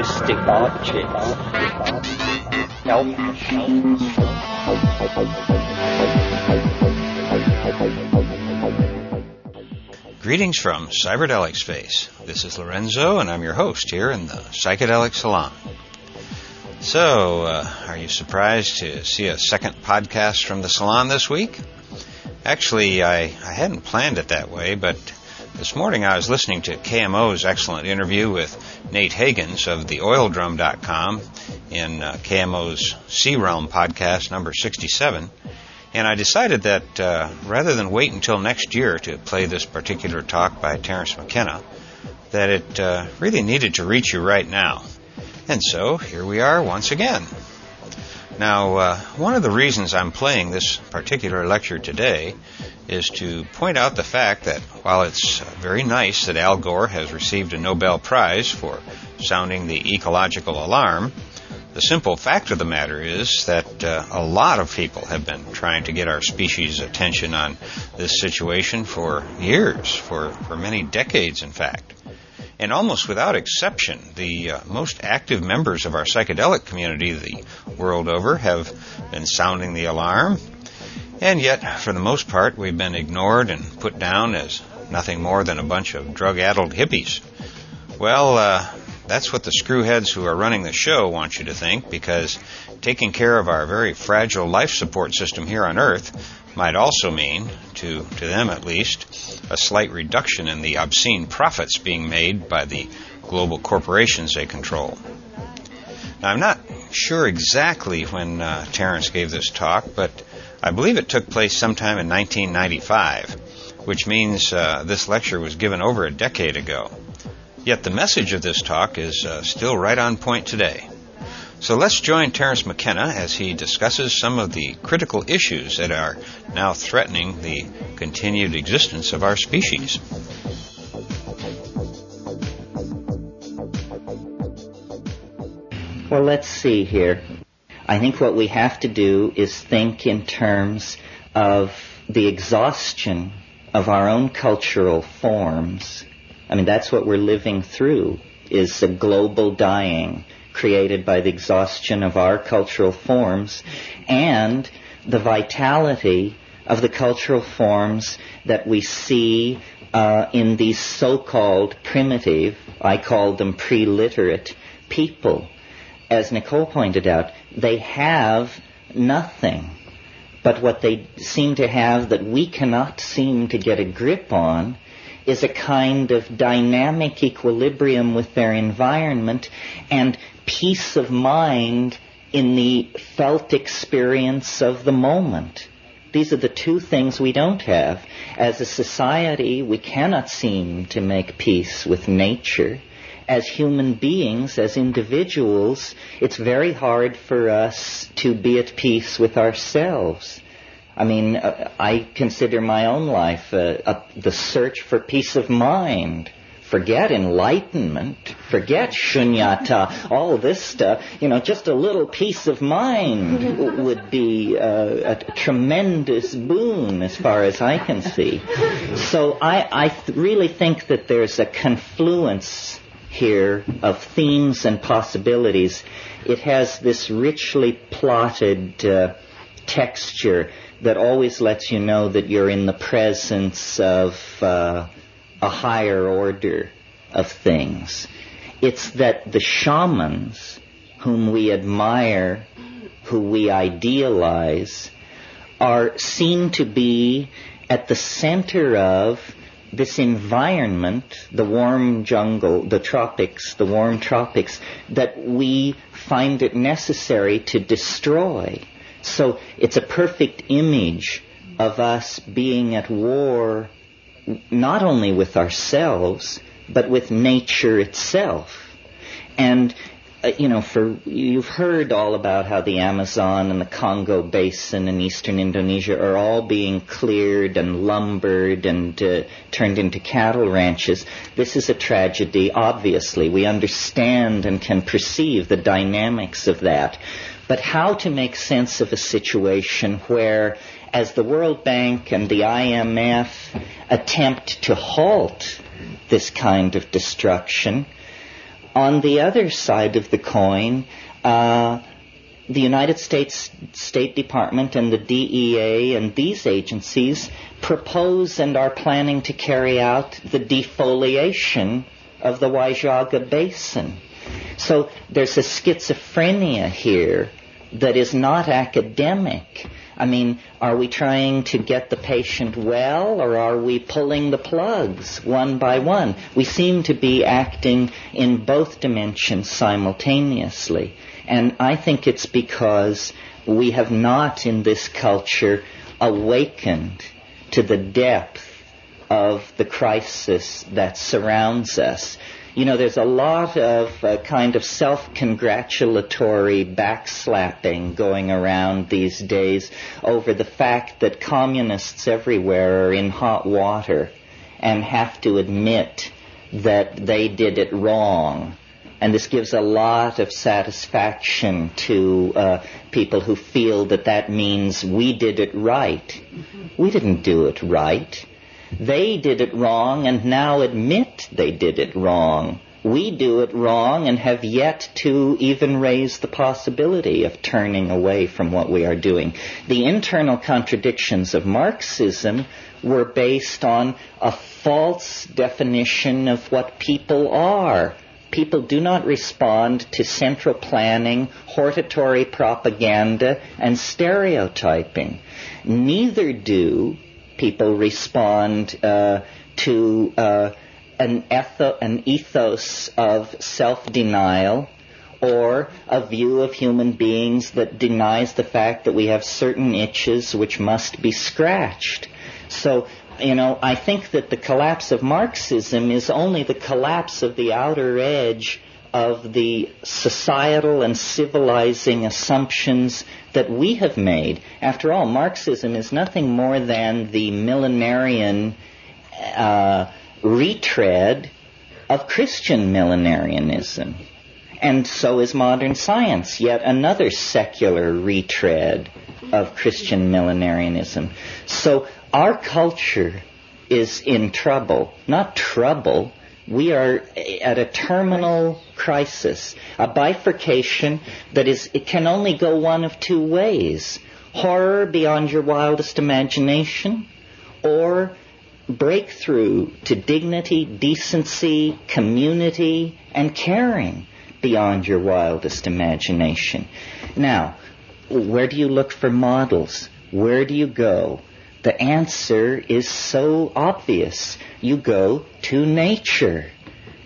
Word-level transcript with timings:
linguistic 0.00 0.36
objects. 0.36 1.26
Greetings 10.22 10.58
from 10.58 10.88
Cyberdelic 10.88 11.56
Space. 11.56 12.08
This 12.24 12.44
is 12.44 12.58
Lorenzo, 12.58 13.18
and 13.18 13.30
I'm 13.30 13.42
your 13.42 13.52
host 13.52 13.90
here 13.90 14.10
in 14.10 14.26
the 14.26 14.34
Psychedelic 14.34 15.12
Salon. 15.12 15.52
So, 16.80 17.42
uh, 17.42 17.70
are 17.88 17.96
you 17.96 18.08
surprised 18.08 18.78
to 18.78 19.04
see 19.04 19.26
a 19.26 19.36
second 19.36 19.82
podcast 19.82 20.46
from 20.46 20.62
the 20.62 20.68
salon 20.70 21.08
this 21.08 21.28
week? 21.28 21.58
Actually, 22.44 23.02
I, 23.02 23.24
I 23.24 23.52
hadn't 23.52 23.82
planned 23.82 24.16
it 24.16 24.28
that 24.28 24.50
way, 24.50 24.76
but 24.76 24.96
this 25.56 25.76
morning 25.76 26.06
I 26.06 26.16
was 26.16 26.30
listening 26.30 26.62
to 26.62 26.76
KMO's 26.76 27.44
excellent 27.44 27.86
interview 27.86 28.30
with 28.30 28.79
Nate 28.92 29.12
Hagens 29.12 29.68
of 29.68 29.86
theoildrum.com 29.86 31.20
in 31.70 32.02
uh, 32.02 32.14
KMO's 32.22 32.96
C-Realm 33.08 33.68
podcast 33.68 34.30
number 34.30 34.52
67. 34.52 35.30
And 35.94 36.06
I 36.06 36.14
decided 36.14 36.62
that 36.62 37.00
uh, 37.00 37.30
rather 37.46 37.74
than 37.74 37.90
wait 37.90 38.12
until 38.12 38.38
next 38.38 38.74
year 38.74 38.98
to 38.98 39.18
play 39.18 39.46
this 39.46 39.64
particular 39.64 40.22
talk 40.22 40.60
by 40.60 40.76
Terence 40.76 41.16
McKenna, 41.16 41.62
that 42.30 42.48
it 42.48 42.80
uh, 42.80 43.06
really 43.18 43.42
needed 43.42 43.74
to 43.74 43.84
reach 43.84 44.12
you 44.12 44.20
right 44.20 44.48
now. 44.48 44.82
And 45.48 45.62
so 45.62 45.96
here 45.96 46.24
we 46.24 46.40
are 46.40 46.62
once 46.62 46.92
again. 46.92 47.24
Now, 48.38 48.76
uh, 48.76 48.96
one 49.16 49.34
of 49.34 49.42
the 49.42 49.50
reasons 49.50 49.94
I'm 49.94 50.12
playing 50.12 50.50
this 50.50 50.76
particular 50.76 51.46
lecture 51.46 51.78
today 51.78 52.34
is 52.90 53.08
to 53.08 53.44
point 53.52 53.78
out 53.78 53.94
the 53.94 54.02
fact 54.02 54.44
that 54.44 54.60
while 54.82 55.02
it's 55.02 55.38
very 55.60 55.84
nice 55.84 56.26
that 56.26 56.36
Al 56.36 56.56
Gore 56.56 56.88
has 56.88 57.12
received 57.12 57.52
a 57.52 57.58
Nobel 57.58 57.98
Prize 58.00 58.50
for 58.50 58.80
sounding 59.18 59.68
the 59.68 59.94
ecological 59.94 60.64
alarm, 60.64 61.12
the 61.72 61.80
simple 61.80 62.16
fact 62.16 62.50
of 62.50 62.58
the 62.58 62.64
matter 62.64 63.00
is 63.00 63.46
that 63.46 63.84
uh, 63.84 64.04
a 64.10 64.24
lot 64.24 64.58
of 64.58 64.74
people 64.74 65.06
have 65.06 65.24
been 65.24 65.52
trying 65.52 65.84
to 65.84 65.92
get 65.92 66.08
our 66.08 66.20
species' 66.20 66.80
attention 66.80 67.32
on 67.32 67.56
this 67.96 68.20
situation 68.20 68.84
for 68.84 69.24
years, 69.38 69.94
for, 69.94 70.32
for 70.32 70.56
many 70.56 70.82
decades, 70.82 71.44
in 71.44 71.52
fact. 71.52 71.94
And 72.58 72.72
almost 72.72 73.08
without 73.08 73.36
exception, 73.36 74.00
the 74.16 74.50
uh, 74.50 74.60
most 74.66 75.04
active 75.04 75.44
members 75.44 75.86
of 75.86 75.94
our 75.94 76.04
psychedelic 76.04 76.64
community 76.64 77.12
the 77.12 77.44
world 77.78 78.08
over 78.08 78.36
have 78.36 78.70
been 79.12 79.26
sounding 79.26 79.72
the 79.72 79.84
alarm. 79.84 80.38
And 81.20 81.38
yet, 81.38 81.80
for 81.80 81.92
the 81.92 82.00
most 82.00 82.28
part, 82.28 82.56
we've 82.56 82.76
been 82.76 82.94
ignored 82.94 83.50
and 83.50 83.78
put 83.78 83.98
down 83.98 84.34
as 84.34 84.62
nothing 84.90 85.20
more 85.20 85.44
than 85.44 85.58
a 85.58 85.62
bunch 85.64 85.94
of 85.94 86.14
drug-addled 86.14 86.72
hippies. 86.72 87.20
Well, 87.98 88.38
uh, 88.38 88.66
that's 89.06 89.30
what 89.30 89.44
the 89.44 89.52
screwheads 89.52 90.10
who 90.10 90.24
are 90.24 90.34
running 90.34 90.62
the 90.62 90.72
show 90.72 91.08
want 91.08 91.38
you 91.38 91.44
to 91.44 91.54
think, 91.54 91.90
because 91.90 92.38
taking 92.80 93.12
care 93.12 93.38
of 93.38 93.48
our 93.48 93.66
very 93.66 93.92
fragile 93.92 94.46
life 94.46 94.70
support 94.70 95.14
system 95.14 95.46
here 95.46 95.66
on 95.66 95.78
Earth 95.78 96.10
might 96.56 96.74
also 96.74 97.10
mean, 97.10 97.50
to, 97.74 98.02
to 98.02 98.26
them 98.26 98.48
at 98.48 98.64
least, 98.64 99.06
a 99.50 99.58
slight 99.58 99.90
reduction 99.90 100.48
in 100.48 100.62
the 100.62 100.78
obscene 100.78 101.26
profits 101.26 101.76
being 101.76 102.08
made 102.08 102.48
by 102.48 102.64
the 102.64 102.88
global 103.22 103.58
corporations 103.58 104.32
they 104.32 104.46
control. 104.46 104.96
Now, 106.22 106.30
I'm 106.30 106.40
not 106.40 106.58
sure 106.90 107.26
exactly 107.26 108.04
when 108.04 108.40
uh, 108.40 108.64
Terence 108.72 109.10
gave 109.10 109.30
this 109.30 109.50
talk, 109.50 109.84
but 109.94 110.22
I 110.62 110.72
believe 110.72 110.98
it 110.98 111.08
took 111.08 111.30
place 111.30 111.56
sometime 111.56 111.98
in 111.98 112.08
1995, 112.08 113.34
which 113.86 114.06
means 114.06 114.52
uh, 114.52 114.84
this 114.84 115.08
lecture 115.08 115.40
was 115.40 115.56
given 115.56 115.80
over 115.80 116.04
a 116.04 116.10
decade 116.10 116.56
ago. 116.56 116.90
Yet 117.64 117.82
the 117.82 117.90
message 117.90 118.34
of 118.34 118.42
this 118.42 118.60
talk 118.60 118.98
is 118.98 119.24
uh, 119.26 119.42
still 119.42 119.76
right 119.76 119.98
on 119.98 120.18
point 120.18 120.46
today. 120.46 120.86
So 121.60 121.76
let's 121.76 122.00
join 122.00 122.30
Terence 122.30 122.66
McKenna 122.66 123.08
as 123.08 123.34
he 123.34 123.54
discusses 123.54 124.18
some 124.18 124.38
of 124.38 124.52
the 124.52 124.74
critical 124.82 125.24
issues 125.26 125.78
that 125.78 125.92
are 125.92 126.16
now 126.54 126.74
threatening 126.74 127.40
the 127.40 127.66
continued 127.96 128.54
existence 128.54 129.12
of 129.14 129.22
our 129.22 129.36
species. 129.36 129.98
Well, 136.10 136.22
let's 136.22 136.48
see 136.48 136.84
here. 136.84 137.22
I 137.90 137.98
think 137.98 138.20
what 138.20 138.36
we 138.36 138.46
have 138.46 138.78
to 138.80 138.88
do 138.88 139.32
is 139.34 139.60
think 139.60 140.06
in 140.06 140.24
terms 140.24 140.96
of 141.34 141.72
the 142.08 142.28
exhaustion 142.28 143.32
of 143.74 143.88
our 143.88 144.08
own 144.08 144.28
cultural 144.28 145.02
forms. 145.02 146.04
I 146.48 146.54
mean, 146.54 146.66
that's 146.66 146.92
what 146.92 147.04
we're 147.04 147.16
living 147.16 147.62
through, 147.62 148.20
is 148.48 148.78
the 148.78 148.86
global 148.86 149.56
dying 149.56 150.24
created 150.52 151.04
by 151.04 151.20
the 151.20 151.30
exhaustion 151.30 152.04
of 152.04 152.16
our 152.16 152.38
cultural 152.38 152.92
forms 152.92 153.64
and 154.06 154.70
the 155.04 155.18
vitality 155.18 156.36
of 156.66 156.82
the 156.82 156.88
cultural 156.88 157.42
forms 157.42 158.18
that 158.46 158.68
we 158.68 158.82
see 158.82 159.58
uh, 159.92 160.26
in 160.32 160.56
these 160.56 160.78
so-called 160.78 161.74
primitive, 161.82 162.56
I 162.80 162.98
call 162.98 163.34
them 163.34 163.54
pre-literate 163.54 164.54
people. 164.88 165.48
As 166.08 166.30
Nicole 166.30 166.66
pointed 166.66 167.08
out, 167.08 167.32
they 167.56 167.78
have 167.78 168.52
nothing. 168.94 169.70
But 170.42 170.62
what 170.62 170.80
they 170.80 171.06
seem 171.16 171.56
to 171.56 171.68
have 171.68 172.10
that 172.10 172.24
we 172.24 172.46
cannot 172.46 173.00
seem 173.00 173.48
to 173.48 173.58
get 173.58 173.78
a 173.78 173.84
grip 173.84 174.32
on 174.32 174.78
is 175.26 175.42
a 175.42 175.48
kind 175.48 176.10
of 176.10 176.36
dynamic 176.36 177.22
equilibrium 177.22 178.14
with 178.14 178.34
their 178.34 178.52
environment 178.52 179.50
and 179.90 180.16
peace 180.46 180.96
of 180.96 181.10
mind 181.10 181.98
in 182.32 182.56
the 182.56 182.88
felt 183.16 183.52
experience 183.52 184.62
of 184.62 184.84
the 184.84 184.92
moment. 184.92 185.68
These 186.12 186.32
are 186.32 186.38
the 186.38 186.48
two 186.48 186.80
things 186.80 187.20
we 187.20 187.32
don't 187.32 187.62
have. 187.62 188.04
As 188.36 188.60
a 188.60 188.64
society, 188.64 189.62
we 189.62 189.78
cannot 189.78 190.28
seem 190.28 190.86
to 190.86 191.00
make 191.00 191.38
peace 191.38 191.86
with 191.86 192.08
nature. 192.08 192.80
As 193.30 193.46
human 193.46 193.94
beings, 193.94 194.58
as 194.58 194.76
individuals, 194.76 195.94
it's 196.20 196.36
very 196.36 196.72
hard 196.72 197.16
for 197.16 197.48
us 197.48 198.08
to 198.16 198.34
be 198.34 198.58
at 198.58 198.74
peace 198.74 199.18
with 199.18 199.36
ourselves. 199.36 200.40
I 200.96 201.04
mean, 201.04 201.36
uh, 201.36 201.70
I 201.78 202.08
consider 202.14 202.60
my 202.60 202.86
own 202.86 203.06
life 203.06 203.54
uh, 203.54 204.00
the 204.16 204.32
search 204.32 204.82
for 204.82 204.98
peace 204.98 205.36
of 205.36 205.48
mind 205.48 206.30
Forget 206.70 207.10
enlightenment. 207.10 208.16
Forget 208.48 208.92
shunyata. 208.92 210.08
All 210.08 210.38
this 210.38 210.62
stuff. 210.62 211.02
You 211.20 211.26
know, 211.26 211.40
just 211.40 211.66
a 211.66 211.74
little 211.74 212.06
peace 212.06 212.46
of 212.46 212.60
mind 212.62 213.58
would 213.84 214.08
be 214.08 214.56
uh, 214.56 215.16
a 215.16 215.32
tremendous 215.34 216.32
boon 216.32 217.02
as 217.02 217.16
far 217.16 217.42
as 217.42 217.60
I 217.60 217.78
can 217.78 218.02
see. 218.02 218.40
So 219.10 219.36
I, 219.42 219.86
I 219.86 219.88
th- 219.88 220.16
really 220.16 220.46
think 220.46 220.86
that 220.86 221.08
there's 221.08 221.40
a 221.40 221.46
confluence 221.46 222.78
here 223.10 223.64
of 223.82 224.02
themes 224.02 224.64
and 224.64 224.80
possibilities. 224.80 225.82
It 226.24 226.38
has 226.40 226.78
this 226.78 227.10
richly 227.10 227.72
plotted 227.72 228.84
uh, 228.84 229.14
texture 229.66 230.50
that 230.82 230.96
always 230.96 231.40
lets 231.40 231.70
you 231.70 231.80
know 231.80 232.08
that 232.08 232.28
you're 232.28 232.48
in 232.48 232.66
the 232.66 232.72
presence 232.72 233.78
of 233.80 234.14
uh, 234.42 234.88
a 235.42 235.48
higher 235.48 236.06
order 236.06 236.70
of 237.12 237.30
things. 237.30 238.06
It's 238.62 238.92
that 238.92 239.30
the 239.30 239.40
shamans 239.40 240.60
whom 241.00 241.32
we 241.32 241.52
admire, 241.52 242.46
who 243.04 243.20
we 243.20 243.50
idealize, 243.50 244.90
are 245.60 245.98
seen 245.98 246.50
to 246.50 246.64
be 246.64 247.30
at 247.68 247.88
the 247.88 247.94
center 247.94 248.76
of 248.76 249.20
this 249.72 249.98
environment, 249.98 251.04
the 251.30 251.44
warm 251.44 252.04
jungle, 252.04 252.62
the 252.62 252.80
tropics, 252.80 253.54
the 253.54 253.66
warm 253.66 254.00
tropics, 254.00 254.60
that 254.88 255.18
we 255.18 255.76
find 255.92 256.42
it 256.42 256.54
necessary 256.54 257.40
to 257.40 257.60
destroy. 257.60 258.60
So 259.02 259.38
it's 259.56 259.76
a 259.76 259.82
perfect 259.82 260.44
image 260.48 261.22
of 261.58 261.78
us 261.78 262.18
being 262.18 262.74
at 262.74 262.90
war 262.90 263.70
not 264.50 264.82
only 264.82 265.12
with 265.12 265.36
ourselves, 265.36 266.40
but 266.68 266.88
with 266.88 267.10
nature 267.10 267.78
itself. 267.78 268.76
And 269.36 269.74
you 270.38 270.48
know, 270.48 270.60
for 270.60 270.98
you've 271.06 271.48
heard 271.48 271.92
all 271.92 272.14
about 272.14 272.46
how 272.46 272.60
the 272.60 272.80
Amazon 272.80 273.50
and 273.50 273.60
the 273.60 273.66
Congo 273.66 274.22
basin 274.22 274.86
and 274.86 275.00
eastern 275.00 275.40
Indonesia 275.40 275.98
are 275.98 276.16
all 276.16 276.42
being 276.42 276.82
cleared 276.82 277.56
and 277.56 277.86
lumbered 277.86 278.66
and 278.66 279.02
uh, 279.02 279.22
turned 279.50 279.78
into 279.78 279.98
cattle 279.98 280.48
ranches. 280.48 281.06
This 281.36 281.56
is 281.56 281.70
a 281.70 281.74
tragedy. 281.74 282.50
Obviously, 282.52 283.30
we 283.30 283.46
understand 283.46 284.44
and 284.44 284.60
can 284.60 284.82
perceive 284.82 285.48
the 285.48 285.56
dynamics 285.56 286.48
of 286.48 286.60
that. 286.60 286.98
But 287.48 287.60
how 287.60 287.94
to 287.94 288.10
make 288.10 288.36
sense 288.36 288.80
of 288.80 288.92
a 288.92 288.98
situation 288.98 289.98
where 290.00 290.58
as 290.92 291.14
the 291.14 291.24
World 291.24 291.64
Bank 291.64 292.12
and 292.12 292.28
the 292.28 292.40
IMF 292.40 293.28
attempt 293.88 294.62
to 294.64 294.74
halt 294.74 295.60
this 296.08 296.30
kind 296.30 296.76
of 296.76 296.90
destruction, 296.90 297.86
on 298.74 299.00
the 299.00 299.20
other 299.20 299.50
side 299.50 299.96
of 299.96 300.10
the 300.10 300.18
coin, 300.18 300.86
uh, 301.24 301.80
the 302.48 302.60
United 302.60 302.98
States 302.98 303.50
State 303.72 304.16
Department 304.16 304.74
and 304.74 304.92
the 304.92 304.98
DEA 304.98 305.94
and 305.94 306.14
these 306.14 306.46
agencies 306.46 307.30
propose 307.60 308.40
and 308.40 308.56
are 308.56 308.70
planning 308.70 309.22
to 309.22 309.32
carry 309.32 309.80
out 309.80 310.20
the 310.24 310.40
defoliation 310.40 311.84
of 312.20 312.40
the 312.40 312.48
Huallaga 312.48 313.28
Basin. 313.28 313.96
So 314.56 314.90
there's 315.08 315.38
a 315.38 315.42
schizophrenia 315.42 316.68
here 316.68 317.30
that 317.72 317.96
is 317.96 318.12
not 318.12 318.48
academic. 318.48 319.66
I 320.00 320.06
mean, 320.06 320.38
are 320.62 320.78
we 320.78 320.88
trying 320.88 321.44
to 321.52 321.58
get 321.58 321.90
the 321.90 321.96
patient 321.98 322.56
well 322.56 323.20
or 323.20 323.36
are 323.36 323.58
we 323.58 323.78
pulling 323.78 324.30
the 324.30 324.38
plugs 324.38 325.22
one 325.22 325.58
by 325.58 325.80
one? 325.80 326.14
We 326.34 326.44
seem 326.44 326.84
to 326.84 326.94
be 326.94 327.22
acting 327.22 327.92
in 328.14 328.46
both 328.46 328.80
dimensions 328.80 329.50
simultaneously. 329.50 330.96
And 331.28 331.54
I 331.60 331.76
think 331.76 332.06
it's 332.06 332.24
because 332.24 333.12
we 333.46 333.72
have 333.72 333.90
not 333.90 334.46
in 334.46 334.62
this 334.62 334.88
culture 334.88 335.64
awakened 336.00 337.04
to 337.50 337.62
the 337.62 337.76
depth 337.76 338.46
of 339.10 339.52
the 339.58 339.66
crisis 339.66 340.62
that 340.72 340.96
surrounds 340.96 341.78
us. 341.78 342.16
You 342.54 342.64
know, 342.64 342.76
there's 342.76 342.96
a 342.96 343.04
lot 343.04 343.56
of 343.56 344.04
uh, 344.04 344.16
kind 344.22 344.56
of 344.56 344.64
self-congratulatory 344.64 346.64
backslapping 346.64 347.94
going 347.94 348.30
around 348.30 348.88
these 348.88 349.20
days 349.20 349.70
over 350.02 350.34
the 350.34 350.44
fact 350.44 351.00
that 351.00 351.20
communists 351.20 352.08
everywhere 352.08 352.88
are 352.88 352.92
in 352.92 353.10
hot 353.10 353.46
water 353.46 354.10
and 354.58 354.82
have 354.82 355.20
to 355.20 355.38
admit 355.38 356.10
that 356.52 356.96
they 356.96 357.28
did 357.28 357.58
it 357.58 357.72
wrong 357.72 358.56
and 359.00 359.14
this 359.14 359.28
gives 359.28 359.54
a 359.54 359.60
lot 359.60 360.18
of 360.18 360.30
satisfaction 360.30 361.70
to 361.74 362.32
uh, 362.36 362.66
people 362.90 363.20
who 363.20 363.34
feel 363.34 363.86
that 363.86 364.04
that 364.04 364.30
means 364.30 364.84
we 364.84 365.16
did 365.16 365.40
it 365.40 365.54
right. 365.54 366.06
Mm-hmm. 366.06 366.82
We 366.82 366.90
didn't 366.90 367.22
do 367.22 367.46
it 367.46 367.62
right. 367.62 368.26
They 368.78 369.16
did 369.16 369.40
it 369.40 369.54
wrong 369.54 370.06
and 370.06 370.24
now 370.24 370.60
admit 370.60 371.28
they 371.32 371.50
did 371.50 371.78
it 371.78 371.96
wrong. 371.96 372.60
We 372.82 373.10
do 373.10 373.40
it 373.40 373.52
wrong 373.52 374.08
and 374.08 374.18
have 374.18 374.42
yet 374.42 374.88
to 374.96 375.36
even 375.38 375.80
raise 375.80 376.18
the 376.18 376.28
possibility 376.28 377.24
of 377.24 377.42
turning 377.42 377.90
away 377.90 378.26
from 378.26 378.52
what 378.52 378.70
we 378.70 378.86
are 378.86 378.96
doing. 378.96 379.34
The 379.68 379.84
internal 379.84 380.38
contradictions 380.38 381.34
of 381.34 381.44
Marxism 381.44 382.46
were 382.82 383.04
based 383.04 383.64
on 383.64 383.96
a 384.20 384.32
false 384.32 385.26
definition 385.26 386.28
of 386.28 386.50
what 386.50 386.78
people 386.78 387.30
are 387.32 387.94
people 388.30 388.62
do 388.62 388.80
not 388.80 389.04
respond 389.04 389.80
to 389.92 390.04
central 390.04 390.54
planning, 390.54 391.28
hortatory 391.46 392.24
propaganda, 392.24 393.40
and 393.58 393.76
stereotyping. 393.76 395.18
Neither 395.64 396.32
do 396.32 396.96
people 397.40 397.74
respond 397.74 398.78
uh, 398.84 399.22
to 399.56 400.12
uh, 400.18 400.50
an, 400.98 401.24
etho- 401.30 401.78
an 401.80 402.02
ethos 402.04 402.90
of 402.98 403.34
self-denial 403.42 404.68
or 405.22 405.70
a 405.88 406.06
view 406.06 406.42
of 406.42 406.52
human 406.52 406.92
beings 406.92 407.52
that 407.52 407.78
denies 407.78 408.34
the 408.34 408.44
fact 408.44 408.84
that 408.84 408.92
we 408.92 409.06
have 409.06 409.24
certain 409.24 409.74
itches 409.74 410.34
which 410.34 410.60
must 410.60 411.00
be 411.00 411.12
scratched. 411.12 412.08
So 412.48 412.86
you 413.18 413.34
know, 413.34 413.58
I 413.62 413.74
think 413.74 414.10
that 414.12 414.30
the 414.30 414.36
collapse 414.36 414.92
of 414.92 415.02
Marxism 415.02 415.90
is 415.90 416.10
only 416.10 416.42
the 416.42 416.54
collapse 416.54 417.22
of 417.22 417.36
the 417.36 417.52
outer 417.52 417.98
edge 417.98 418.60
of 418.92 419.32
the 419.32 419.70
societal 419.82 420.82
and 420.82 420.96
civilizing 420.96 422.06
assumptions 422.06 423.04
that 423.32 423.50
we 423.50 423.74
have 423.74 423.96
made. 423.96 424.40
After 424.60 424.92
all, 424.92 425.06
Marxism 425.06 425.76
is 425.76 425.92
nothing 425.92 426.28
more 426.28 426.58
than 426.58 427.10
the 427.10 427.30
millenarian 427.30 428.54
uh, 429.12 429.92
retread 430.22 431.30
of 431.88 432.06
Christian 432.06 432.72
millenarianism. 432.72 433.94
And 434.62 434.86
so 434.86 435.20
is 435.20 435.34
modern 435.34 435.74
science, 435.74 436.40
yet 436.40 436.62
another 436.62 437.10
secular 437.10 437.92
retread 437.92 438.90
of 439.32 439.54
Christian 439.54 440.10
millenarianism. 440.10 441.10
So 441.46 441.86
our 442.12 442.36
culture 442.36 443.22
is 443.70 444.02
in 444.02 444.32
trouble. 444.32 444.92
Not 445.06 445.36
trouble. 445.36 446.12
We 446.48 446.72
are 446.72 447.04
at 447.42 447.58
a 447.58 447.64
terminal 447.66 448.60
crisis, 448.74 449.54
a 449.78 449.86
bifurcation 449.86 451.00
that 451.34 451.46
is, 451.46 451.70
it 451.74 451.86
can 451.86 452.06
only 452.06 452.34
go 452.34 452.56
one 452.58 452.84
of 452.84 452.98
two 452.98 453.22
ways. 453.22 453.98
Horror 454.32 454.86
beyond 454.86 455.30
your 455.30 455.42
wildest 455.42 455.98
imagination, 455.98 457.06
or 457.62 458.12
breakthrough 458.68 459.70
to 459.84 459.94
dignity, 459.94 460.64
decency, 460.64 461.78
community, 461.88 462.98
and 463.12 463.34
caring 463.34 464.06
beyond 464.40 464.86
your 464.86 465.00
wildest 465.00 465.66
imagination. 465.66 466.68
Now, 467.16 467.56
where 468.08 468.46
do 468.46 468.56
you 468.56 468.68
look 468.68 468.92
for 468.92 469.10
models? 469.10 469.88
Where 470.10 470.44
do 470.44 470.54
you 470.54 470.66
go? 470.66 471.20
The 471.62 471.78
answer 471.78 472.56
is 472.56 472.88
so 472.88 473.52
obvious. 473.54 474.38
You 474.62 474.78
go 474.78 475.26
to 475.42 475.66
nature. 475.66 476.46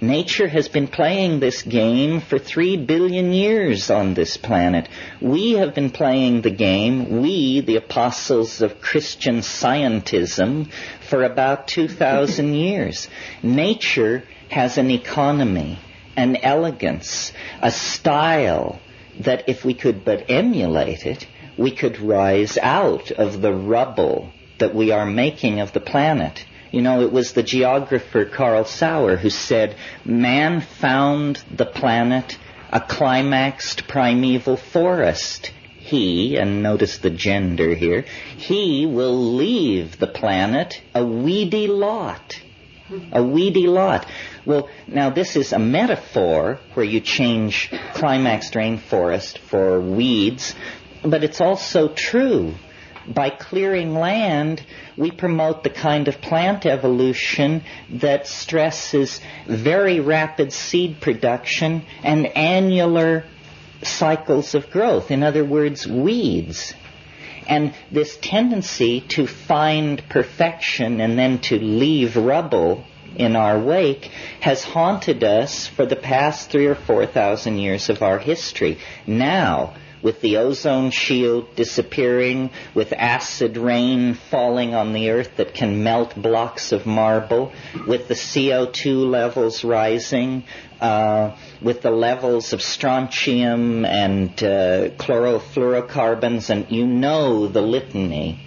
Nature 0.01 0.47
has 0.47 0.69
been 0.69 0.87
playing 0.87 1.41
this 1.41 1.63
game 1.63 2.21
for 2.21 2.39
three 2.39 2.77
billion 2.77 3.33
years 3.33 3.91
on 3.91 4.15
this 4.15 4.37
planet. 4.37 4.89
We 5.21 5.55
have 5.55 5.75
been 5.75 5.91
playing 5.91 6.43
the 6.43 6.51
game, 6.53 7.21
we, 7.21 7.63
the 7.63 7.77
apostles 7.77 8.63
of 8.63 8.81
Christian 8.81 9.39
scientism, 9.39 10.71
for 11.01 11.25
about 11.25 11.67
2,000 11.67 12.55
years. 12.67 13.09
Nature 13.43 14.23
has 14.51 14.79
an 14.79 14.91
economy, 14.91 15.81
an 16.17 16.37
elegance, 16.37 17.33
a 17.61 17.73
style 17.73 18.79
that 19.19 19.49
if 19.49 19.65
we 19.65 19.75
could 19.75 20.05
but 20.05 20.31
emulate 20.31 21.07
it, 21.07 21.27
we 21.57 21.73
could 21.73 21.99
rise 21.99 22.57
out 22.59 23.11
of 23.11 23.41
the 23.41 23.53
rubble 23.53 24.31
that 24.59 24.75
we 24.75 24.91
are 24.91 25.07
making 25.07 25.61
of 25.61 25.73
the 25.73 25.81
planet. 25.81 26.45
You 26.71 26.83
know, 26.83 27.03
it 27.03 27.13
was 27.13 27.33
the 27.33 27.43
geographer 27.43 28.25
Carl 28.25 28.65
Sauer 28.65 29.17
who 29.17 29.31
said, 29.31 29.77
man 30.05 30.61
found 30.61 31.43
the 31.51 31.67
planet 31.67 32.37
a 32.73 32.81
climaxed 32.81 33.87
primeval 33.87 34.57
forest. 34.57 35.53
He, 35.79 36.37
and 36.37 36.63
notice 36.63 36.99
the 36.99 37.11
gender 37.11 37.75
here, 37.75 38.03
he 38.37 38.87
will 38.87 39.35
leave 39.35 39.99
the 39.99 40.07
planet 40.07 40.81
a 40.95 41.05
weedy 41.05 41.69
lot. 41.69 42.41
A 43.13 43.23
weedy 43.23 43.67
lot. 43.67 44.07
Well, 44.45 44.69
now 44.89 45.11
this 45.11 45.37
is 45.37 45.53
a 45.53 45.59
metaphor 45.59 46.59
where 46.75 46.85
you 46.85 47.01
change 47.01 47.71
climaxed 47.93 48.55
rainforest 48.55 49.39
for 49.39 49.81
weeds, 49.81 50.55
but 51.03 51.23
it's 51.23 51.41
also 51.41 51.89
true 51.89 52.55
by 53.07 53.31
clearing 53.31 53.95
land, 53.95 54.65
we 54.97 55.11
promote 55.11 55.63
the 55.63 55.71
kind 55.71 56.09
of 56.09 56.21
plant 56.21 56.67
evolution 56.67 57.63
that 57.91 58.27
stresses 58.27 59.21
very 59.47 60.01
rapid 60.01 60.53
seed 60.53 61.01
production 61.01 61.85
and 62.03 62.27
annular 62.37 63.25
cycles 63.83 64.55
of 64.55 64.71
growth. 64.71 65.11
In 65.11 65.23
other 65.23 65.45
words, 65.45 65.87
weeds. 65.87 66.75
And 67.47 67.75
this 67.91 68.17
tendency 68.23 69.03
to 69.09 69.27
find 69.27 70.03
perfection 70.09 71.01
and 71.01 71.19
then 71.19 71.41
to 71.41 71.59
leave 71.59 72.17
rubble 72.17 72.85
in 73.17 73.37
our 73.37 73.59
wake 73.59 74.11
has 74.41 74.65
haunted 74.65 75.23
us 75.23 75.67
for 75.67 75.87
the 75.87 75.97
past 75.97 76.51
three 76.51 76.67
or 76.67 76.75
four 76.75 77.07
thousand 77.07 77.59
years 77.59 77.91
of 77.91 78.03
our 78.03 78.19
history. 78.19 78.79
Now, 79.07 79.75
with 80.05 80.21
the 80.21 80.37
ozone 80.37 80.91
shield 80.91 81.57
disappearing, 81.57 82.51
with 82.75 82.93
acid 82.93 83.57
rain 83.57 84.13
falling 84.13 84.75
on 84.75 84.93
the 84.93 85.11
earth 85.11 85.39
that 85.39 85.55
can 85.55 85.83
melt 85.83 86.15
blocks 86.15 86.73
of 86.73 86.85
marble, 86.85 87.51
with 87.87 88.07
the 88.07 88.15
CO2 88.15 89.11
levels 89.11 89.65
rising, 89.65 90.45
uh, 90.79 91.35
with 91.63 91.81
the 91.81 91.91
levels 91.91 92.53
of 92.53 92.61
strontium 92.61 93.87
and 93.87 94.31
uh, 94.43 94.91
chlorofluorocarbons, 94.99 96.51
and 96.51 96.71
you 96.71 96.87
know 96.87 97.47
the 97.49 97.63
litany. 97.63 98.39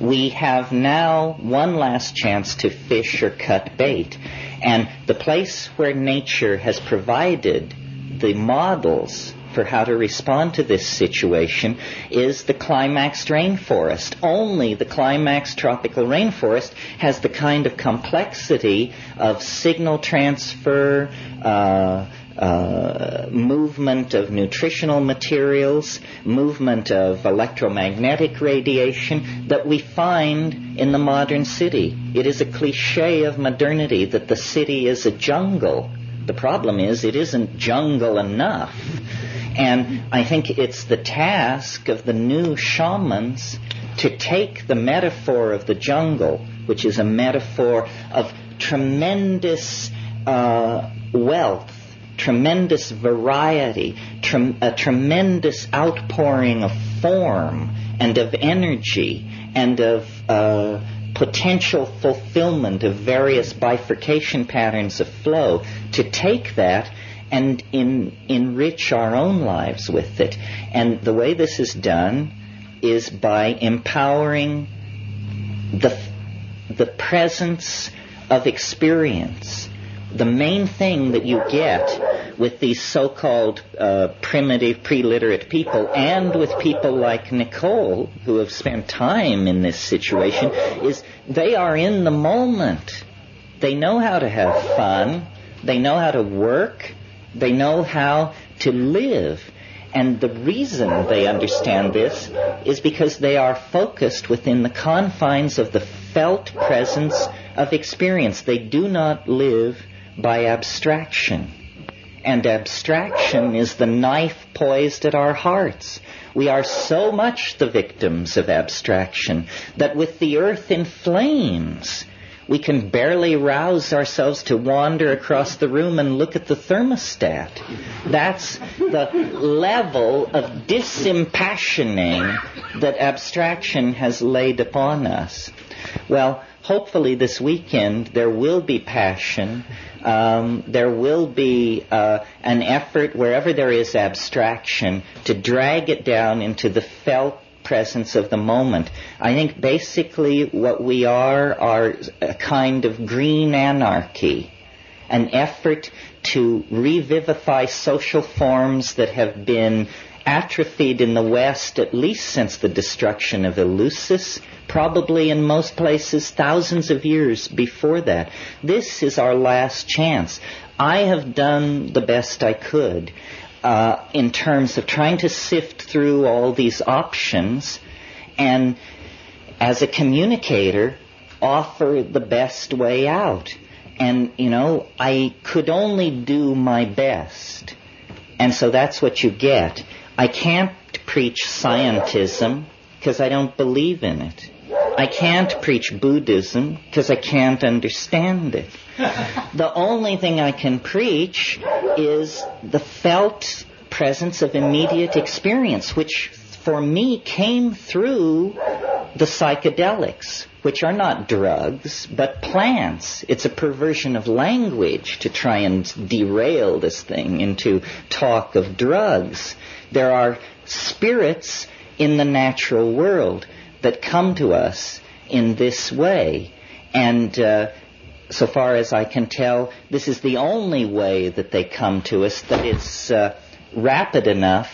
We 0.00 0.30
have 0.30 0.72
now 0.72 1.34
one 1.34 1.76
last 1.76 2.16
chance 2.16 2.56
to 2.56 2.70
fish 2.70 3.22
or 3.22 3.30
cut 3.30 3.76
bait. 3.76 4.18
And 4.60 4.88
the 5.06 5.14
place 5.14 5.66
where 5.76 5.94
nature 5.94 6.56
has 6.56 6.80
provided 6.80 7.72
the 8.18 8.34
models 8.34 9.33
for 9.54 9.64
how 9.64 9.84
to 9.84 9.96
respond 9.96 10.54
to 10.54 10.62
this 10.62 10.86
situation 10.86 11.78
is 12.10 12.44
the 12.44 12.54
climaxed 12.54 13.28
rainforest. 13.28 14.16
Only 14.22 14.74
the 14.74 14.84
climaxed 14.84 15.58
tropical 15.58 16.04
rainforest 16.06 16.72
has 16.98 17.20
the 17.20 17.28
kind 17.28 17.66
of 17.66 17.76
complexity 17.76 18.92
of 19.16 19.42
signal 19.42 19.98
transfer, 19.98 21.08
uh, 21.42 22.10
uh, 22.36 23.28
movement 23.30 24.14
of 24.14 24.30
nutritional 24.30 25.00
materials, 25.00 26.00
movement 26.24 26.90
of 26.90 27.24
electromagnetic 27.24 28.40
radiation 28.40 29.46
that 29.48 29.66
we 29.66 29.78
find 29.78 30.78
in 30.78 30.90
the 30.90 30.98
modern 30.98 31.44
city. 31.44 31.96
It 32.14 32.26
is 32.26 32.40
a 32.40 32.46
cliche 32.46 33.24
of 33.24 33.38
modernity 33.38 34.06
that 34.06 34.26
the 34.26 34.36
city 34.36 34.88
is 34.88 35.06
a 35.06 35.12
jungle. 35.12 35.90
The 36.26 36.34
problem 36.34 36.80
is 36.80 37.04
it 37.04 37.14
isn't 37.16 37.56
jungle 37.56 38.18
enough. 38.18 38.74
And 39.56 40.02
I 40.12 40.24
think 40.24 40.50
it's 40.50 40.84
the 40.84 40.96
task 40.96 41.88
of 41.88 42.04
the 42.04 42.12
new 42.12 42.56
shamans 42.56 43.58
to 43.98 44.16
take 44.16 44.66
the 44.66 44.74
metaphor 44.74 45.52
of 45.52 45.66
the 45.66 45.74
jungle, 45.74 46.38
which 46.66 46.84
is 46.84 46.98
a 46.98 47.04
metaphor 47.04 47.88
of 48.12 48.32
tremendous 48.58 49.90
uh, 50.26 50.90
wealth 51.12 51.70
tremendous 52.16 52.90
variety, 52.90 53.96
a 54.60 54.72
tremendous 54.72 55.66
outpouring 55.74 56.62
of 56.62 56.72
form 57.00 57.74
and 58.00 58.18
of 58.18 58.34
energy 58.34 59.28
and 59.54 59.80
of 59.80 60.08
uh, 60.28 60.80
potential 61.14 61.86
fulfillment 61.86 62.82
of 62.82 62.94
various 62.94 63.52
bifurcation 63.52 64.46
patterns 64.46 65.00
of 65.00 65.08
flow, 65.08 65.62
to 65.92 66.08
take 66.10 66.54
that 66.56 66.90
and 67.34 67.62
in, 67.72 68.16
enrich 68.28 68.92
our 68.92 69.16
own 69.16 69.40
lives 69.40 69.90
with 69.90 70.20
it. 70.20 70.38
And 70.72 71.00
the 71.00 71.12
way 71.12 71.34
this 71.34 71.58
is 71.58 71.74
done 71.74 72.32
is 72.80 73.10
by 73.10 73.46
empowering 73.46 74.68
the, 75.72 75.98
the 76.70 76.86
presence 76.86 77.90
of 78.30 78.46
experience 78.46 79.68
the 80.14 80.24
main 80.24 80.68
thing 80.68 81.12
that 81.12 81.26
you 81.26 81.42
get 81.50 82.38
with 82.38 82.60
these 82.60 82.80
so-called 82.80 83.62
uh, 83.76 84.08
primitive 84.22 84.84
pre-literate 84.84 85.48
people 85.48 85.88
and 85.92 86.38
with 86.38 86.56
people 86.60 86.92
like 86.92 87.32
Nicole 87.32 88.06
who 88.24 88.36
have 88.36 88.52
spent 88.52 88.88
time 88.88 89.48
in 89.48 89.62
this 89.62 89.78
situation 89.78 90.52
is 90.84 91.02
they 91.28 91.56
are 91.56 91.76
in 91.76 92.04
the 92.04 92.12
moment. 92.12 93.04
They 93.58 93.74
know 93.74 93.98
how 93.98 94.20
to 94.20 94.28
have 94.28 94.54
fun. 94.76 95.26
They 95.64 95.80
know 95.80 95.98
how 95.98 96.12
to 96.12 96.22
work. 96.22 96.94
They 97.34 97.52
know 97.52 97.82
how 97.82 98.34
to 98.60 98.72
live. 98.72 99.42
And 99.92 100.20
the 100.20 100.28
reason 100.28 101.06
they 101.06 101.26
understand 101.26 101.92
this 101.92 102.30
is 102.64 102.80
because 102.80 103.18
they 103.18 103.36
are 103.36 103.54
focused 103.54 104.28
within 104.28 104.62
the 104.62 104.70
confines 104.70 105.58
of 105.58 105.72
the 105.72 105.80
felt 105.80 106.52
presence 106.60 107.28
of 107.56 107.72
experience. 107.72 108.42
They 108.42 108.58
do 108.58 108.88
not 108.88 109.28
live 109.28 109.78
by 110.16 110.46
abstraction. 110.46 111.50
And 112.24 112.46
abstraction 112.46 113.54
is 113.54 113.74
the 113.74 113.86
knife 113.86 114.46
poised 114.54 115.04
at 115.04 115.14
our 115.14 115.34
hearts. 115.34 116.00
We 116.34 116.48
are 116.48 116.64
so 116.64 117.12
much 117.12 117.58
the 117.58 117.68
victims 117.68 118.36
of 118.38 118.48
abstraction 118.48 119.46
that 119.76 119.94
with 119.94 120.18
the 120.18 120.38
earth 120.38 120.70
in 120.70 120.86
flames, 120.86 122.06
we 122.48 122.58
can 122.58 122.90
barely 122.90 123.36
rouse 123.36 123.92
ourselves 123.92 124.44
to 124.44 124.56
wander 124.56 125.12
across 125.12 125.56
the 125.56 125.68
room 125.68 125.98
and 125.98 126.18
look 126.18 126.36
at 126.36 126.46
the 126.46 126.56
thermostat. 126.56 127.50
That's 128.06 128.58
the 128.78 129.10
level 129.32 130.26
of 130.26 130.66
disimpassioning 130.66 132.80
that 132.80 132.98
abstraction 132.98 133.94
has 133.94 134.20
laid 134.20 134.60
upon 134.60 135.06
us. 135.06 135.50
Well, 136.08 136.44
hopefully 136.62 137.14
this 137.14 137.40
weekend 137.40 138.08
there 138.08 138.30
will 138.30 138.60
be 138.60 138.78
passion 138.78 139.64
um, 140.04 140.64
there 140.68 140.90
will 140.90 141.26
be 141.26 141.86
uh, 141.90 142.20
an 142.42 142.62
effort 142.62 143.16
wherever 143.16 143.52
there 143.52 143.72
is 143.72 143.94
abstraction 143.94 145.02
to 145.24 145.34
drag 145.34 145.88
it 145.88 146.04
down 146.04 146.42
into 146.42 146.68
the 146.68 146.82
felt 146.82 147.38
presence 147.64 148.14
of 148.14 148.30
the 148.30 148.36
moment. 148.36 148.90
I 149.18 149.34
think 149.34 149.60
basically 149.60 150.44
what 150.44 150.82
we 150.82 151.04
are 151.06 151.58
are 151.58 151.96
a 152.20 152.34
kind 152.34 152.84
of 152.84 153.06
green 153.06 153.54
anarchy, 153.54 154.52
an 155.08 155.30
effort 155.30 155.90
to 156.34 156.64
revivify 156.70 157.66
social 157.66 158.22
forms 158.22 158.94
that 158.94 159.08
have 159.08 159.44
been 159.44 159.88
atrophied 160.26 161.00
in 161.00 161.14
the 161.14 161.22
West 161.22 161.78
at 161.78 161.92
least 161.92 162.26
since 162.26 162.56
the 162.56 162.68
destruction 162.68 163.44
of 163.44 163.56
Eleusis, 163.56 164.40
probably 164.68 165.30
in 165.30 165.42
most 165.42 165.76
places 165.76 166.30
thousands 166.30 166.90
of 166.90 167.04
years 167.04 167.48
before 167.48 168.00
that. 168.00 168.30
This 168.62 169.02
is 169.02 169.18
our 169.18 169.34
last 169.34 169.86
chance. 169.88 170.40
I 170.78 171.00
have 171.00 171.34
done 171.34 171.92
the 171.92 172.00
best 172.00 172.42
I 172.42 172.54
could 172.54 173.12
uh, 173.64 174.06
in 174.12 174.30
terms 174.30 174.76
of 174.76 174.86
trying 174.86 175.16
to 175.18 175.28
sift 175.28 175.82
through 175.82 176.26
all 176.26 176.52
these 176.52 176.82
options 176.82 177.80
and 178.36 178.76
as 179.58 179.80
a 179.80 179.86
communicator 179.86 180.96
offer 181.40 182.04
the 182.08 182.20
best 182.20 182.74
way 182.74 183.08
out. 183.08 183.56
And, 183.98 184.32
you 184.36 184.50
know, 184.50 184.86
I 184.98 185.34
could 185.42 185.70
only 185.70 186.10
do 186.10 186.54
my 186.54 186.84
best. 186.84 187.74
And 188.38 188.52
so 188.52 188.70
that's 188.70 189.00
what 189.00 189.22
you 189.22 189.30
get. 189.30 189.84
I 190.18 190.28
can't 190.28 190.72
preach 191.06 191.44
scientism 191.46 192.64
because 192.98 193.20
I 193.20 193.28
don't 193.28 193.56
believe 193.56 194.02
in 194.02 194.20
it. 194.20 194.50
I 194.96 195.06
can't 195.06 195.60
preach 195.60 195.92
Buddhism 196.00 196.78
because 196.86 197.10
I 197.10 197.16
can't 197.16 197.64
understand 197.64 198.54
it. 198.54 198.70
the 199.54 199.72
only 199.74 200.16
thing 200.16 200.40
I 200.40 200.52
can 200.52 200.78
preach 200.78 201.58
is 201.96 202.46
the 202.62 202.78
felt 202.78 203.64
presence 203.90 204.42
of 204.42 204.54
immediate 204.54 205.16
experience, 205.16 205.96
which 205.96 206.28
for 206.62 206.80
me 206.80 207.18
came 207.18 207.74
through 207.74 208.54
the 209.16 209.24
psychedelics, 209.24 210.46
which 210.62 210.82
are 210.82 210.92
not 210.92 211.28
drugs, 211.28 212.06
but 212.06 212.42
plants. 212.42 213.24
It's 213.28 213.44
a 213.44 213.50
perversion 213.50 214.16
of 214.16 214.26
language 214.26 215.20
to 215.20 215.28
try 215.28 215.58
and 215.58 216.08
derail 216.08 216.80
this 216.80 217.02
thing 217.02 217.40
into 217.40 217.82
talk 218.10 218.56
of 218.56 218.76
drugs. 218.76 219.54
There 219.92 220.12
are 220.12 220.38
spirits 220.64 221.66
in 221.98 222.16
the 222.16 222.24
natural 222.24 222.92
world 222.92 223.46
that 223.84 224.02
come 224.02 224.34
to 224.34 224.52
us 224.52 225.00
in 225.28 225.54
this 225.54 225.92
way. 225.92 226.52
And 226.92 227.38
uh, 227.38 227.70
so 228.30 228.46
far 228.46 228.74
as 228.74 228.92
I 228.92 229.04
can 229.04 229.28
tell, 229.28 229.72
this 229.90 230.08
is 230.08 230.20
the 230.20 230.38
only 230.38 230.84
way 230.84 231.28
that 231.28 231.50
they 231.50 231.64
come 231.64 232.02
to 232.02 232.24
us 232.24 232.42
that 232.42 232.64
is 232.64 233.10
uh, 233.10 233.38
rapid 233.76 234.26
enough 234.26 234.68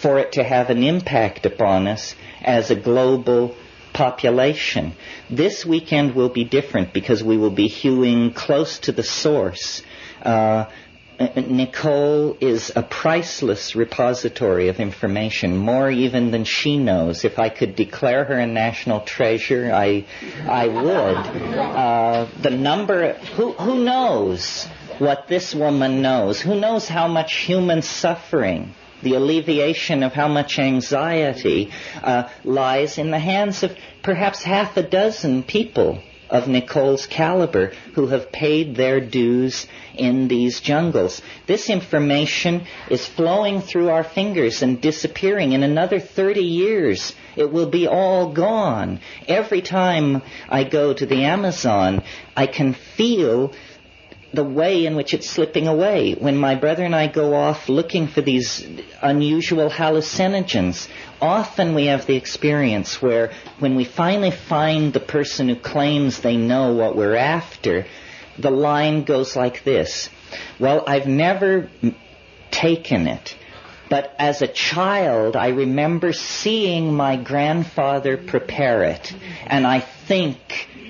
for 0.00 0.18
it 0.18 0.32
to 0.32 0.44
have 0.44 0.70
an 0.70 0.82
impact 0.82 1.46
upon 1.46 1.86
us 1.86 2.14
as 2.42 2.70
a 2.70 2.76
global 2.76 3.54
population. 3.92 4.92
This 5.28 5.66
weekend 5.66 6.14
will 6.14 6.28
be 6.28 6.44
different 6.44 6.92
because 6.92 7.22
we 7.22 7.36
will 7.36 7.50
be 7.50 7.68
hewing 7.68 8.32
close 8.32 8.78
to 8.80 8.92
the 8.92 9.02
source. 9.02 9.82
Uh, 10.22 10.66
Nicole 11.20 12.36
is 12.40 12.70
a 12.76 12.82
priceless 12.82 13.74
repository 13.74 14.68
of 14.68 14.78
information, 14.78 15.56
more 15.56 15.90
even 15.90 16.30
than 16.30 16.44
she 16.44 16.78
knows. 16.78 17.24
If 17.24 17.38
I 17.40 17.48
could 17.48 17.74
declare 17.74 18.24
her 18.24 18.38
a 18.38 18.46
national 18.46 19.00
treasure, 19.00 19.72
I, 19.74 20.04
I 20.48 20.68
would. 20.68 21.16
Uh, 21.56 22.28
the 22.40 22.50
number, 22.50 23.14
who, 23.14 23.52
who 23.52 23.82
knows 23.82 24.66
what 24.98 25.26
this 25.26 25.54
woman 25.54 26.02
knows? 26.02 26.40
Who 26.40 26.58
knows 26.58 26.86
how 26.86 27.08
much 27.08 27.34
human 27.34 27.82
suffering 27.82 28.74
the 29.02 29.14
alleviation 29.14 30.02
of 30.02 30.12
how 30.12 30.26
much 30.26 30.58
anxiety 30.58 31.70
uh, 32.02 32.28
lies 32.44 32.98
in 32.98 33.12
the 33.12 33.18
hands 33.18 33.62
of 33.62 33.76
perhaps 34.02 34.42
half 34.42 34.76
a 34.76 34.82
dozen 34.82 35.42
people 35.44 36.02
of 36.30 36.48
Nicole's 36.48 37.06
caliber 37.06 37.72
who 37.94 38.08
have 38.08 38.32
paid 38.32 38.76
their 38.76 39.00
dues 39.00 39.66
in 39.94 40.28
these 40.28 40.60
jungles. 40.60 41.22
This 41.46 41.70
information 41.70 42.66
is 42.90 43.06
flowing 43.06 43.60
through 43.60 43.88
our 43.88 44.04
fingers 44.04 44.62
and 44.62 44.80
disappearing. 44.80 45.52
In 45.52 45.62
another 45.62 46.00
30 46.00 46.40
years, 46.40 47.14
it 47.36 47.50
will 47.52 47.68
be 47.68 47.86
all 47.86 48.32
gone. 48.32 49.00
Every 49.26 49.62
time 49.62 50.22
I 50.48 50.64
go 50.64 50.92
to 50.92 51.06
the 51.06 51.24
Amazon, 51.24 52.02
I 52.36 52.46
can 52.46 52.74
feel 52.74 53.52
the 54.32 54.44
way 54.44 54.84
in 54.84 54.94
which 54.94 55.14
it's 55.14 55.28
slipping 55.28 55.66
away. 55.66 56.14
When 56.14 56.36
my 56.36 56.54
brother 56.54 56.84
and 56.84 56.94
I 56.94 57.06
go 57.06 57.34
off 57.34 57.68
looking 57.68 58.08
for 58.08 58.20
these 58.20 58.66
unusual 59.00 59.70
hallucinogens, 59.70 60.88
often 61.20 61.74
we 61.74 61.86
have 61.86 62.06
the 62.06 62.16
experience 62.16 63.00
where 63.00 63.32
when 63.58 63.74
we 63.74 63.84
finally 63.84 64.30
find 64.30 64.92
the 64.92 65.00
person 65.00 65.48
who 65.48 65.56
claims 65.56 66.20
they 66.20 66.36
know 66.36 66.74
what 66.74 66.94
we're 66.94 67.16
after, 67.16 67.86
the 68.38 68.50
line 68.50 69.04
goes 69.04 69.34
like 69.34 69.64
this. 69.64 70.10
Well, 70.60 70.84
I've 70.86 71.06
never 71.06 71.70
taken 72.50 73.06
it. 73.06 73.34
But 73.88 74.14
as 74.18 74.42
a 74.42 74.46
child, 74.46 75.34
I 75.34 75.48
remember 75.48 76.12
seeing 76.12 76.94
my 76.94 77.16
grandfather 77.16 78.18
prepare 78.18 78.84
it, 78.84 79.14
and 79.46 79.66
I 79.66 79.80
think 79.80 80.36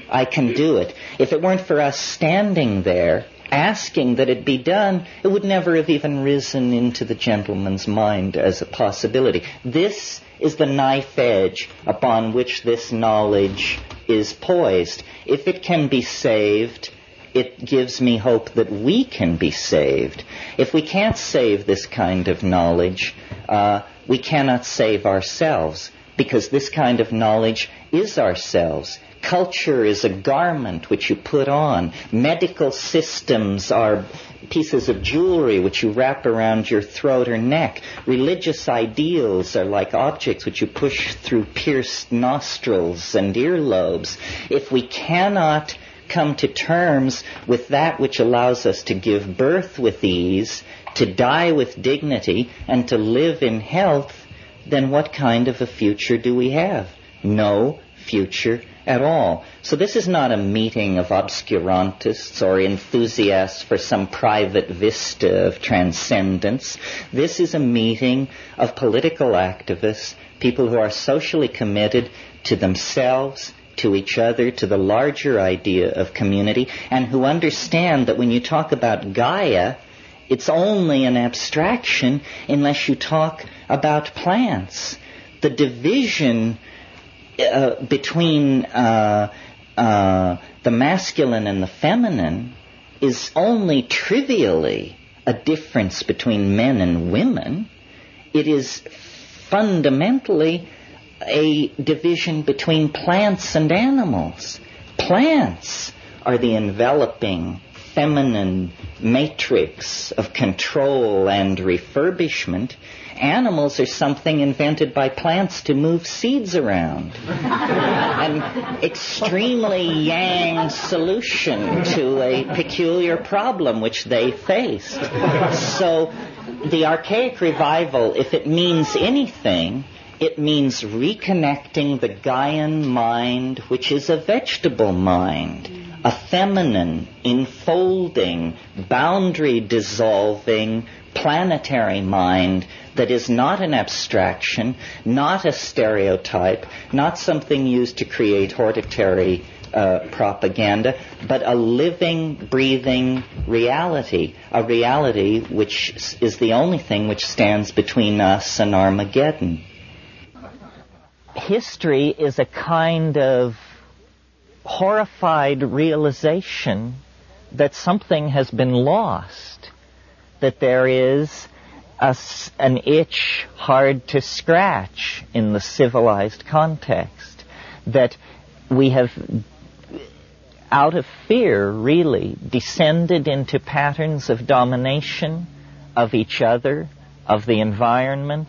I 0.08 0.24
can 0.24 0.54
do 0.54 0.78
it. 0.78 0.94
If 1.18 1.32
it 1.32 1.42
weren't 1.42 1.60
for 1.60 1.80
us 1.80 1.98
standing 1.98 2.82
there 2.82 3.26
asking 3.50 4.16
that 4.16 4.28
it 4.28 4.44
be 4.44 4.58
done, 4.58 5.06
it 5.22 5.28
would 5.28 5.44
never 5.44 5.76
have 5.76 5.88
even 5.88 6.22
risen 6.22 6.72
into 6.72 7.04
the 7.04 7.14
gentleman's 7.14 7.86
mind 7.86 8.36
as 8.36 8.60
a 8.60 8.66
possibility. 8.66 9.42
This 9.64 10.20
is 10.38 10.56
the 10.56 10.66
knife 10.66 11.18
edge 11.18 11.68
upon 11.86 12.32
which 12.32 12.62
this 12.62 12.92
knowledge 12.92 13.78
is 14.06 14.32
poised. 14.32 15.02
If 15.26 15.48
it 15.48 15.62
can 15.62 15.88
be 15.88 16.02
saved, 16.02 16.90
it 17.34 17.64
gives 17.64 18.00
me 18.00 18.16
hope 18.16 18.50
that 18.50 18.70
we 18.70 19.04
can 19.04 19.36
be 19.36 19.50
saved. 19.50 20.24
If 20.56 20.72
we 20.72 20.82
can't 20.82 21.16
save 21.16 21.66
this 21.66 21.86
kind 21.86 22.28
of 22.28 22.42
knowledge, 22.42 23.14
uh, 23.48 23.82
we 24.06 24.18
cannot 24.18 24.64
save 24.64 25.06
ourselves 25.06 25.90
because 26.16 26.48
this 26.48 26.68
kind 26.68 27.00
of 27.00 27.12
knowledge 27.12 27.70
is 27.92 28.18
ourselves. 28.18 28.98
Culture 29.22 29.84
is 29.84 30.04
a 30.04 30.08
garment 30.08 30.90
which 30.90 31.10
you 31.10 31.16
put 31.16 31.48
on. 31.48 31.92
Medical 32.12 32.70
systems 32.70 33.70
are 33.70 34.04
pieces 34.50 34.88
of 34.88 35.02
jewelry 35.02 35.58
which 35.58 35.82
you 35.82 35.90
wrap 35.90 36.24
around 36.24 36.70
your 36.70 36.82
throat 36.82 37.28
or 37.28 37.36
neck. 37.36 37.82
Religious 38.06 38.68
ideals 38.68 39.56
are 39.56 39.64
like 39.64 39.94
objects 39.94 40.44
which 40.44 40.60
you 40.60 40.66
push 40.66 41.14
through 41.14 41.44
pierced 41.44 42.10
nostrils 42.12 43.14
and 43.14 43.34
earlobes. 43.34 44.16
If 44.48 44.70
we 44.72 44.86
cannot 44.86 45.76
come 46.08 46.34
to 46.36 46.48
terms 46.48 47.22
with 47.46 47.68
that 47.68 48.00
which 48.00 48.20
allows 48.20 48.64
us 48.66 48.84
to 48.84 48.94
give 48.94 49.36
birth 49.36 49.78
with 49.78 50.02
ease, 50.02 50.62
to 50.94 51.12
die 51.12 51.52
with 51.52 51.80
dignity, 51.80 52.50
and 52.66 52.88
to 52.88 52.96
live 52.96 53.42
in 53.42 53.60
health, 53.60 54.14
then 54.66 54.90
what 54.90 55.12
kind 55.12 55.48
of 55.48 55.60
a 55.60 55.66
future 55.66 56.18
do 56.18 56.34
we 56.34 56.50
have? 56.50 56.88
No 57.22 57.80
future 58.06 58.62
at 58.88 59.02
all. 59.02 59.44
So 59.62 59.76
this 59.76 59.94
is 59.96 60.08
not 60.08 60.32
a 60.32 60.36
meeting 60.36 60.98
of 60.98 61.08
obscurantists 61.08 62.40
or 62.44 62.58
enthusiasts 62.58 63.62
for 63.62 63.76
some 63.76 64.06
private 64.06 64.68
vista 64.68 65.46
of 65.46 65.60
transcendence. 65.60 66.78
This 67.12 67.38
is 67.38 67.54
a 67.54 67.58
meeting 67.58 68.28
of 68.56 68.74
political 68.74 69.32
activists, 69.32 70.14
people 70.40 70.68
who 70.68 70.78
are 70.78 70.90
socially 70.90 71.48
committed 71.48 72.10
to 72.44 72.56
themselves, 72.56 73.52
to 73.76 73.94
each 73.94 74.16
other, 74.16 74.50
to 74.50 74.66
the 74.66 74.78
larger 74.78 75.38
idea 75.38 75.92
of 75.92 76.14
community, 76.14 76.66
and 76.90 77.06
who 77.06 77.24
understand 77.24 78.06
that 78.06 78.18
when 78.18 78.30
you 78.30 78.40
talk 78.40 78.72
about 78.72 79.12
Gaia, 79.12 79.76
it's 80.30 80.48
only 80.48 81.04
an 81.04 81.16
abstraction 81.16 82.22
unless 82.48 82.88
you 82.88 82.96
talk 82.96 83.44
about 83.68 84.14
plants. 84.14 84.96
The 85.42 85.50
division 85.50 86.58
uh, 87.38 87.84
between 87.84 88.64
uh, 88.64 89.32
uh, 89.76 90.36
the 90.64 90.70
masculine 90.70 91.46
and 91.46 91.62
the 91.62 91.68
feminine 91.68 92.54
is 93.00 93.30
only 93.36 93.82
trivially 93.82 94.96
a 95.26 95.32
difference 95.32 96.02
between 96.02 96.56
men 96.56 96.80
and 96.80 97.12
women. 97.12 97.68
It 98.32 98.48
is 98.48 98.82
fundamentally 99.50 100.68
a 101.20 101.68
division 101.82 102.42
between 102.42 102.90
plants 102.90 103.54
and 103.54 103.70
animals. 103.72 104.60
Plants 104.96 105.92
are 106.24 106.38
the 106.38 106.56
enveloping 106.56 107.60
feminine 107.94 108.72
matrix 109.00 110.12
of 110.12 110.32
control 110.32 111.28
and 111.28 111.58
refurbishment, 111.58 112.74
animals 113.18 113.80
are 113.80 113.86
something 113.86 114.40
invented 114.40 114.94
by 114.94 115.08
plants 115.08 115.62
to 115.62 115.74
move 115.74 116.06
seeds 116.06 116.56
around. 116.56 117.12
An 117.28 118.82
extremely 118.82 119.82
yang 119.82 120.70
solution 120.70 121.84
to 121.84 122.22
a 122.22 122.44
peculiar 122.44 123.16
problem 123.16 123.80
which 123.80 124.04
they 124.04 124.32
faced. 124.32 125.00
So 125.78 126.12
the 126.66 126.86
archaic 126.86 127.40
revival, 127.40 128.14
if 128.14 128.34
it 128.34 128.46
means 128.46 128.96
anything, 128.96 129.84
it 130.20 130.38
means 130.38 130.82
reconnecting 130.82 132.00
the 132.00 132.08
Gaian 132.08 132.84
mind, 132.84 133.60
which 133.68 133.92
is 133.92 134.10
a 134.10 134.16
vegetable 134.16 134.92
mind 134.92 135.78
a 136.04 136.12
feminine, 136.12 137.08
enfolding, 137.24 138.56
boundary 138.88 139.60
dissolving, 139.60 140.86
planetary 141.14 142.00
mind 142.00 142.66
that 142.96 143.10
is 143.10 143.28
not 143.28 143.60
an 143.60 143.74
abstraction, 143.74 144.76
not 145.04 145.44
a 145.44 145.52
stereotype, 145.52 146.66
not 146.92 147.18
something 147.18 147.66
used 147.66 147.98
to 147.98 148.04
create 148.04 148.52
hortatory 148.52 149.44
uh, 149.72 150.08
propaganda, 150.10 150.98
but 151.26 151.42
a 151.44 151.54
living, 151.54 152.48
breathing 152.50 153.22
reality, 153.46 154.34
a 154.50 154.62
reality 154.64 155.40
which 155.40 156.16
is 156.20 156.38
the 156.38 156.54
only 156.54 156.78
thing 156.78 157.08
which 157.08 157.26
stands 157.26 157.72
between 157.72 158.20
us 158.20 158.60
and 158.60 158.74
Armageddon. 158.74 159.64
History 161.34 162.08
is 162.08 162.38
a 162.38 162.44
kind 162.44 163.16
of 163.16 163.56
horrified 164.64 165.62
realization 165.62 166.94
that 167.52 167.74
something 167.74 168.28
has 168.28 168.50
been 168.50 168.72
lost, 168.72 169.70
that 170.40 170.60
there 170.60 170.86
is 170.86 171.48
a, 171.98 172.16
an 172.58 172.78
itch 172.84 173.46
hard 173.56 174.06
to 174.08 174.20
scratch 174.20 175.24
in 175.34 175.52
the 175.52 175.60
civilized 175.60 176.46
context, 176.46 177.44
that 177.86 178.16
we 178.70 178.90
have, 178.90 179.10
out 180.70 180.94
of 180.94 181.06
fear, 181.26 181.70
really, 181.70 182.36
descended 182.48 183.26
into 183.26 183.58
patterns 183.58 184.30
of 184.30 184.46
domination 184.46 185.46
of 185.96 186.14
each 186.14 186.42
other, 186.42 186.88
of 187.26 187.46
the 187.46 187.60
environment, 187.60 188.48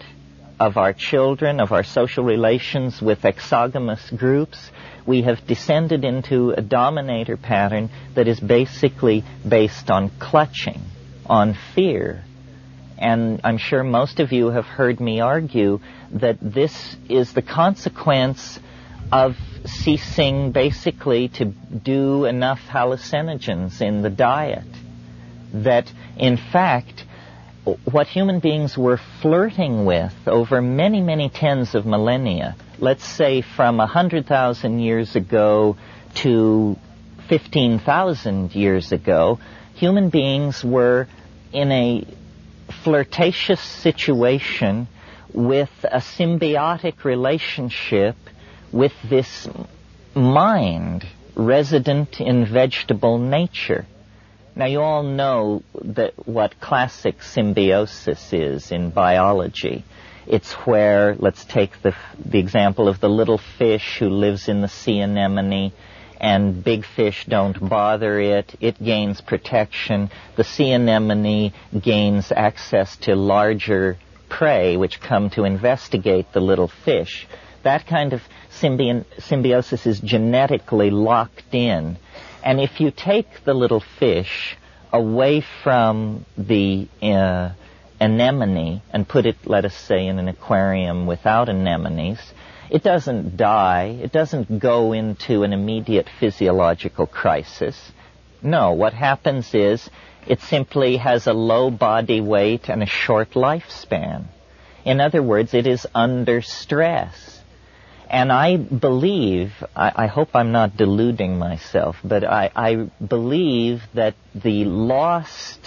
of 0.60 0.78
our 0.78 0.94
children, 0.94 1.60
of 1.60 1.72
our 1.72 1.84
social 1.84 2.24
relations 2.24 3.02
with 3.02 3.24
exogamous 3.24 4.10
groups, 4.12 4.72
we 5.06 5.22
have 5.22 5.46
descended 5.48 6.04
into 6.04 6.52
a 6.52 6.62
dominator 6.62 7.38
pattern 7.38 7.90
that 8.16 8.28
is 8.28 8.40
basically 8.40 9.24
based 9.48 9.90
on 9.90 10.12
clutching, 10.20 10.82
on 11.30 11.56
fear. 11.76 12.24
And 12.98 13.40
I'm 13.44 13.58
sure 13.58 13.84
most 13.84 14.20
of 14.20 14.34
you 14.34 14.48
have 14.48 14.66
heard 14.66 15.00
me 15.00 15.22
argue 15.22 15.80
that 16.12 16.38
this 16.42 16.98
is 17.08 17.32
the 17.32 17.42
consequence 17.42 18.60
of 19.12 19.38
ceasing 19.66 20.52
basically 20.52 21.30
to 21.30 21.46
do 21.46 22.26
enough 22.26 22.60
hallucinogens 22.70 23.82
in 23.82 24.02
the 24.02 24.10
diet. 24.10 24.66
That 25.54 25.92
in 26.18 26.38
fact, 26.38 27.06
what 27.86 28.08
human 28.08 28.40
beings 28.40 28.78
were 28.78 29.00
flirting 29.22 29.86
with 29.86 30.14
over 30.28 30.62
many, 30.62 31.02
many 31.02 31.30
tens 31.30 31.76
of 31.76 31.86
millennia, 31.86 32.56
let's 32.80 33.06
say 33.06 33.42
from 33.42 33.78
100,000 33.78 34.80
years 34.80 35.16
ago 35.16 35.78
to 36.16 36.78
15,000 37.28 38.56
years 38.56 38.92
ago, 38.92 39.40
human 39.80 40.10
beings 40.10 40.62
were 40.62 41.08
in 41.54 41.72
a 41.72 42.06
flirtatious 42.84 43.62
situation 43.62 44.88
with 45.34 45.70
a 45.84 46.00
symbiotic 46.00 47.06
relationship 47.06 48.18
with 48.74 48.92
this 49.10 49.48
mind 50.14 51.06
resident 51.34 52.20
in 52.20 52.46
vegetable 52.46 53.18
nature. 53.18 53.86
Now, 54.54 54.66
you 54.66 54.82
all 54.82 55.04
know 55.04 55.64
that 55.82 56.28
what 56.28 56.60
classic 56.60 57.24
symbiosis 57.24 58.34
is 58.34 58.74
in 58.74 58.90
biology. 58.90 59.86
It's 60.28 60.52
where, 60.68 61.16
let's 61.16 61.46
take 61.46 61.82
the, 61.82 61.96
the 62.24 62.40
example 62.40 62.90
of 62.90 63.00
the 63.00 63.10
little 63.10 63.38
fish 63.38 64.00
who 64.00 64.10
lives 64.10 64.50
in 64.50 64.60
the 64.60 64.68
sea 64.68 65.00
anemone 65.00 65.72
and 66.20 66.64
big 66.64 66.86
fish 66.86 67.26
don't 67.28 67.70
bother 67.70 68.20
it. 68.20 68.56
It 68.60 68.82
gains 68.84 69.22
protection. 69.22 70.10
The 70.36 70.44
sea 70.44 70.72
anemone 70.72 71.54
gains 71.80 72.32
access 72.32 72.98
to 72.98 73.16
larger 73.16 73.98
prey 74.30 74.78
which 74.78 75.02
come 75.02 75.30
to 75.32 75.44
investigate 75.44 76.34
the 76.34 76.42
little 76.42 76.68
fish. 76.68 77.28
That 77.64 77.88
kind 77.88 78.14
of 78.14 78.22
symbi- 78.52 79.06
symbiosis 79.20 79.86
is 79.86 80.00
genetically 80.00 80.92
locked 80.92 81.54
in 81.54 81.98
and 82.44 82.60
if 82.62 82.80
you 82.80 82.92
take 82.92 83.44
the 83.44 83.54
little 83.54 83.82
fish 83.82 84.58
away 84.94 85.42
from 85.64 86.26
the 86.38 86.88
uh, 87.02 87.52
anemone 88.00 88.82
and 88.92 89.08
put 89.08 89.26
it, 89.26 89.36
let 89.46 89.66
us 89.66 89.76
say, 89.76 90.08
in 90.08 90.20
an 90.20 90.28
aquarium 90.28 91.06
without 91.06 91.50
anemones, 91.50 92.20
it 92.70 92.84
doesn't 92.84 93.38
die. 93.38 94.00
It 94.02 94.12
doesn't 94.12 94.60
go 94.60 94.94
into 94.94 95.44
an 95.44 95.54
immediate 95.54 96.08
physiological 96.20 97.08
crisis. 97.08 97.92
No, 98.42 98.74
what 98.74 98.94
happens 98.94 99.54
is 99.54 99.90
it 100.28 100.42
simply 100.42 100.98
has 100.98 101.28
a 101.28 101.34
low 101.34 101.72
body 101.72 102.22
weight 102.22 102.70
and 102.70 102.84
a 102.84 102.86
short 102.86 103.32
lifespan. 103.32 104.26
In 104.86 105.02
other 105.02 105.22
words, 105.22 105.54
it 105.54 105.68
is 105.68 105.88
under 105.94 106.42
stress. 106.42 107.42
And 108.10 108.32
I 108.32 108.58
believe, 108.58 109.54
I, 109.76 109.92
I, 109.96 110.08
hope 110.08 110.30
I'm 110.34 110.52
not 110.52 110.76
deluding 110.76 111.38
myself, 111.38 111.98
but 112.04 112.24
I, 112.24 112.50
I 112.56 112.76
believe 113.06 113.84
that 113.94 114.16
the 114.34 114.66
lost 114.66 115.60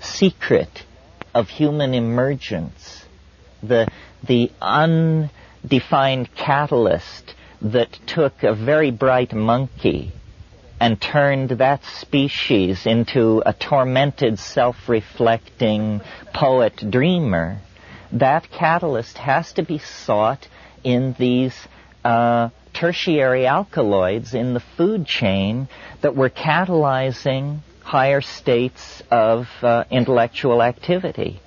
secret 0.00 0.84
of 1.34 1.48
human 1.48 1.94
emergence, 1.94 3.06
the, 3.62 3.88
the 4.22 4.50
undefined 5.62 6.34
catalyst 6.34 7.34
that 7.62 7.92
took 8.06 8.42
a 8.42 8.54
very 8.54 8.90
bright 8.90 9.32
monkey 9.32 10.12
and 10.80 11.00
turned 11.00 11.50
that 11.50 11.84
species 11.84 12.86
into 12.86 13.42
a 13.44 13.52
tormented, 13.52 14.38
self-reflecting 14.38 16.00
poet 16.32 16.90
dreamer, 16.90 17.58
that 18.12 18.50
catalyst 18.50 19.18
has 19.18 19.52
to 19.52 19.62
be 19.62 19.78
sought 19.78 20.48
in 20.82 21.14
these 21.18 21.54
uh, 22.02 22.48
tertiary 22.72 23.46
alkaloids 23.46 24.32
in 24.32 24.54
the 24.54 24.60
food 24.60 25.04
chain 25.04 25.68
that 26.00 26.16
were 26.16 26.30
catalyzing 26.30 27.58
higher 27.82 28.22
states 28.22 29.02
of 29.10 29.46
uh, 29.62 29.84
intellectual 29.90 30.62
activity. 30.62 31.40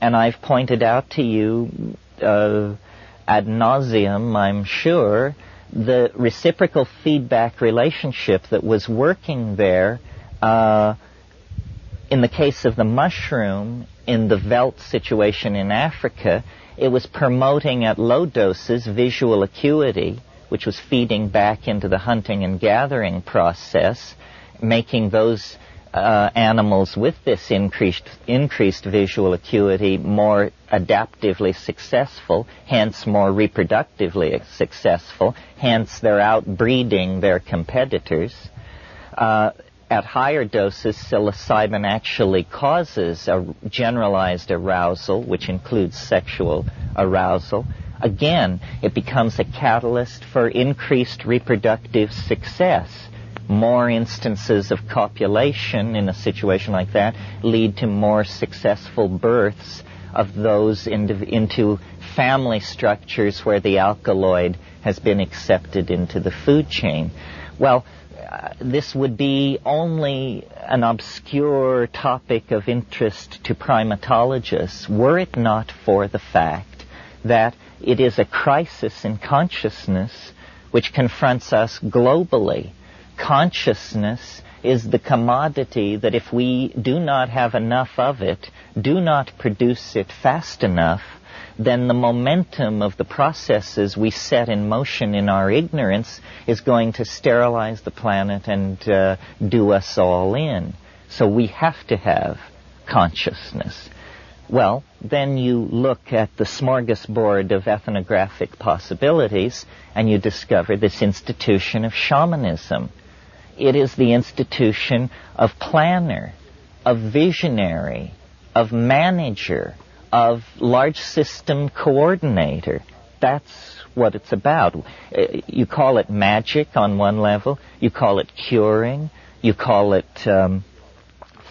And 0.00 0.16
I've 0.16 0.40
pointed 0.40 0.82
out 0.82 1.10
to 1.10 1.22
you 1.22 1.96
uh, 2.22 2.74
ad 3.26 3.46
nauseum, 3.46 4.36
I'm 4.36 4.64
sure, 4.64 5.34
the 5.72 6.10
reciprocal 6.14 6.86
feedback 7.02 7.60
relationship 7.60 8.42
that 8.50 8.62
was 8.62 8.88
working 8.88 9.56
there 9.56 10.00
uh, 10.40 10.94
in 12.10 12.20
the 12.20 12.28
case 12.28 12.64
of 12.64 12.76
the 12.76 12.84
mushroom 12.84 13.86
in 14.06 14.28
the 14.28 14.36
veldt 14.36 14.78
situation 14.80 15.56
in 15.56 15.72
Africa, 15.72 16.44
it 16.76 16.88
was 16.88 17.06
promoting 17.06 17.84
at 17.84 17.98
low 17.98 18.26
doses 18.26 18.86
visual 18.86 19.42
acuity, 19.42 20.20
which 20.48 20.66
was 20.66 20.78
feeding 20.78 21.28
back 21.28 21.66
into 21.66 21.88
the 21.88 21.98
hunting 21.98 22.44
and 22.44 22.60
gathering 22.60 23.22
process, 23.22 24.14
making 24.62 25.10
those 25.10 25.56
uh, 25.94 26.28
animals 26.34 26.96
with 26.96 27.14
this 27.24 27.52
increased 27.52 28.08
increased 28.26 28.84
visual 28.84 29.32
acuity 29.32 29.96
more 29.96 30.50
adaptively 30.72 31.54
successful, 31.54 32.48
hence 32.66 33.06
more 33.06 33.30
reproductively 33.30 34.44
successful, 34.56 35.36
hence 35.56 36.00
they're 36.00 36.18
outbreeding 36.18 37.20
their 37.20 37.38
competitors. 37.38 38.34
Uh, 39.16 39.52
at 39.88 40.04
higher 40.04 40.44
doses, 40.44 40.96
psilocybin 40.96 41.86
actually 41.86 42.42
causes 42.42 43.28
a 43.28 43.54
generalized 43.68 44.50
arousal, 44.50 45.22
which 45.22 45.48
includes 45.48 45.96
sexual 45.96 46.66
arousal. 46.96 47.64
Again, 48.00 48.60
it 48.82 48.94
becomes 48.94 49.38
a 49.38 49.44
catalyst 49.44 50.24
for 50.24 50.48
increased 50.48 51.24
reproductive 51.24 52.12
success 52.12 52.90
more 53.48 53.90
instances 53.90 54.70
of 54.70 54.88
copulation 54.88 55.96
in 55.96 56.08
a 56.08 56.14
situation 56.14 56.72
like 56.72 56.92
that 56.92 57.14
lead 57.42 57.76
to 57.78 57.86
more 57.86 58.24
successful 58.24 59.08
births 59.08 59.82
of 60.14 60.34
those 60.34 60.86
into, 60.86 61.14
into 61.22 61.78
family 62.14 62.60
structures 62.60 63.44
where 63.44 63.60
the 63.60 63.78
alkaloid 63.78 64.56
has 64.82 64.98
been 64.98 65.20
accepted 65.20 65.90
into 65.90 66.20
the 66.20 66.30
food 66.30 66.68
chain. 66.68 67.10
Well, 67.58 67.84
uh, 68.18 68.54
this 68.60 68.94
would 68.94 69.16
be 69.16 69.58
only 69.64 70.46
an 70.56 70.82
obscure 70.82 71.86
topic 71.88 72.50
of 72.52 72.68
interest 72.68 73.42
to 73.44 73.54
primatologists 73.54 74.88
were 74.88 75.18
it 75.18 75.36
not 75.36 75.70
for 75.84 76.08
the 76.08 76.18
fact 76.18 76.86
that 77.24 77.54
it 77.82 78.00
is 78.00 78.18
a 78.18 78.24
crisis 78.24 79.04
in 79.04 79.18
consciousness 79.18 80.32
which 80.70 80.92
confronts 80.92 81.52
us 81.52 81.78
globally 81.80 82.72
consciousness 83.16 84.42
is 84.62 84.88
the 84.88 84.98
commodity 84.98 85.96
that 85.96 86.14
if 86.14 86.32
we 86.32 86.68
do 86.68 86.98
not 86.98 87.28
have 87.28 87.54
enough 87.54 87.90
of 87.98 88.22
it, 88.22 88.50
do 88.80 89.00
not 89.00 89.30
produce 89.38 89.94
it 89.94 90.10
fast 90.10 90.64
enough, 90.64 91.02
then 91.58 91.86
the 91.86 91.94
momentum 91.94 92.82
of 92.82 92.96
the 92.96 93.04
processes 93.04 93.96
we 93.96 94.10
set 94.10 94.48
in 94.48 94.68
motion 94.68 95.14
in 95.14 95.28
our 95.28 95.50
ignorance 95.50 96.20
is 96.46 96.62
going 96.62 96.92
to 96.92 97.04
sterilize 97.04 97.82
the 97.82 97.90
planet 97.90 98.48
and 98.48 98.88
uh, 98.88 99.16
do 99.46 99.70
us 99.70 99.98
all 99.98 100.34
in. 100.34 100.72
So 101.10 101.28
we 101.28 101.48
have 101.48 101.86
to 101.88 101.96
have 101.96 102.40
consciousness. 102.86 103.90
Well, 104.48 104.82
then 105.00 105.36
you 105.36 105.58
look 105.58 106.12
at 106.12 106.36
the 106.36 106.44
smorgasbord 106.44 107.52
of 107.52 107.68
ethnographic 107.68 108.58
possibilities 108.58 109.64
and 109.94 110.10
you 110.10 110.18
discover 110.18 110.76
this 110.76 111.02
institution 111.02 111.84
of 111.84 111.94
shamanism 111.94 112.90
it 113.58 113.76
is 113.76 113.94
the 113.94 114.12
institution 114.12 115.10
of 115.36 115.50
planner, 115.60 116.32
of 116.84 116.98
visionary, 116.98 118.12
of 118.54 118.72
manager, 118.72 119.74
of 120.12 120.42
large 120.60 121.00
system 121.00 121.68
coordinator. 121.68 122.82
That's 123.20 123.50
what 123.94 124.14
it's 124.14 124.32
about. 124.32 124.76
Uh, 124.76 124.82
you 125.46 125.66
call 125.66 125.98
it 125.98 126.10
magic 126.10 126.76
on 126.76 126.98
one 126.98 127.18
level, 127.18 127.58
you 127.80 127.90
call 127.90 128.18
it 128.18 128.30
curing, 128.36 129.10
you 129.40 129.54
call 129.54 129.92
it 129.94 130.26
um, 130.26 130.64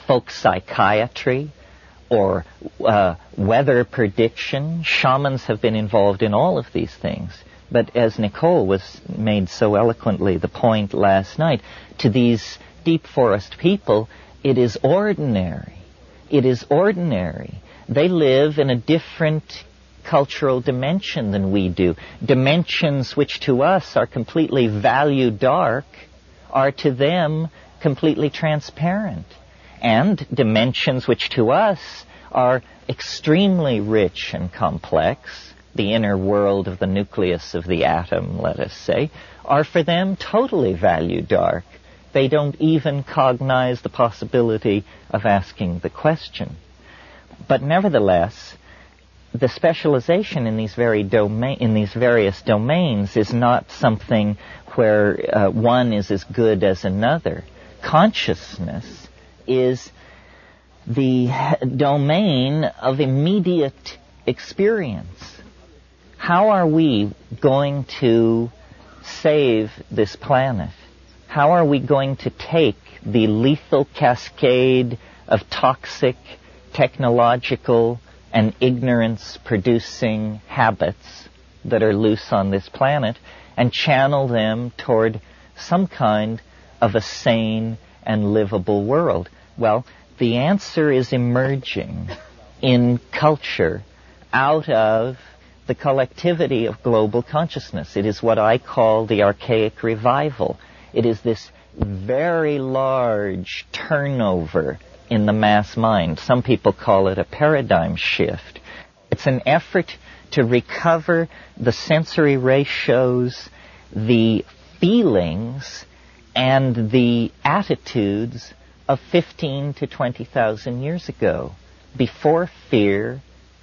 folk 0.07 0.29
psychiatry, 0.29 1.51
or 2.09 2.45
uh, 2.85 3.15
weather 3.37 3.83
prediction. 3.83 4.83
Shamans 4.83 5.43
have 5.45 5.61
been 5.61 5.75
involved 5.75 6.21
in 6.21 6.33
all 6.33 6.57
of 6.57 6.67
these 6.73 6.93
things. 6.93 7.31
But 7.73 7.95
as 7.95 8.19
Nicole 8.19 8.67
was 8.67 9.01
made 9.17 9.49
so 9.49 9.73
eloquently 9.73 10.37
the 10.37 10.47
point 10.47 10.93
last 10.93 11.39
night, 11.39 11.59
to 11.97 12.09
these 12.09 12.59
deep 12.83 13.07
forest 13.07 13.57
people, 13.57 14.07
it 14.43 14.59
is 14.59 14.77
ordinary. 14.83 15.79
It 16.29 16.45
is 16.45 16.63
ordinary. 16.69 17.55
They 17.89 18.09
live 18.09 18.59
in 18.59 18.69
a 18.69 18.75
different 18.75 19.63
cultural 20.03 20.61
dimension 20.61 21.31
than 21.31 21.51
we 21.51 21.67
do. 21.67 21.95
Dimensions 22.23 23.17
which 23.17 23.39
to 23.39 23.63
us 23.63 23.97
are 23.97 24.05
completely 24.05 24.67
value 24.67 25.31
dark 25.31 25.85
are 26.51 26.71
to 26.71 26.91
them 26.91 27.47
completely 27.81 28.29
transparent. 28.29 29.25
And 29.81 30.23
dimensions 30.31 31.07
which 31.07 31.29
to 31.29 31.49
us 31.49 32.05
are 32.31 32.61
extremely 32.87 33.79
rich 33.79 34.35
and 34.35 34.53
complex 34.53 35.52
the 35.75 35.93
inner 35.93 36.17
world 36.17 36.67
of 36.67 36.79
the 36.79 36.87
nucleus 36.87 37.55
of 37.55 37.65
the 37.65 37.85
atom, 37.85 38.39
let 38.39 38.59
us 38.59 38.73
say, 38.73 39.09
are 39.43 39.63
for 39.63 39.83
them 39.83 40.15
totally 40.15 40.73
value 40.73 41.21
dark. 41.21 41.63
They 42.13 42.27
don't 42.27 42.55
even 42.61 43.03
cognize 43.03 43.81
the 43.81 43.89
possibility 43.89 44.85
of 45.09 45.25
asking 45.25 45.79
the 45.79 45.89
question. 45.89 46.55
But 47.47 47.63
nevertheless, 47.63 48.55
the 49.33 49.49
specialization 49.49 50.45
in 50.45 50.57
these 50.57 50.75
very 50.75 51.01
domain 51.01 51.57
in 51.59 51.73
these 51.73 51.91
various 51.91 52.39
domains 52.43 53.17
is 53.17 53.33
not 53.33 53.71
something 53.71 54.37
where 54.75 55.35
uh, 55.35 55.49
one 55.49 55.91
is 55.91 56.11
as 56.11 56.23
good 56.23 56.63
as 56.63 56.85
another. 56.85 57.43
Consciousness 57.81 59.07
is 59.47 59.91
the 60.85 61.29
domain 61.75 62.63
of 62.63 62.99
immediate 62.99 63.97
experience 64.27 65.41
how 66.23 66.51
are 66.51 66.65
we 66.65 67.11
going 67.41 67.83
to 67.99 68.49
save 69.03 69.69
this 69.91 70.15
planet? 70.15 70.69
How 71.27 71.51
are 71.51 71.65
we 71.65 71.81
going 71.81 72.15
to 72.15 72.29
take 72.29 72.77
the 73.05 73.27
lethal 73.27 73.83
cascade 73.93 74.97
of 75.27 75.41
toxic, 75.49 76.15
technological, 76.71 77.99
and 78.31 78.55
ignorance 78.61 79.37
producing 79.43 80.39
habits 80.47 81.27
that 81.65 81.83
are 81.83 81.93
loose 81.93 82.31
on 82.31 82.51
this 82.51 82.69
planet 82.69 83.17
and 83.57 83.73
channel 83.73 84.29
them 84.29 84.71
toward 84.77 85.19
some 85.57 85.87
kind 85.87 86.41
of 86.79 86.95
a 86.95 87.01
sane 87.01 87.77
and 88.01 88.33
livable 88.33 88.85
world? 88.85 89.27
Well, 89.57 89.85
the 90.19 90.37
answer 90.37 90.89
is 90.89 91.11
emerging 91.11 92.07
in 92.61 93.01
culture 93.11 93.83
out 94.31 94.69
of 94.69 95.17
the 95.67 95.75
collectivity 95.75 96.65
of 96.65 96.83
global 96.83 97.21
consciousness. 97.21 97.95
It 97.95 98.05
is 98.05 98.21
what 98.21 98.37
I 98.37 98.57
call 98.57 99.05
the 99.05 99.23
archaic 99.23 99.83
revival. 99.83 100.59
It 100.93 101.05
is 101.05 101.21
this 101.21 101.51
very 101.75 102.59
large 102.59 103.65
turnover 103.71 104.79
in 105.09 105.25
the 105.25 105.33
mass 105.33 105.77
mind. 105.77 106.19
Some 106.19 106.43
people 106.43 106.73
call 106.73 107.07
it 107.07 107.17
a 107.17 107.23
paradigm 107.23 107.95
shift. 107.95 108.59
It's 109.11 109.27
an 109.27 109.41
effort 109.45 109.95
to 110.31 110.43
recover 110.43 111.29
the 111.57 111.71
sensory 111.71 112.37
ratios, 112.37 113.49
the 113.95 114.45
feelings, 114.79 115.85
and 116.35 116.91
the 116.91 117.31
attitudes 117.43 118.53
of 118.87 118.99
15 119.11 119.75
to 119.75 119.87
20,000 119.87 120.81
years 120.81 121.09
ago. 121.09 121.51
Before 121.95 122.49
fear, 122.69 123.21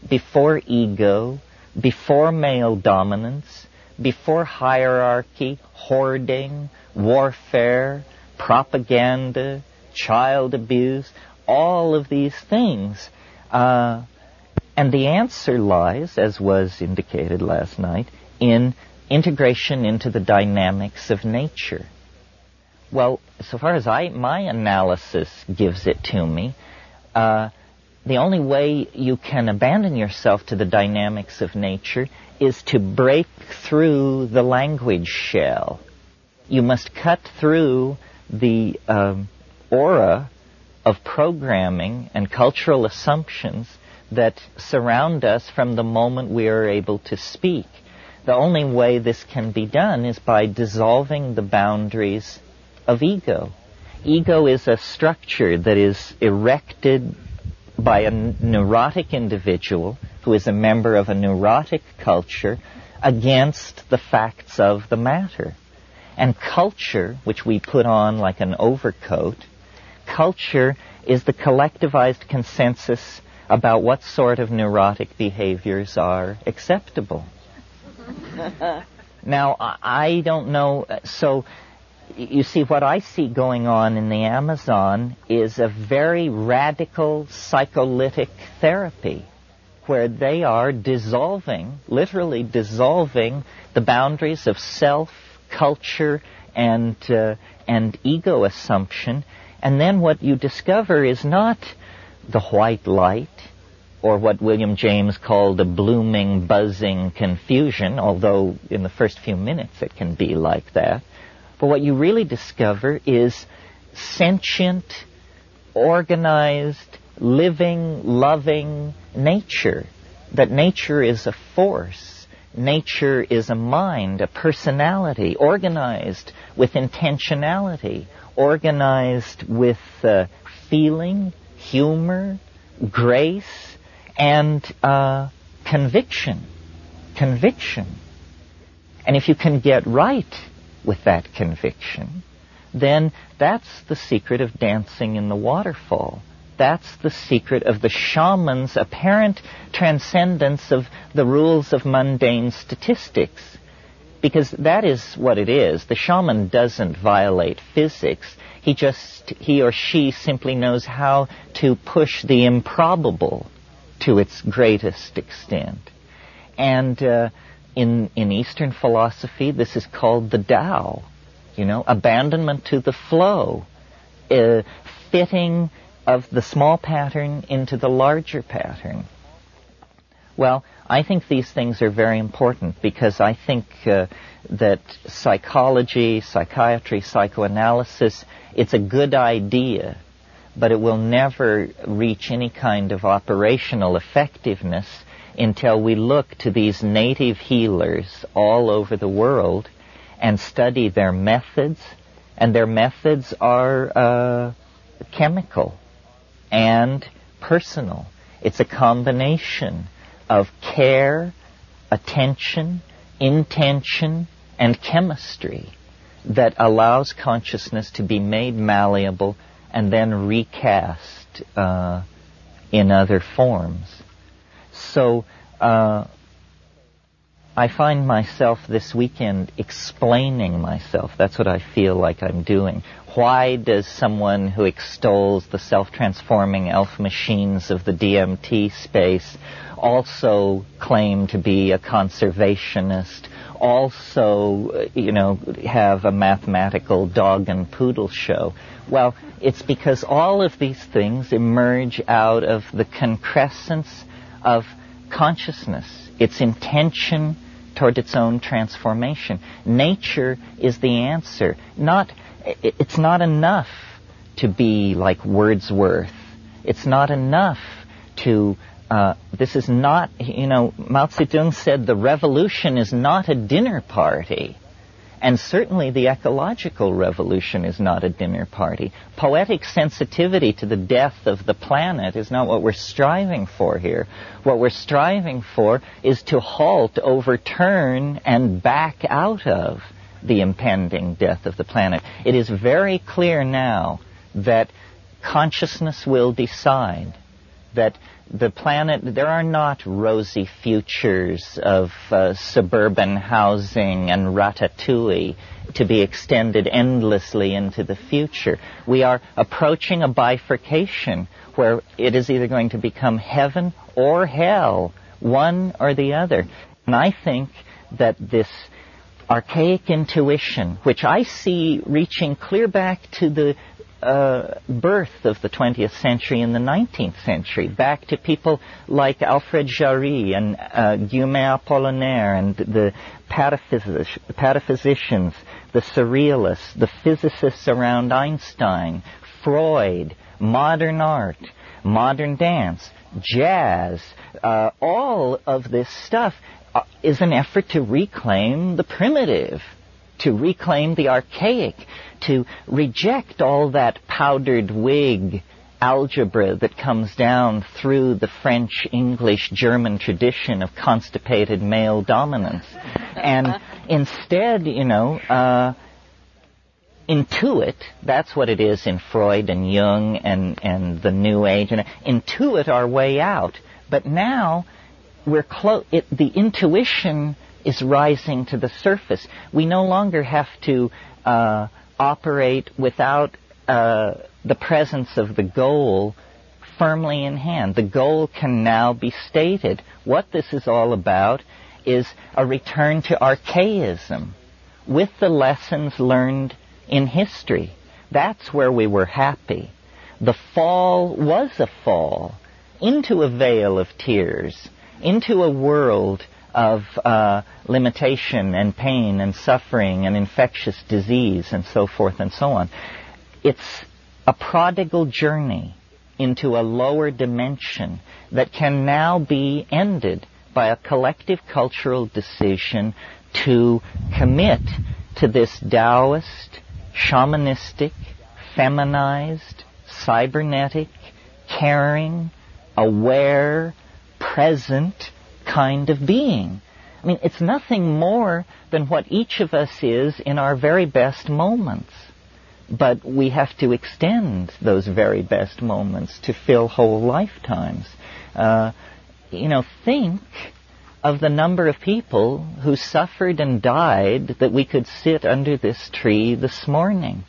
before 0.08 0.60
ego, 0.66 1.40
before 1.78 2.32
male 2.32 2.76
dominance, 2.76 3.66
before 4.00 4.44
hierarchy, 4.44 5.58
hoarding, 5.72 6.70
warfare, 6.94 8.04
propaganda, 8.38 9.62
child 9.94 10.54
abuse, 10.54 11.10
all 11.46 11.94
of 11.94 12.08
these 12.08 12.34
things. 12.34 13.08
Uh, 13.50 14.04
and 14.76 14.92
the 14.92 15.08
answer 15.08 15.58
lies, 15.58 16.16
as 16.16 16.40
was 16.40 16.80
indicated 16.80 17.42
last 17.42 17.78
night, 17.78 18.06
in 18.38 18.74
integration 19.10 19.84
into 19.84 20.08
the 20.10 20.20
dynamics 20.20 21.10
of 21.10 21.24
nature. 21.24 21.84
Well, 22.92 23.20
so 23.42 23.58
far 23.58 23.74
as 23.74 23.86
I 23.86 24.08
my 24.08 24.40
analysis 24.40 25.28
gives 25.54 25.86
it 25.86 26.02
to 26.04 26.26
me, 26.26 26.54
uh, 27.14 27.50
the 28.06 28.16
only 28.16 28.40
way 28.40 28.88
you 28.94 29.16
can 29.16 29.48
abandon 29.48 29.96
yourself 29.96 30.46
to 30.46 30.56
the 30.56 30.64
dynamics 30.64 31.42
of 31.42 31.54
nature 31.54 32.08
is 32.38 32.62
to 32.62 32.78
break 32.78 33.26
through 33.62 34.26
the 34.26 34.42
language 34.42 35.08
shell. 35.08 35.80
You 36.48 36.62
must 36.62 36.94
cut 36.94 37.20
through 37.38 37.98
the 38.30 38.80
um, 38.88 39.28
aura 39.70 40.30
of 40.84 41.04
programming 41.04 42.08
and 42.14 42.30
cultural 42.30 42.86
assumptions 42.86 43.68
that 44.10 44.42
surround 44.56 45.24
us 45.24 45.48
from 45.50 45.76
the 45.76 45.84
moment 45.84 46.30
we 46.30 46.48
are 46.48 46.68
able 46.68 46.98
to 46.98 47.16
speak. 47.16 47.66
The 48.24 48.34
only 48.34 48.64
way 48.64 48.98
this 48.98 49.24
can 49.24 49.52
be 49.52 49.66
done 49.66 50.04
is 50.04 50.18
by 50.18 50.46
dissolving 50.46 51.34
the 51.34 51.42
boundaries 51.42 52.38
of 52.86 53.02
ego. 53.02 53.52
Ego 54.04 54.46
is 54.46 54.66
a 54.66 54.78
structure 54.78 55.58
that 55.58 55.76
is 55.76 56.14
erected 56.20 57.14
by 57.80 58.00
a 58.00 58.10
neurotic 58.10 59.12
individual 59.12 59.98
who 60.22 60.34
is 60.34 60.46
a 60.46 60.52
member 60.52 60.96
of 60.96 61.08
a 61.08 61.14
neurotic 61.14 61.82
culture 61.98 62.58
against 63.02 63.88
the 63.88 63.98
facts 63.98 64.60
of 64.60 64.88
the 64.88 64.96
matter. 64.96 65.54
And 66.16 66.36
culture, 66.38 67.16
which 67.24 67.46
we 67.46 67.60
put 67.60 67.86
on 67.86 68.18
like 68.18 68.40
an 68.40 68.54
overcoat, 68.58 69.36
culture 70.06 70.76
is 71.06 71.24
the 71.24 71.32
collectivized 71.32 72.28
consensus 72.28 73.20
about 73.48 73.82
what 73.82 74.02
sort 74.02 74.38
of 74.38 74.50
neurotic 74.50 75.16
behaviors 75.16 75.96
are 75.96 76.38
acceptable. 76.46 77.24
now, 79.24 79.56
I 79.58 80.22
don't 80.24 80.48
know, 80.48 80.86
so 81.04 81.44
you 82.16 82.42
see, 82.42 82.62
what 82.62 82.82
I 82.82 83.00
see 83.00 83.28
going 83.28 83.66
on 83.66 83.96
in 83.96 84.08
the 84.08 84.24
Amazon 84.24 85.16
is 85.28 85.58
a 85.58 85.68
very 85.68 86.28
radical 86.28 87.26
psycholytic 87.28 88.28
therapy 88.60 89.24
where 89.86 90.08
they 90.08 90.44
are 90.44 90.72
dissolving, 90.72 91.78
literally 91.88 92.42
dissolving 92.42 93.44
the 93.74 93.80
boundaries 93.80 94.46
of 94.46 94.58
self, 94.58 95.10
culture, 95.50 96.22
and, 96.54 96.96
uh, 97.10 97.34
and 97.66 97.98
ego 98.04 98.44
assumption. 98.44 99.24
And 99.62 99.80
then 99.80 100.00
what 100.00 100.22
you 100.22 100.36
discover 100.36 101.04
is 101.04 101.24
not 101.24 101.58
the 102.28 102.40
white 102.40 102.86
light, 102.86 103.28
or 104.02 104.18
what 104.18 104.40
William 104.40 104.76
James 104.76 105.18
called 105.18 105.60
a 105.60 105.64
blooming, 105.64 106.46
buzzing 106.46 107.10
confusion, 107.10 107.98
although 107.98 108.56
in 108.70 108.82
the 108.82 108.88
first 108.88 109.18
few 109.18 109.36
minutes 109.36 109.82
it 109.82 109.94
can 109.94 110.14
be 110.14 110.34
like 110.34 110.72
that. 110.72 111.02
But 111.60 111.66
what 111.66 111.82
you 111.82 111.94
really 111.94 112.24
discover 112.24 113.00
is 113.04 113.44
sentient, 113.92 115.04
organized, 115.74 116.98
living, 117.18 118.02
loving 118.04 118.94
nature. 119.14 119.84
That 120.32 120.50
nature 120.50 121.02
is 121.02 121.26
a 121.26 121.34
force. 121.54 122.26
Nature 122.56 123.22
is 123.22 123.50
a 123.50 123.54
mind, 123.54 124.22
a 124.22 124.26
personality, 124.26 125.36
organized 125.36 126.32
with 126.56 126.72
intentionality, 126.72 128.06
organized 128.36 129.42
with 129.46 129.78
uh, 130.02 130.26
feeling, 130.70 131.32
humor, 131.58 132.38
grace, 132.90 133.76
and 134.16 134.64
uh, 134.82 135.28
conviction. 135.64 136.40
Conviction. 137.16 137.86
And 139.06 139.14
if 139.14 139.28
you 139.28 139.34
can 139.34 139.60
get 139.60 139.86
right 139.86 140.34
with 140.84 141.04
that 141.04 141.32
conviction, 141.34 142.22
then 142.72 143.12
that's 143.38 143.82
the 143.88 143.96
secret 143.96 144.40
of 144.40 144.54
dancing 144.54 145.16
in 145.16 145.28
the 145.28 145.36
waterfall. 145.36 146.22
That's 146.56 146.96
the 146.96 147.10
secret 147.10 147.62
of 147.62 147.80
the 147.80 147.88
shaman's 147.88 148.76
apparent 148.76 149.40
transcendence 149.72 150.70
of 150.70 150.86
the 151.14 151.24
rules 151.24 151.72
of 151.72 151.86
mundane 151.86 152.50
statistics. 152.50 153.42
Because 154.20 154.50
that 154.50 154.84
is 154.84 155.14
what 155.14 155.38
it 155.38 155.48
is. 155.48 155.86
The 155.86 155.94
shaman 155.94 156.48
doesn't 156.48 156.98
violate 156.98 157.60
physics. 157.74 158.36
He 158.60 158.74
just, 158.74 159.30
he 159.30 159.62
or 159.62 159.72
she 159.72 160.10
simply 160.10 160.54
knows 160.54 160.84
how 160.84 161.28
to 161.54 161.76
push 161.76 162.22
the 162.24 162.44
improbable 162.44 163.46
to 164.00 164.18
its 164.18 164.42
greatest 164.42 165.16
extent. 165.16 165.78
And, 166.58 167.02
uh, 167.02 167.30
in, 167.76 168.10
in 168.16 168.32
Eastern 168.32 168.72
philosophy, 168.72 169.50
this 169.50 169.76
is 169.76 169.86
called 169.86 170.30
the 170.30 170.38
Tao. 170.42 171.02
You 171.56 171.64
know, 171.64 171.84
abandonment 171.86 172.66
to 172.66 172.80
the 172.80 172.92
flow, 172.92 173.66
uh, 174.30 174.62
fitting 175.10 175.70
of 176.06 176.28
the 176.30 176.42
small 176.42 176.78
pattern 176.78 177.44
into 177.48 177.76
the 177.76 177.88
larger 177.88 178.42
pattern. 178.42 179.04
Well, 180.36 180.64
I 180.88 181.02
think 181.02 181.28
these 181.28 181.50
things 181.50 181.82
are 181.82 181.90
very 181.90 182.18
important 182.18 182.80
because 182.80 183.20
I 183.20 183.34
think 183.34 183.66
uh, 183.86 184.06
that 184.48 184.80
psychology, 185.06 186.20
psychiatry, 186.20 187.00
psychoanalysis, 187.02 188.24
it's 188.56 188.72
a 188.72 188.78
good 188.78 189.14
idea, 189.14 189.98
but 190.56 190.72
it 190.72 190.80
will 190.80 190.96
never 190.96 191.68
reach 191.86 192.30
any 192.30 192.48
kind 192.48 192.92
of 192.92 193.04
operational 193.04 193.96
effectiveness 193.96 194.86
until 195.40 195.80
we 195.80 195.94
look 195.94 196.28
to 196.36 196.50
these 196.50 196.82
native 196.82 197.38
healers 197.38 198.24
all 198.34 198.70
over 198.70 198.96
the 198.96 199.08
world 199.08 199.68
and 200.20 200.38
study 200.38 200.90
their 200.90 201.12
methods. 201.12 201.80
And 202.36 202.54
their 202.54 202.66
methods 202.66 203.34
are 203.40 203.92
uh, 203.96 204.52
chemical 205.12 205.74
and 206.50 207.06
personal. 207.40 208.06
It's 208.42 208.60
a 208.60 208.64
combination 208.64 209.86
of 210.28 210.48
care, 210.60 211.32
attention, 211.90 212.82
intention, 213.18 214.28
and 214.58 214.80
chemistry 214.80 215.70
that 216.24 216.54
allows 216.58 217.14
consciousness 217.14 217.90
to 217.92 218.02
be 218.02 218.18
made 218.18 218.54
malleable 218.54 219.36
and 219.70 219.92
then 219.92 220.26
recast 220.26 221.42
uh, 221.56 222.02
in 222.70 222.90
other 222.90 223.20
forms. 223.20 224.02
So 224.80 225.24
uh, 225.60 226.06
I 227.56 227.68
find 227.68 228.06
myself 228.06 228.60
this 228.68 228.94
weekend 228.94 229.52
explaining 229.58 230.60
myself. 230.60 231.12
That's 231.18 231.36
what 231.36 231.48
I 231.48 231.58
feel 231.58 231.96
like 231.96 232.22
I'm 232.22 232.42
doing. 232.42 232.82
Why 233.14 233.56
does 233.56 233.86
someone 233.86 234.48
who 234.48 234.64
extols 234.64 235.46
the 235.48 235.58
self-transforming 235.58 236.68
elf 236.68 236.98
machines 237.00 237.70
of 237.70 237.84
the 237.84 237.92
DMT 237.92 238.72
space 238.72 239.36
also 239.76 240.64
claim 240.78 241.26
to 241.28 241.38
be 241.38 241.72
a 241.72 241.78
conservationist, 241.78 243.26
also, 243.60 244.88
you 244.94 245.12
know, 245.12 245.38
have 245.66 246.04
a 246.04 246.12
mathematical 246.12 247.06
dog 247.06 247.48
and 247.48 247.70
poodle 247.70 248.08
show? 248.08 248.54
Well, 248.88 249.14
it's 249.40 249.62
because 249.62 250.04
all 250.04 250.40
of 250.40 250.58
these 250.58 250.82
things 250.82 251.32
emerge 251.32 252.00
out 252.06 252.44
of 252.44 252.64
the 252.72 252.84
concrescence 252.84 254.04
of 254.42 254.64
consciousness, 255.10 255.86
its 256.18 256.40
intention 256.40 257.36
toward 257.74 257.98
its 257.98 258.14
own 258.14 258.40
transformation. 258.40 259.40
Nature 259.64 260.38
is 260.58 260.78
the 260.78 261.04
answer. 261.04 261.56
Not, 261.76 262.12
it's 262.44 262.98
not 262.98 263.22
enough 263.22 263.68
to 264.36 264.48
be 264.48 264.94
like 264.94 265.24
Wordsworth. 265.24 266.12
It's 266.64 266.86
not 266.86 267.10
enough 267.10 267.58
to, 268.24 268.56
uh, 268.90 269.14
this 269.36 269.56
is 269.56 269.68
not, 269.68 270.10
you 270.20 270.46
know, 270.46 270.74
Mao 270.76 271.06
Zedong 271.06 271.54
said 271.54 271.86
the 271.86 271.96
revolution 271.96 272.76
is 272.78 272.92
not 272.92 273.28
a 273.28 273.34
dinner 273.34 273.80
party. 273.80 274.56
And 275.22 275.38
certainly 275.38 275.90
the 275.90 276.08
ecological 276.08 276.94
revolution 276.94 277.64
is 277.64 277.78
not 277.78 278.04
a 278.04 278.08
dinner 278.08 278.46
party. 278.46 278.92
Poetic 279.16 279.64
sensitivity 279.64 280.54
to 280.54 280.66
the 280.66 280.76
death 280.76 281.26
of 281.26 281.44
the 281.44 281.52
planet 281.54 282.16
is 282.16 282.30
not 282.30 282.46
what 282.46 282.62
we're 282.62 282.72
striving 282.72 283.46
for 283.46 283.78
here. 283.78 284.06
What 284.44 284.58
we're 284.58 284.70
striving 284.70 285.42
for 285.42 285.82
is 286.02 286.22
to 286.24 286.40
halt, 286.40 286.98
overturn, 286.98 288.20
and 288.24 288.62
back 288.62 289.04
out 289.08 289.46
of 289.46 289.82
the 290.22 290.40
impending 290.40 291.14
death 291.14 291.44
of 291.44 291.56
the 291.56 291.64
planet. 291.64 292.02
It 292.24 292.34
is 292.34 292.48
very 292.48 292.98
clear 292.98 293.44
now 293.44 294.00
that 294.34 294.70
consciousness 295.22 296.06
will 296.06 296.32
decide 296.32 297.14
that 297.74 297.96
the 298.32 298.50
planet, 298.50 299.00
there 299.02 299.26
are 299.26 299.42
not 299.42 299.84
rosy 299.84 300.48
futures 300.62 301.58
of 301.60 301.90
uh, 302.10 302.34
suburban 302.34 303.16
housing 303.16 304.10
and 304.10 304.28
ratatouille 304.28 305.36
to 305.74 305.84
be 305.84 306.00
extended 306.00 306.68
endlessly 306.68 307.54
into 307.54 307.82
the 307.82 307.96
future. 307.96 308.58
We 308.86 309.02
are 309.02 309.20
approaching 309.36 310.02
a 310.02 310.08
bifurcation 310.08 311.28
where 311.56 311.82
it 311.98 312.14
is 312.14 312.30
either 312.30 312.46
going 312.46 312.70
to 312.70 312.78
become 312.78 313.18
heaven 313.18 313.74
or 313.96 314.26
hell, 314.26 314.92
one 315.18 315.74
or 315.80 315.94
the 315.94 316.14
other. 316.14 316.46
And 316.86 316.94
I 316.94 317.14
think 317.24 317.50
that 317.98 318.16
this 318.18 318.48
archaic 319.28 319.90
intuition, 319.90 320.78
which 320.84 321.04
I 321.04 321.24
see 321.24 321.82
reaching 321.84 322.36
clear 322.36 322.68
back 322.68 323.00
to 323.12 323.30
the 323.30 323.56
uh, 324.02 324.58
birth 324.68 325.24
of 325.24 325.40
the 325.42 325.48
20th 325.48 326.00
century 326.00 326.40
and 326.40 326.54
the 326.54 326.58
19th 326.58 327.22
century, 327.24 327.68
back 327.68 328.06
to 328.06 328.16
people 328.16 328.60
like 328.88 329.22
Alfred 329.22 329.66
Jarry 329.66 330.32
and 330.32 330.56
uh, 330.58 330.96
Guillaume 330.96 331.34
Apollinaire 331.34 332.38
and 332.38 332.56
the 332.56 332.92
pataphysic- 333.30 334.18
pataphysicians, 334.32 335.34
the 335.72 335.80
surrealists, 335.80 336.78
the 336.78 336.90
physicists 337.04 337.68
around 337.68 338.12
Einstein, 338.12 339.02
Freud, 339.42 340.16
modern 340.38 341.00
art, 341.00 341.38
modern 341.84 342.36
dance, 342.36 342.90
jazz, 343.20 344.02
uh, 344.42 344.70
all 344.80 345.40
of 345.46 345.70
this 345.70 345.88
stuff 345.88 346.34
uh, 346.74 346.82
is 347.02 347.20
an 347.20 347.32
effort 347.32 347.68
to 347.70 347.82
reclaim 347.82 348.76
the 348.76 348.84
primitive 348.84 349.60
to 350.20 350.36
reclaim 350.36 350.94
the 350.94 351.08
archaic, 351.08 351.74
to 352.20 352.44
reject 352.66 353.40
all 353.40 353.70
that 353.70 353.98
powdered 354.06 354.70
wig 354.70 355.42
algebra 355.80 356.56
that 356.56 356.76
comes 356.76 357.14
down 357.16 357.64
through 357.80 358.14
the 358.14 358.28
French, 358.42 358.86
English, 358.92 359.50
German 359.50 359.98
tradition 359.98 360.62
of 360.62 360.74
constipated 360.74 361.62
male 361.62 362.02
dominance. 362.02 362.66
And 363.16 363.56
instead, 363.88 364.66
you 364.66 364.84
know, 364.84 365.18
uh, 365.18 365.74
intuit, 367.08 367.76
that's 368.02 368.36
what 368.36 368.48
it 368.48 368.60
is 368.60 368.86
in 368.86 368.98
Freud 368.98 369.48
and 369.50 369.72
Jung 369.72 370.16
and, 370.18 370.58
and 370.62 371.02
the 371.02 371.10
New 371.10 371.46
Age, 371.46 371.72
and 371.72 371.84
intuit 372.06 372.68
our 372.68 372.86
way 372.86 373.18
out. 373.20 373.58
But 373.88 374.06
now, 374.06 374.66
we're 375.26 375.42
close, 375.42 375.84
the 375.90 376.28
intuition 376.28 377.36
is 377.64 377.82
rising 377.82 378.46
to 378.46 378.56
the 378.56 378.68
surface. 378.68 379.26
We 379.52 379.66
no 379.66 379.84
longer 379.84 380.22
have 380.22 380.48
to 380.62 380.90
uh, 381.24 381.68
operate 381.98 382.70
without 382.78 383.36
uh, 383.68 384.14
the 384.44 384.54
presence 384.54 385.16
of 385.16 385.36
the 385.36 385.42
goal 385.42 386.14
firmly 386.78 387.24
in 387.24 387.36
hand. 387.36 387.74
The 387.74 387.82
goal 387.82 388.26
can 388.28 388.64
now 388.64 388.94
be 388.94 389.12
stated. 389.28 389.82
What 390.04 390.32
this 390.32 390.52
is 390.52 390.66
all 390.66 390.92
about 390.92 391.42
is 391.84 392.06
a 392.34 392.46
return 392.46 393.02
to 393.02 393.22
archaism 393.22 394.34
with 394.86 395.10
the 395.20 395.28
lessons 395.28 396.00
learned 396.00 396.56
in 396.88 397.06
history. 397.06 397.70
That's 398.10 398.52
where 398.52 398.72
we 398.72 398.86
were 398.86 399.04
happy. 399.04 399.70
The 400.20 400.36
fall 400.54 401.16
was 401.16 401.50
a 401.58 401.68
fall 401.84 402.34
into 402.80 403.22
a 403.22 403.28
vale 403.28 403.78
of 403.78 403.88
tears, 403.98 404.68
into 405.02 405.42
a 405.42 405.50
world 405.50 406.24
of 406.54 406.84
uh, 407.04 407.42
limitation 407.66 408.54
and 408.54 408.76
pain 408.76 409.20
and 409.20 409.34
suffering 409.34 410.06
and 410.06 410.16
infectious 410.16 410.82
disease 410.88 411.52
and 411.52 411.64
so 411.64 411.86
forth 411.86 412.20
and 412.20 412.32
so 412.32 412.50
on. 412.52 412.70
It's 413.42 413.84
a 414.26 414.32
prodigal 414.32 415.06
journey 415.06 415.74
into 416.18 416.56
a 416.56 416.62
lower 416.62 417.10
dimension 417.10 418.00
that 418.32 418.52
can 418.52 418.84
now 418.84 419.18
be 419.18 419.66
ended 419.70 420.26
by 420.52 420.68
a 420.68 420.76
collective 420.76 421.40
cultural 421.48 422.06
decision 422.06 422.94
to 423.32 423.80
commit 424.16 424.60
to 425.16 425.28
this 425.28 425.58
Taoist, 425.60 426.60
shamanistic, 426.94 427.92
feminized, 428.54 429.64
cybernetic, 429.86 430.88
caring, 431.48 432.30
aware, 432.76 433.74
present, 434.18 435.10
kind 435.50 435.90
of 435.90 436.06
being. 436.06 436.60
I 437.02 437.06
mean, 437.06 437.18
it's 437.22 437.40
nothing 437.40 437.98
more 437.98 438.44
than 438.70 438.86
what 438.86 439.06
each 439.10 439.40
of 439.40 439.54
us 439.54 439.82
is 439.82 440.20
in 440.20 440.38
our 440.38 440.54
very 440.56 440.86
best 440.86 441.28
moments. 441.28 441.92
But 442.70 443.04
we 443.04 443.30
have 443.30 443.56
to 443.58 443.72
extend 443.72 444.52
those 444.62 444.86
very 444.86 445.22
best 445.22 445.60
moments 445.60 446.18
to 446.20 446.32
fill 446.32 446.68
whole 446.68 447.00
lifetimes. 447.00 447.86
Uh, 448.34 448.72
you 449.30 449.48
know, 449.48 449.64
think 449.84 450.20
of 451.02 451.18
the 451.20 451.28
number 451.28 451.66
of 451.66 451.80
people 451.80 452.38
who 452.62 452.76
suffered 452.76 453.40
and 453.40 453.62
died 453.62 454.36
that 454.38 454.52
we 454.52 454.64
could 454.64 454.86
sit 454.86 455.24
under 455.24 455.56
this 455.56 455.90
tree 455.92 456.34
this 456.34 456.68
morning. 456.68 457.24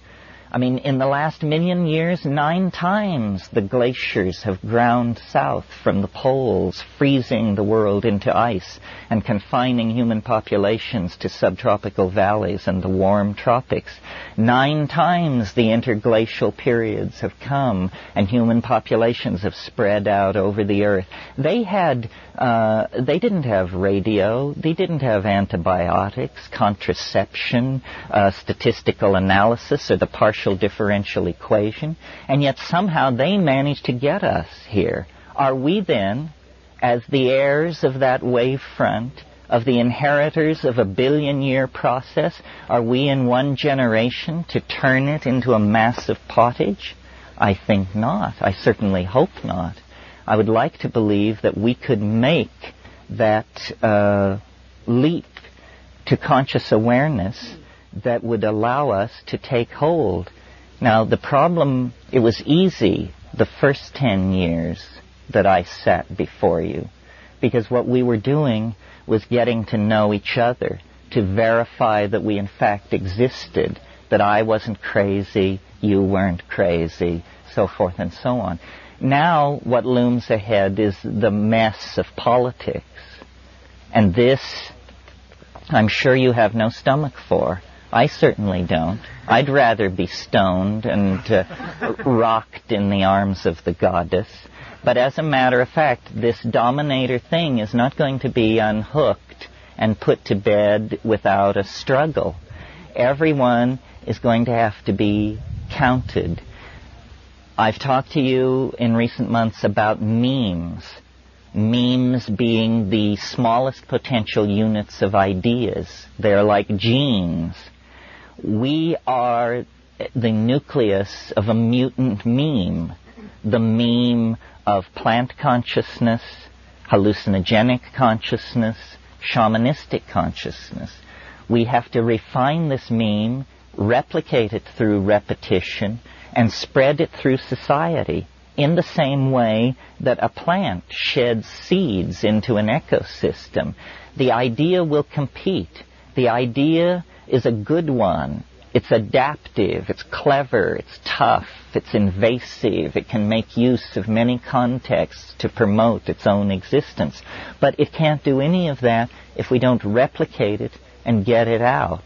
I 0.54 0.58
mean, 0.58 0.80
in 0.80 0.98
the 0.98 1.06
last 1.06 1.44
million 1.44 1.86
years, 1.86 2.26
nine 2.26 2.72
times 2.72 3.48
the 3.54 3.62
glaciers 3.62 4.44
have 4.44 4.60
ground 4.60 5.22
south 5.30 5.64
from 5.82 6.02
the 6.02 6.10
poles, 6.10 6.84
freezing 6.98 7.56
the 7.56 7.64
world 7.64 8.04
into 8.04 8.36
ice 8.36 8.78
and 9.10 9.24
confining 9.24 9.92
human 9.92 10.22
populations 10.22 11.16
to 11.22 11.30
subtropical 11.30 12.10
valleys 12.12 12.68
and 12.68 12.84
the 12.84 12.90
warm 12.90 13.34
tropics. 13.34 13.94
Nine 14.36 14.90
times 14.90 15.54
the 15.54 15.72
interglacial 15.72 16.52
periods 16.52 17.22
have 17.22 17.34
come 17.40 17.90
and 18.14 18.28
human 18.28 18.62
populations 18.62 19.44
have 19.44 19.56
spread 19.56 20.06
out 20.06 20.36
over 20.36 20.66
the 20.66 20.84
earth. 20.84 21.08
They 21.38 21.64
had, 21.64 22.10
uh, 22.38 22.88
they 23.00 23.20
didn't 23.20 23.44
have 23.44 23.74
radio, 23.74 24.54
they 24.54 24.74
didn't 24.74 25.00
have 25.00 25.26
antibiotics, 25.26 26.50
contraception, 26.50 27.82
uh, 28.10 28.32
statistical 28.32 29.16
analysis, 29.16 29.90
or 29.90 29.96
the 29.96 30.08
partial 30.08 30.41
differential 30.56 31.28
equation, 31.28 31.96
and 32.28 32.42
yet 32.42 32.58
somehow 32.58 33.12
they 33.12 33.38
managed 33.38 33.86
to 33.86 33.94
get 33.94 34.24
us 34.24 34.48
here. 34.68 35.08
Are 35.36 35.56
we 35.56 35.82
then, 35.82 36.32
as 36.82 37.02
the 37.10 37.30
heirs 37.30 37.84
of 37.84 38.00
that 38.00 38.24
wave 38.24 38.62
front, 38.78 39.14
of 39.50 39.66
the 39.66 39.80
inheritors 39.80 40.64
of 40.64 40.78
a 40.78 40.86
billion 40.86 41.42
year 41.42 41.68
process, 41.68 42.42
are 42.70 42.82
we 42.82 43.10
in 43.10 43.28
one 43.28 43.56
generation 43.56 44.46
to 44.46 44.62
turn 44.62 45.08
it 45.10 45.26
into 45.26 45.54
a 45.54 45.60
massive 45.60 46.18
pottage? 46.30 46.96
I 47.38 47.54
think 47.54 47.94
not. 47.94 48.36
I 48.40 48.54
certainly 48.54 49.04
hope 49.04 49.44
not. 49.44 49.76
I 50.26 50.38
would 50.38 50.48
like 50.48 50.78
to 50.80 50.90
believe 50.90 51.42
that 51.42 51.58
we 51.58 51.76
could 51.76 52.02
make 52.02 52.50
that 53.10 53.48
uh, 53.82 54.38
leap 54.88 55.26
to 56.06 56.18
conscious 56.18 56.72
awareness 56.72 57.56
that 58.04 58.24
would 58.24 58.44
allow 58.44 58.90
us 58.90 59.12
to 59.28 59.38
take 59.38 59.70
hold. 59.70 60.32
Now, 60.80 61.06
the 61.06 61.18
problem, 61.18 61.94
it 62.12 62.20
was 62.20 62.42
easy 62.46 63.14
the 63.38 63.46
first 63.46 63.94
10 63.96 64.32
years 64.34 64.84
that 65.30 65.46
I 65.46 65.64
sat 65.64 66.16
before 66.16 66.62
you, 66.62 66.88
because 67.40 67.70
what 67.70 67.88
we 67.88 68.04
were 68.04 68.18
doing 68.18 68.76
was 69.08 69.24
getting 69.26 69.66
to 69.66 69.78
know 69.78 70.14
each 70.14 70.38
other, 70.38 70.80
to 71.12 71.22
verify 71.22 72.08
that 72.08 72.24
we 72.24 72.38
in 72.38 72.48
fact 72.48 72.94
existed, 72.94 73.80
that 74.10 74.22
I 74.22 74.44
wasn't 74.44 74.82
crazy, 74.82 75.62
you 75.80 76.02
weren't 76.02 76.48
crazy, 76.48 77.24
so 77.54 77.68
forth 77.68 77.96
and 77.98 78.14
so 78.14 78.40
on. 78.40 78.60
Now, 79.00 79.60
what 79.64 79.86
looms 79.86 80.30
ahead 80.30 80.80
is 80.80 80.96
the 81.04 81.32
mess 81.32 81.98
of 81.98 82.06
politics. 82.16 82.86
And 83.94 84.14
this, 84.14 84.42
I'm 85.70 85.88
sure 85.88 86.16
you 86.16 86.32
have 86.34 86.54
no 86.54 86.70
stomach 86.70 87.14
for. 87.28 87.62
I 87.94 88.08
certainly 88.08 88.64
don't. 88.64 89.02
I'd 89.28 89.50
rather 89.50 89.90
be 89.90 90.08
stoned 90.08 90.86
and 90.86 91.20
uh, 91.30 91.94
rocked 92.06 92.72
in 92.72 92.90
the 92.90 93.04
arms 93.04 93.46
of 93.46 93.62
the 93.66 93.74
goddess. 93.74 94.30
But 94.84 94.96
as 94.98 95.18
a 95.18 95.24
matter 95.24 95.60
of 95.60 95.68
fact, 95.68 96.08
this 96.16 96.42
dominator 96.42 97.20
thing 97.20 97.60
is 97.60 97.74
not 97.74 97.98
going 97.98 98.20
to 98.20 98.30
be 98.30 98.60
unhooked 98.60 99.50
and 99.78 100.00
put 100.00 100.24
to 100.26 100.36
bed 100.36 101.02
without 101.04 101.58
a 101.58 101.66
struggle. 101.66 102.36
Everyone 102.96 103.80
is 104.08 104.20
going 104.20 104.46
to 104.46 104.52
have 104.52 104.76
to 104.86 104.94
be 104.94 105.40
counted. 105.70 106.42
I've 107.58 107.78
talked 107.78 108.14
to 108.14 108.22
you 108.22 108.74
in 108.80 108.96
recent 108.96 109.30
months 109.30 109.66
about 109.66 110.02
memes 110.02 110.86
memes 111.54 112.30
being 112.30 112.90
the 112.90 113.18
smallest 113.18 113.86
potential 113.90 114.48
units 114.48 115.02
of 115.02 115.14
ideas. 115.14 116.08
They're 116.18 116.44
like 116.44 116.70
genes 116.78 117.58
we 118.44 118.96
are 119.08 119.66
the 120.16 120.32
nucleus 120.32 121.32
of 121.38 121.50
a 121.50 121.54
mutant 121.54 122.26
meme, 122.26 122.94
the 123.44 123.60
meme 123.60 124.38
of 124.66 124.86
plant 124.96 125.38
consciousness, 125.38 126.22
hallucinogenic 126.90 127.94
consciousness, 127.94 128.78
shamanistic 129.22 130.08
consciousness. 130.08 130.92
We 131.50 131.66
have 131.66 131.90
to 131.92 132.02
refine 132.02 132.70
this 132.70 132.90
meme, 132.90 133.46
replicate 133.78 134.54
it 134.54 134.64
through 134.78 135.02
repetition, 135.02 136.00
and 136.34 136.52
spread 136.52 137.02
it 137.02 137.12
through 137.12 137.38
society. 137.38 138.28
in 138.58 138.76
the 138.76 138.84
same 138.84 139.32
way 139.32 139.76
that 140.02 140.20
a 140.22 140.28
plant 140.28 140.84
sheds 140.90 141.48
seeds 141.48 142.24
into 142.24 142.58
an 142.58 142.68
ecosystem. 142.68 143.74
The 144.18 144.34
idea 144.34 144.84
will 144.84 145.04
compete. 145.04 145.84
The 146.16 146.28
idea 146.30 147.06
is 147.32 147.46
a 147.46 147.52
good 147.52 147.90
one. 147.90 148.44
It's 148.74 148.92
adaptive, 148.92 149.90
it's 149.90 150.04
clever, 150.04 150.76
it's 150.76 151.00
tough, 151.04 151.48
it's 151.74 151.94
invasive, 151.94 152.96
it 152.96 153.10
can 153.10 153.28
make 153.28 153.58
use 153.58 153.98
of 153.98 154.08
many 154.08 154.40
contexts 154.40 155.34
to 155.40 155.50
promote 155.50 156.08
its 156.08 156.26
own 156.26 156.52
existence. 156.52 157.22
But 157.60 157.80
it 157.80 157.92
can't 157.92 158.24
do 158.24 158.40
any 158.40 158.70
of 158.70 158.82
that 158.82 159.10
if 159.36 159.52
we 159.52 159.60
don't 159.60 159.84
replicate 159.84 160.62
it 160.62 160.72
and 161.04 161.26
get 161.26 161.50
it 161.50 161.62
out. 161.62 162.04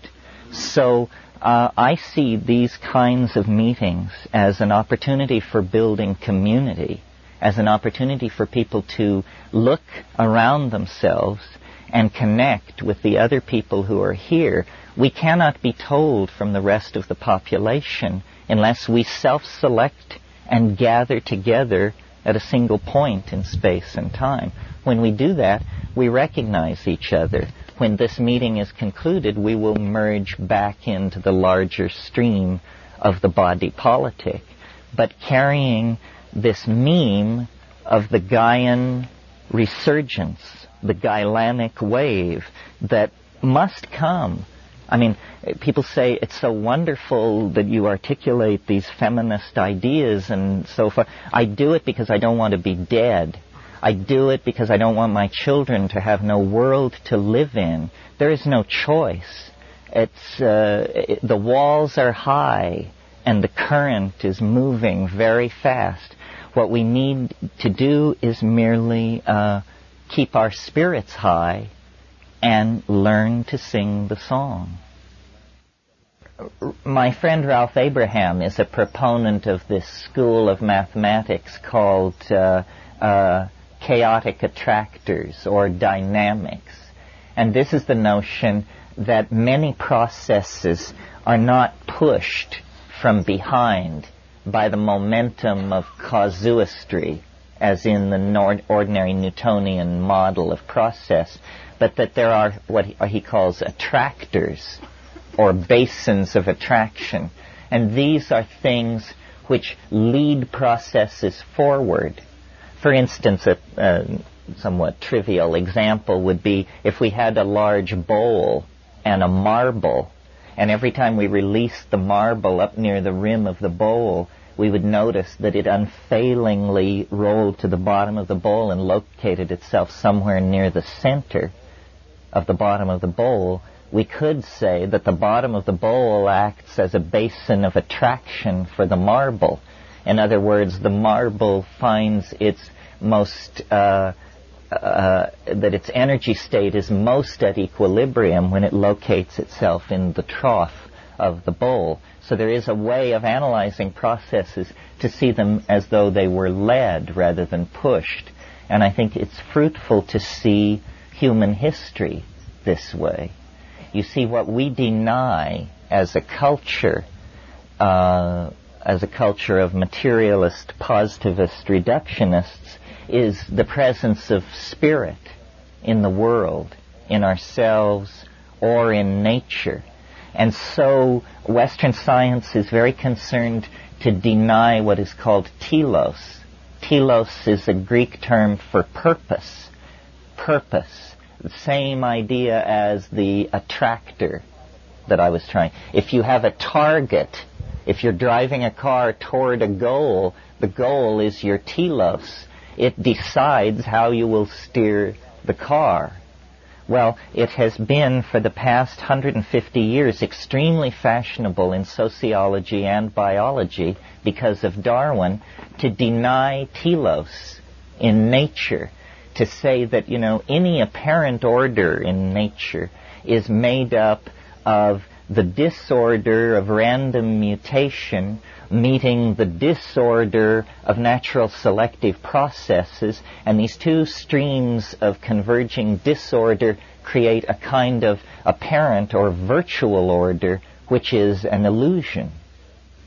So 0.51 1.09
uh, 1.41 1.69
I 1.77 1.95
see 1.95 2.37
these 2.37 2.75
kinds 2.77 3.35
of 3.35 3.47
meetings 3.47 4.09
as 4.33 4.61
an 4.61 4.71
opportunity 4.71 5.39
for 5.39 5.61
building 5.61 6.15
community, 6.15 7.03
as 7.39 7.59
an 7.59 7.67
opportunity 7.67 8.29
for 8.29 8.47
people 8.47 8.83
to 8.97 9.23
look 9.51 9.83
around 10.17 10.71
themselves 10.71 11.41
and 11.89 12.13
connect 12.13 12.81
with 12.81 13.01
the 13.03 13.19
other 13.19 13.41
people 13.41 13.83
who 13.83 14.01
are 14.01 14.13
here. 14.13 14.65
We 14.97 15.09
cannot 15.09 15.61
be 15.61 15.73
told 15.73 16.29
from 16.29 16.53
the 16.53 16.61
rest 16.61 16.95
of 16.95 17.07
the 17.07 17.15
population 17.15 18.23
unless 18.47 18.87
we 18.87 19.03
self-select 19.03 20.19
and 20.47 20.77
gather 20.77 21.19
together 21.19 21.93
at 22.23 22.35
a 22.35 22.39
single 22.39 22.79
point 22.79 23.33
in 23.33 23.43
space 23.43 23.95
and 23.95 24.13
time. 24.13 24.51
When 24.83 25.01
we 25.01 25.11
do 25.11 25.33
that, 25.35 25.63
we 25.95 26.09
recognize 26.09 26.87
each 26.87 27.13
other 27.13 27.47
when 27.77 27.97
this 27.97 28.19
meeting 28.19 28.57
is 28.57 28.71
concluded, 28.71 29.37
we 29.37 29.55
will 29.55 29.75
merge 29.75 30.35
back 30.39 30.87
into 30.87 31.19
the 31.19 31.31
larger 31.31 31.89
stream 31.89 32.61
of 32.99 33.21
the 33.21 33.27
body 33.27 33.69
politic, 33.69 34.41
but 34.95 35.13
carrying 35.19 35.97
this 36.33 36.65
meme 36.67 37.47
of 37.85 38.09
the 38.09 38.19
Gaian 38.19 39.07
resurgence, 39.51 40.39
the 40.81 40.93
gylanic 40.93 41.81
wave 41.81 42.45
that 42.81 43.11
must 43.41 43.91
come. 43.91 44.45
I 44.87 44.97
mean, 44.97 45.17
people 45.61 45.83
say 45.83 46.19
it's 46.21 46.39
so 46.39 46.51
wonderful 46.51 47.49
that 47.51 47.65
you 47.65 47.87
articulate 47.87 48.67
these 48.67 48.87
feminist 48.99 49.57
ideas 49.57 50.29
and 50.29 50.67
so 50.67 50.89
forth. 50.89 51.07
I 51.33 51.45
do 51.45 51.73
it 51.73 51.85
because 51.85 52.09
I 52.09 52.17
don't 52.17 52.37
want 52.37 52.51
to 52.51 52.59
be 52.59 52.75
dead. 52.75 53.39
I 53.81 53.93
do 53.93 54.29
it 54.29 54.45
because 54.45 54.69
I 54.69 54.77
don't 54.77 54.95
want 54.95 55.13
my 55.13 55.27
children 55.27 55.89
to 55.89 55.99
have 55.99 56.23
no 56.23 56.39
world 56.39 56.93
to 57.05 57.17
live 57.17 57.55
in. 57.55 57.89
There 58.19 58.31
is 58.31 58.45
no 58.45 58.63
choice. 58.63 59.51
It's 59.91 60.41
uh, 60.41 60.87
it, 60.93 61.19
the 61.21 61.37
walls 61.37 61.97
are 61.97 62.11
high 62.11 62.91
and 63.25 63.43
the 63.43 63.47
current 63.47 64.23
is 64.23 64.39
moving 64.39 65.07
very 65.07 65.49
fast. 65.49 66.15
What 66.53 66.69
we 66.69 66.83
need 66.83 67.35
to 67.59 67.69
do 67.69 68.15
is 68.21 68.41
merely 68.41 69.21
uh, 69.25 69.61
keep 70.09 70.35
our 70.35 70.51
spirits 70.51 71.13
high 71.13 71.69
and 72.45 72.83
learn 72.87 73.43
to 73.43 73.57
sing 73.57 74.07
the 74.07 74.19
song. 74.19 74.77
My 76.83 77.11
friend 77.11 77.43
Ralph 77.43 77.75
Abraham 77.75 78.43
is 78.43 78.59
a 78.59 78.65
proponent 78.65 79.47
of 79.47 79.67
this 79.67 79.87
school 79.87 80.47
of 80.47 80.61
mathematics 80.61 81.57
called 81.57 82.13
uh, 82.29 82.61
uh, 83.01 83.47
chaotic 83.81 84.43
attractors 84.43 85.47
or 85.47 85.69
dynamics. 85.69 86.73
And 87.35 87.51
this 87.51 87.73
is 87.73 87.85
the 87.85 87.95
notion 87.95 88.67
that 88.95 89.31
many 89.31 89.73
processes 89.73 90.93
are 91.25 91.39
not 91.39 91.73
pushed 91.87 92.61
from 93.01 93.23
behind 93.23 94.07
by 94.45 94.69
the 94.69 94.77
momentum 94.77 95.73
of 95.73 95.85
casuistry, 95.97 97.23
as 97.59 97.87
in 97.87 98.11
the 98.11 98.63
ordinary 98.67 99.13
Newtonian 99.13 99.99
model 99.99 100.51
of 100.51 100.67
process, 100.67 101.39
but 101.79 101.95
that 101.97 102.15
there 102.15 102.31
are 102.31 102.53
what 102.67 102.85
he 102.85 103.21
calls 103.21 103.61
attractors 103.61 104.79
or 105.37 105.53
basins 105.53 106.35
of 106.35 106.47
attraction. 106.47 107.29
And 107.71 107.95
these 107.95 108.31
are 108.31 108.47
things 108.61 109.13
which 109.47 109.77
lead 109.91 110.51
processes 110.51 111.43
forward 111.55 112.21
for 112.85 112.93
instance, 112.93 113.47
a, 113.47 113.57
a 113.77 114.05
somewhat 114.57 115.01
trivial 115.01 115.55
example 115.55 116.21
would 116.21 116.43
be 116.43 116.67
if 116.83 116.99
we 116.99 117.09
had 117.09 117.35
a 117.35 117.43
large 117.43 117.95
bowl 118.05 118.63
and 119.03 119.23
a 119.23 119.27
marble, 119.27 120.11
and 120.55 120.69
every 120.69 120.91
time 120.91 121.17
we 121.17 121.25
released 121.25 121.89
the 121.89 121.97
marble 121.97 122.61
up 122.61 122.77
near 122.77 123.01
the 123.01 123.11
rim 123.11 123.47
of 123.47 123.57
the 123.57 123.69
bowl, 123.69 124.29
we 124.55 124.69
would 124.69 124.83
notice 124.83 125.35
that 125.39 125.55
it 125.55 125.65
unfailingly 125.65 127.07
rolled 127.09 127.57
to 127.57 127.67
the 127.67 127.75
bottom 127.75 128.19
of 128.19 128.27
the 128.27 128.35
bowl 128.35 128.69
and 128.69 128.81
located 128.81 129.51
itself 129.51 129.89
somewhere 129.89 130.39
near 130.39 130.69
the 130.69 130.83
center 130.83 131.51
of 132.35 132.45
the 132.45 132.53
bottom 132.53 132.89
of 132.89 133.01
the 133.01 133.07
bowl, 133.07 133.61
we 133.91 134.03
could 134.03 134.43
say 134.43 134.85
that 134.85 135.05
the 135.05 135.11
bottom 135.11 135.55
of 135.55 135.65
the 135.65 135.71
bowl 135.71 136.27
acts 136.29 136.77
as 136.77 136.93
a 136.93 136.99
basin 136.99 137.63
of 137.63 137.75
attraction 137.75 138.65
for 138.75 138.85
the 138.85 138.97
marble. 138.97 139.61
In 140.05 140.19
other 140.19 140.39
words, 140.39 140.79
the 140.79 140.89
marble 140.89 141.65
finds 141.79 142.33
its 142.39 142.69
most 142.99 143.61
uh, 143.71 144.13
uh, 144.71 145.29
that 145.45 145.73
its 145.73 145.89
energy 145.93 146.33
state 146.33 146.75
is 146.75 146.91
most 146.91 147.41
at 147.43 147.57
equilibrium 147.57 148.51
when 148.51 148.63
it 148.63 148.73
locates 148.73 149.39
itself 149.39 149.91
in 149.91 150.11
the 150.13 150.23
trough 150.23 150.73
of 151.17 151.45
the 151.45 151.51
bowl. 151.51 152.01
So 152.21 152.35
there 152.35 152.49
is 152.49 152.67
a 152.67 152.75
way 152.75 153.13
of 153.13 153.23
analyzing 153.23 153.91
processes 153.91 154.67
to 154.99 155.09
see 155.09 155.31
them 155.31 155.63
as 155.69 155.87
though 155.87 156.09
they 156.09 156.27
were 156.27 156.49
led 156.49 157.15
rather 157.15 157.45
than 157.45 157.67
pushed. 157.67 158.31
And 158.67 158.83
I 158.83 158.89
think 158.89 159.15
it's 159.15 159.39
fruitful 159.53 160.01
to 160.07 160.19
see 160.19 160.81
human 161.17 161.53
history 161.53 162.23
this 162.63 162.93
way. 162.93 163.31
You 163.93 164.03
see, 164.03 164.25
what 164.25 164.47
we 164.47 164.69
deny 164.69 165.69
as 165.89 166.15
a 166.15 166.21
culture, 166.21 167.05
uh, 167.79 168.49
as 168.81 169.03
a 169.03 169.07
culture 169.07 169.59
of 169.59 169.73
materialist, 169.73 170.73
positivist 170.79 171.67
reductionists, 171.67 172.77
is 173.07 173.41
the 173.47 173.63
presence 173.63 174.31
of 174.31 174.43
spirit 174.53 175.17
in 175.83 176.01
the 176.01 176.09
world, 176.09 176.75
in 177.09 177.23
ourselves, 177.23 178.25
or 178.59 178.91
in 178.91 179.23
nature. 179.23 179.83
And 180.33 180.53
so 180.53 181.23
Western 181.47 181.93
science 181.93 182.55
is 182.55 182.69
very 182.69 182.91
concerned 182.91 183.67
to 184.01 184.11
deny 184.11 184.81
what 184.81 184.99
is 184.99 185.13
called 185.13 185.49
telos. 185.59 186.39
Telos 186.81 187.47
is 187.47 187.67
a 187.67 187.73
Greek 187.73 188.21
term 188.21 188.57
for 188.57 188.83
purpose. 188.83 189.64
Purpose. 190.37 191.15
The 191.41 191.49
same 191.49 192.03
idea 192.03 192.63
as 192.63 193.07
the 193.09 193.49
attractor 193.53 194.41
that 195.07 195.19
I 195.19 195.29
was 195.29 195.47
trying. 195.47 195.71
If 195.93 196.13
you 196.13 196.21
have 196.21 196.43
a 196.43 196.51
target, 196.51 197.29
if 197.85 198.03
you're 198.03 198.13
driving 198.13 198.63
a 198.63 198.71
car 198.71 199.13
toward 199.13 199.61
a 199.61 199.67
goal, 199.67 200.33
the 200.59 200.67
goal 200.67 201.19
is 201.19 201.43
your 201.43 201.57
telos. 201.57 202.45
It 202.77 203.01
decides 203.01 203.85
how 203.85 204.11
you 204.11 204.27
will 204.27 204.47
steer 204.47 205.15
the 205.45 205.53
car. 205.53 206.13
Well, 206.87 207.17
it 207.33 207.49
has 207.51 207.75
been 207.75 208.21
for 208.21 208.39
the 208.39 208.51
past 208.51 208.99
150 208.99 209.79
years 209.79 210.21
extremely 210.21 210.91
fashionable 210.91 211.73
in 211.73 211.85
sociology 211.85 212.85
and 212.85 213.13
biology 213.13 213.97
because 214.23 214.63
of 214.63 214.83
Darwin 214.83 215.41
to 215.79 215.89
deny 215.89 216.67
telos 216.75 217.59
in 217.99 218.29
nature, 218.29 218.91
to 219.35 219.45
say 219.45 219.85
that, 219.85 220.09
you 220.09 220.17
know, 220.17 220.41
any 220.47 220.81
apparent 220.81 221.43
order 221.43 222.01
in 222.01 222.33
nature 222.33 222.89
is 223.23 223.49
made 223.49 223.93
up 223.93 224.29
of 224.65 225.03
the 225.29 225.43
disorder 225.43 226.55
of 226.55 226.69
random 226.69 227.39
mutation 227.39 228.39
meeting 228.69 229.35
the 229.35 229.45
disorder 229.45 230.65
of 230.83 230.97
natural 230.97 231.49
selective 231.49 232.21
processes, 232.21 233.21
and 233.45 233.59
these 233.59 233.77
two 233.77 234.05
streams 234.05 234.95
of 235.01 235.21
converging 235.21 235.97
disorder 235.97 236.77
create 237.03 237.45
a 237.47 237.53
kind 237.53 238.03
of 238.03 238.19
apparent 238.43 239.13
or 239.13 239.31
virtual 239.31 240.09
order, 240.09 240.61
which 240.87 241.13
is 241.13 241.45
an 241.45 241.65
illusion. 241.65 242.31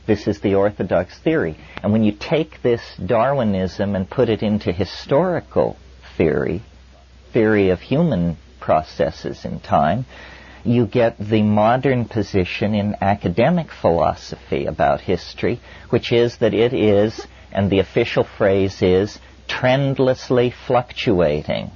This 0.07 0.27
is 0.27 0.41
the 0.41 0.55
orthodox 0.55 1.19
theory. 1.19 1.59
And 1.83 1.93
when 1.93 2.03
you 2.03 2.13
take 2.13 2.63
this 2.63 2.81
Darwinism 3.05 3.95
and 3.95 4.09
put 4.09 4.29
it 4.29 4.43
into 4.43 4.73
historical 4.73 5.77
theory, 6.19 6.63
theory 7.33 7.71
of 7.71 7.81
human 7.81 8.37
processes 8.61 9.47
in 9.47 9.61
time, 9.61 10.05
you 10.65 10.85
get 10.85 11.17
the 11.19 11.43
modern 11.43 12.05
position 12.05 12.75
in 12.75 12.97
academic 13.01 13.71
philosophy 13.71 14.67
about 14.67 15.01
history, 15.01 15.61
which 15.89 16.13
is 16.13 16.37
that 16.39 16.53
it 16.53 16.75
is, 16.75 17.27
and 17.53 17.71
the 17.71 17.79
official 17.79 18.25
phrase 18.25 18.83
is, 18.83 19.19
trendlessly 19.49 20.53
fluctuating. 20.67 21.71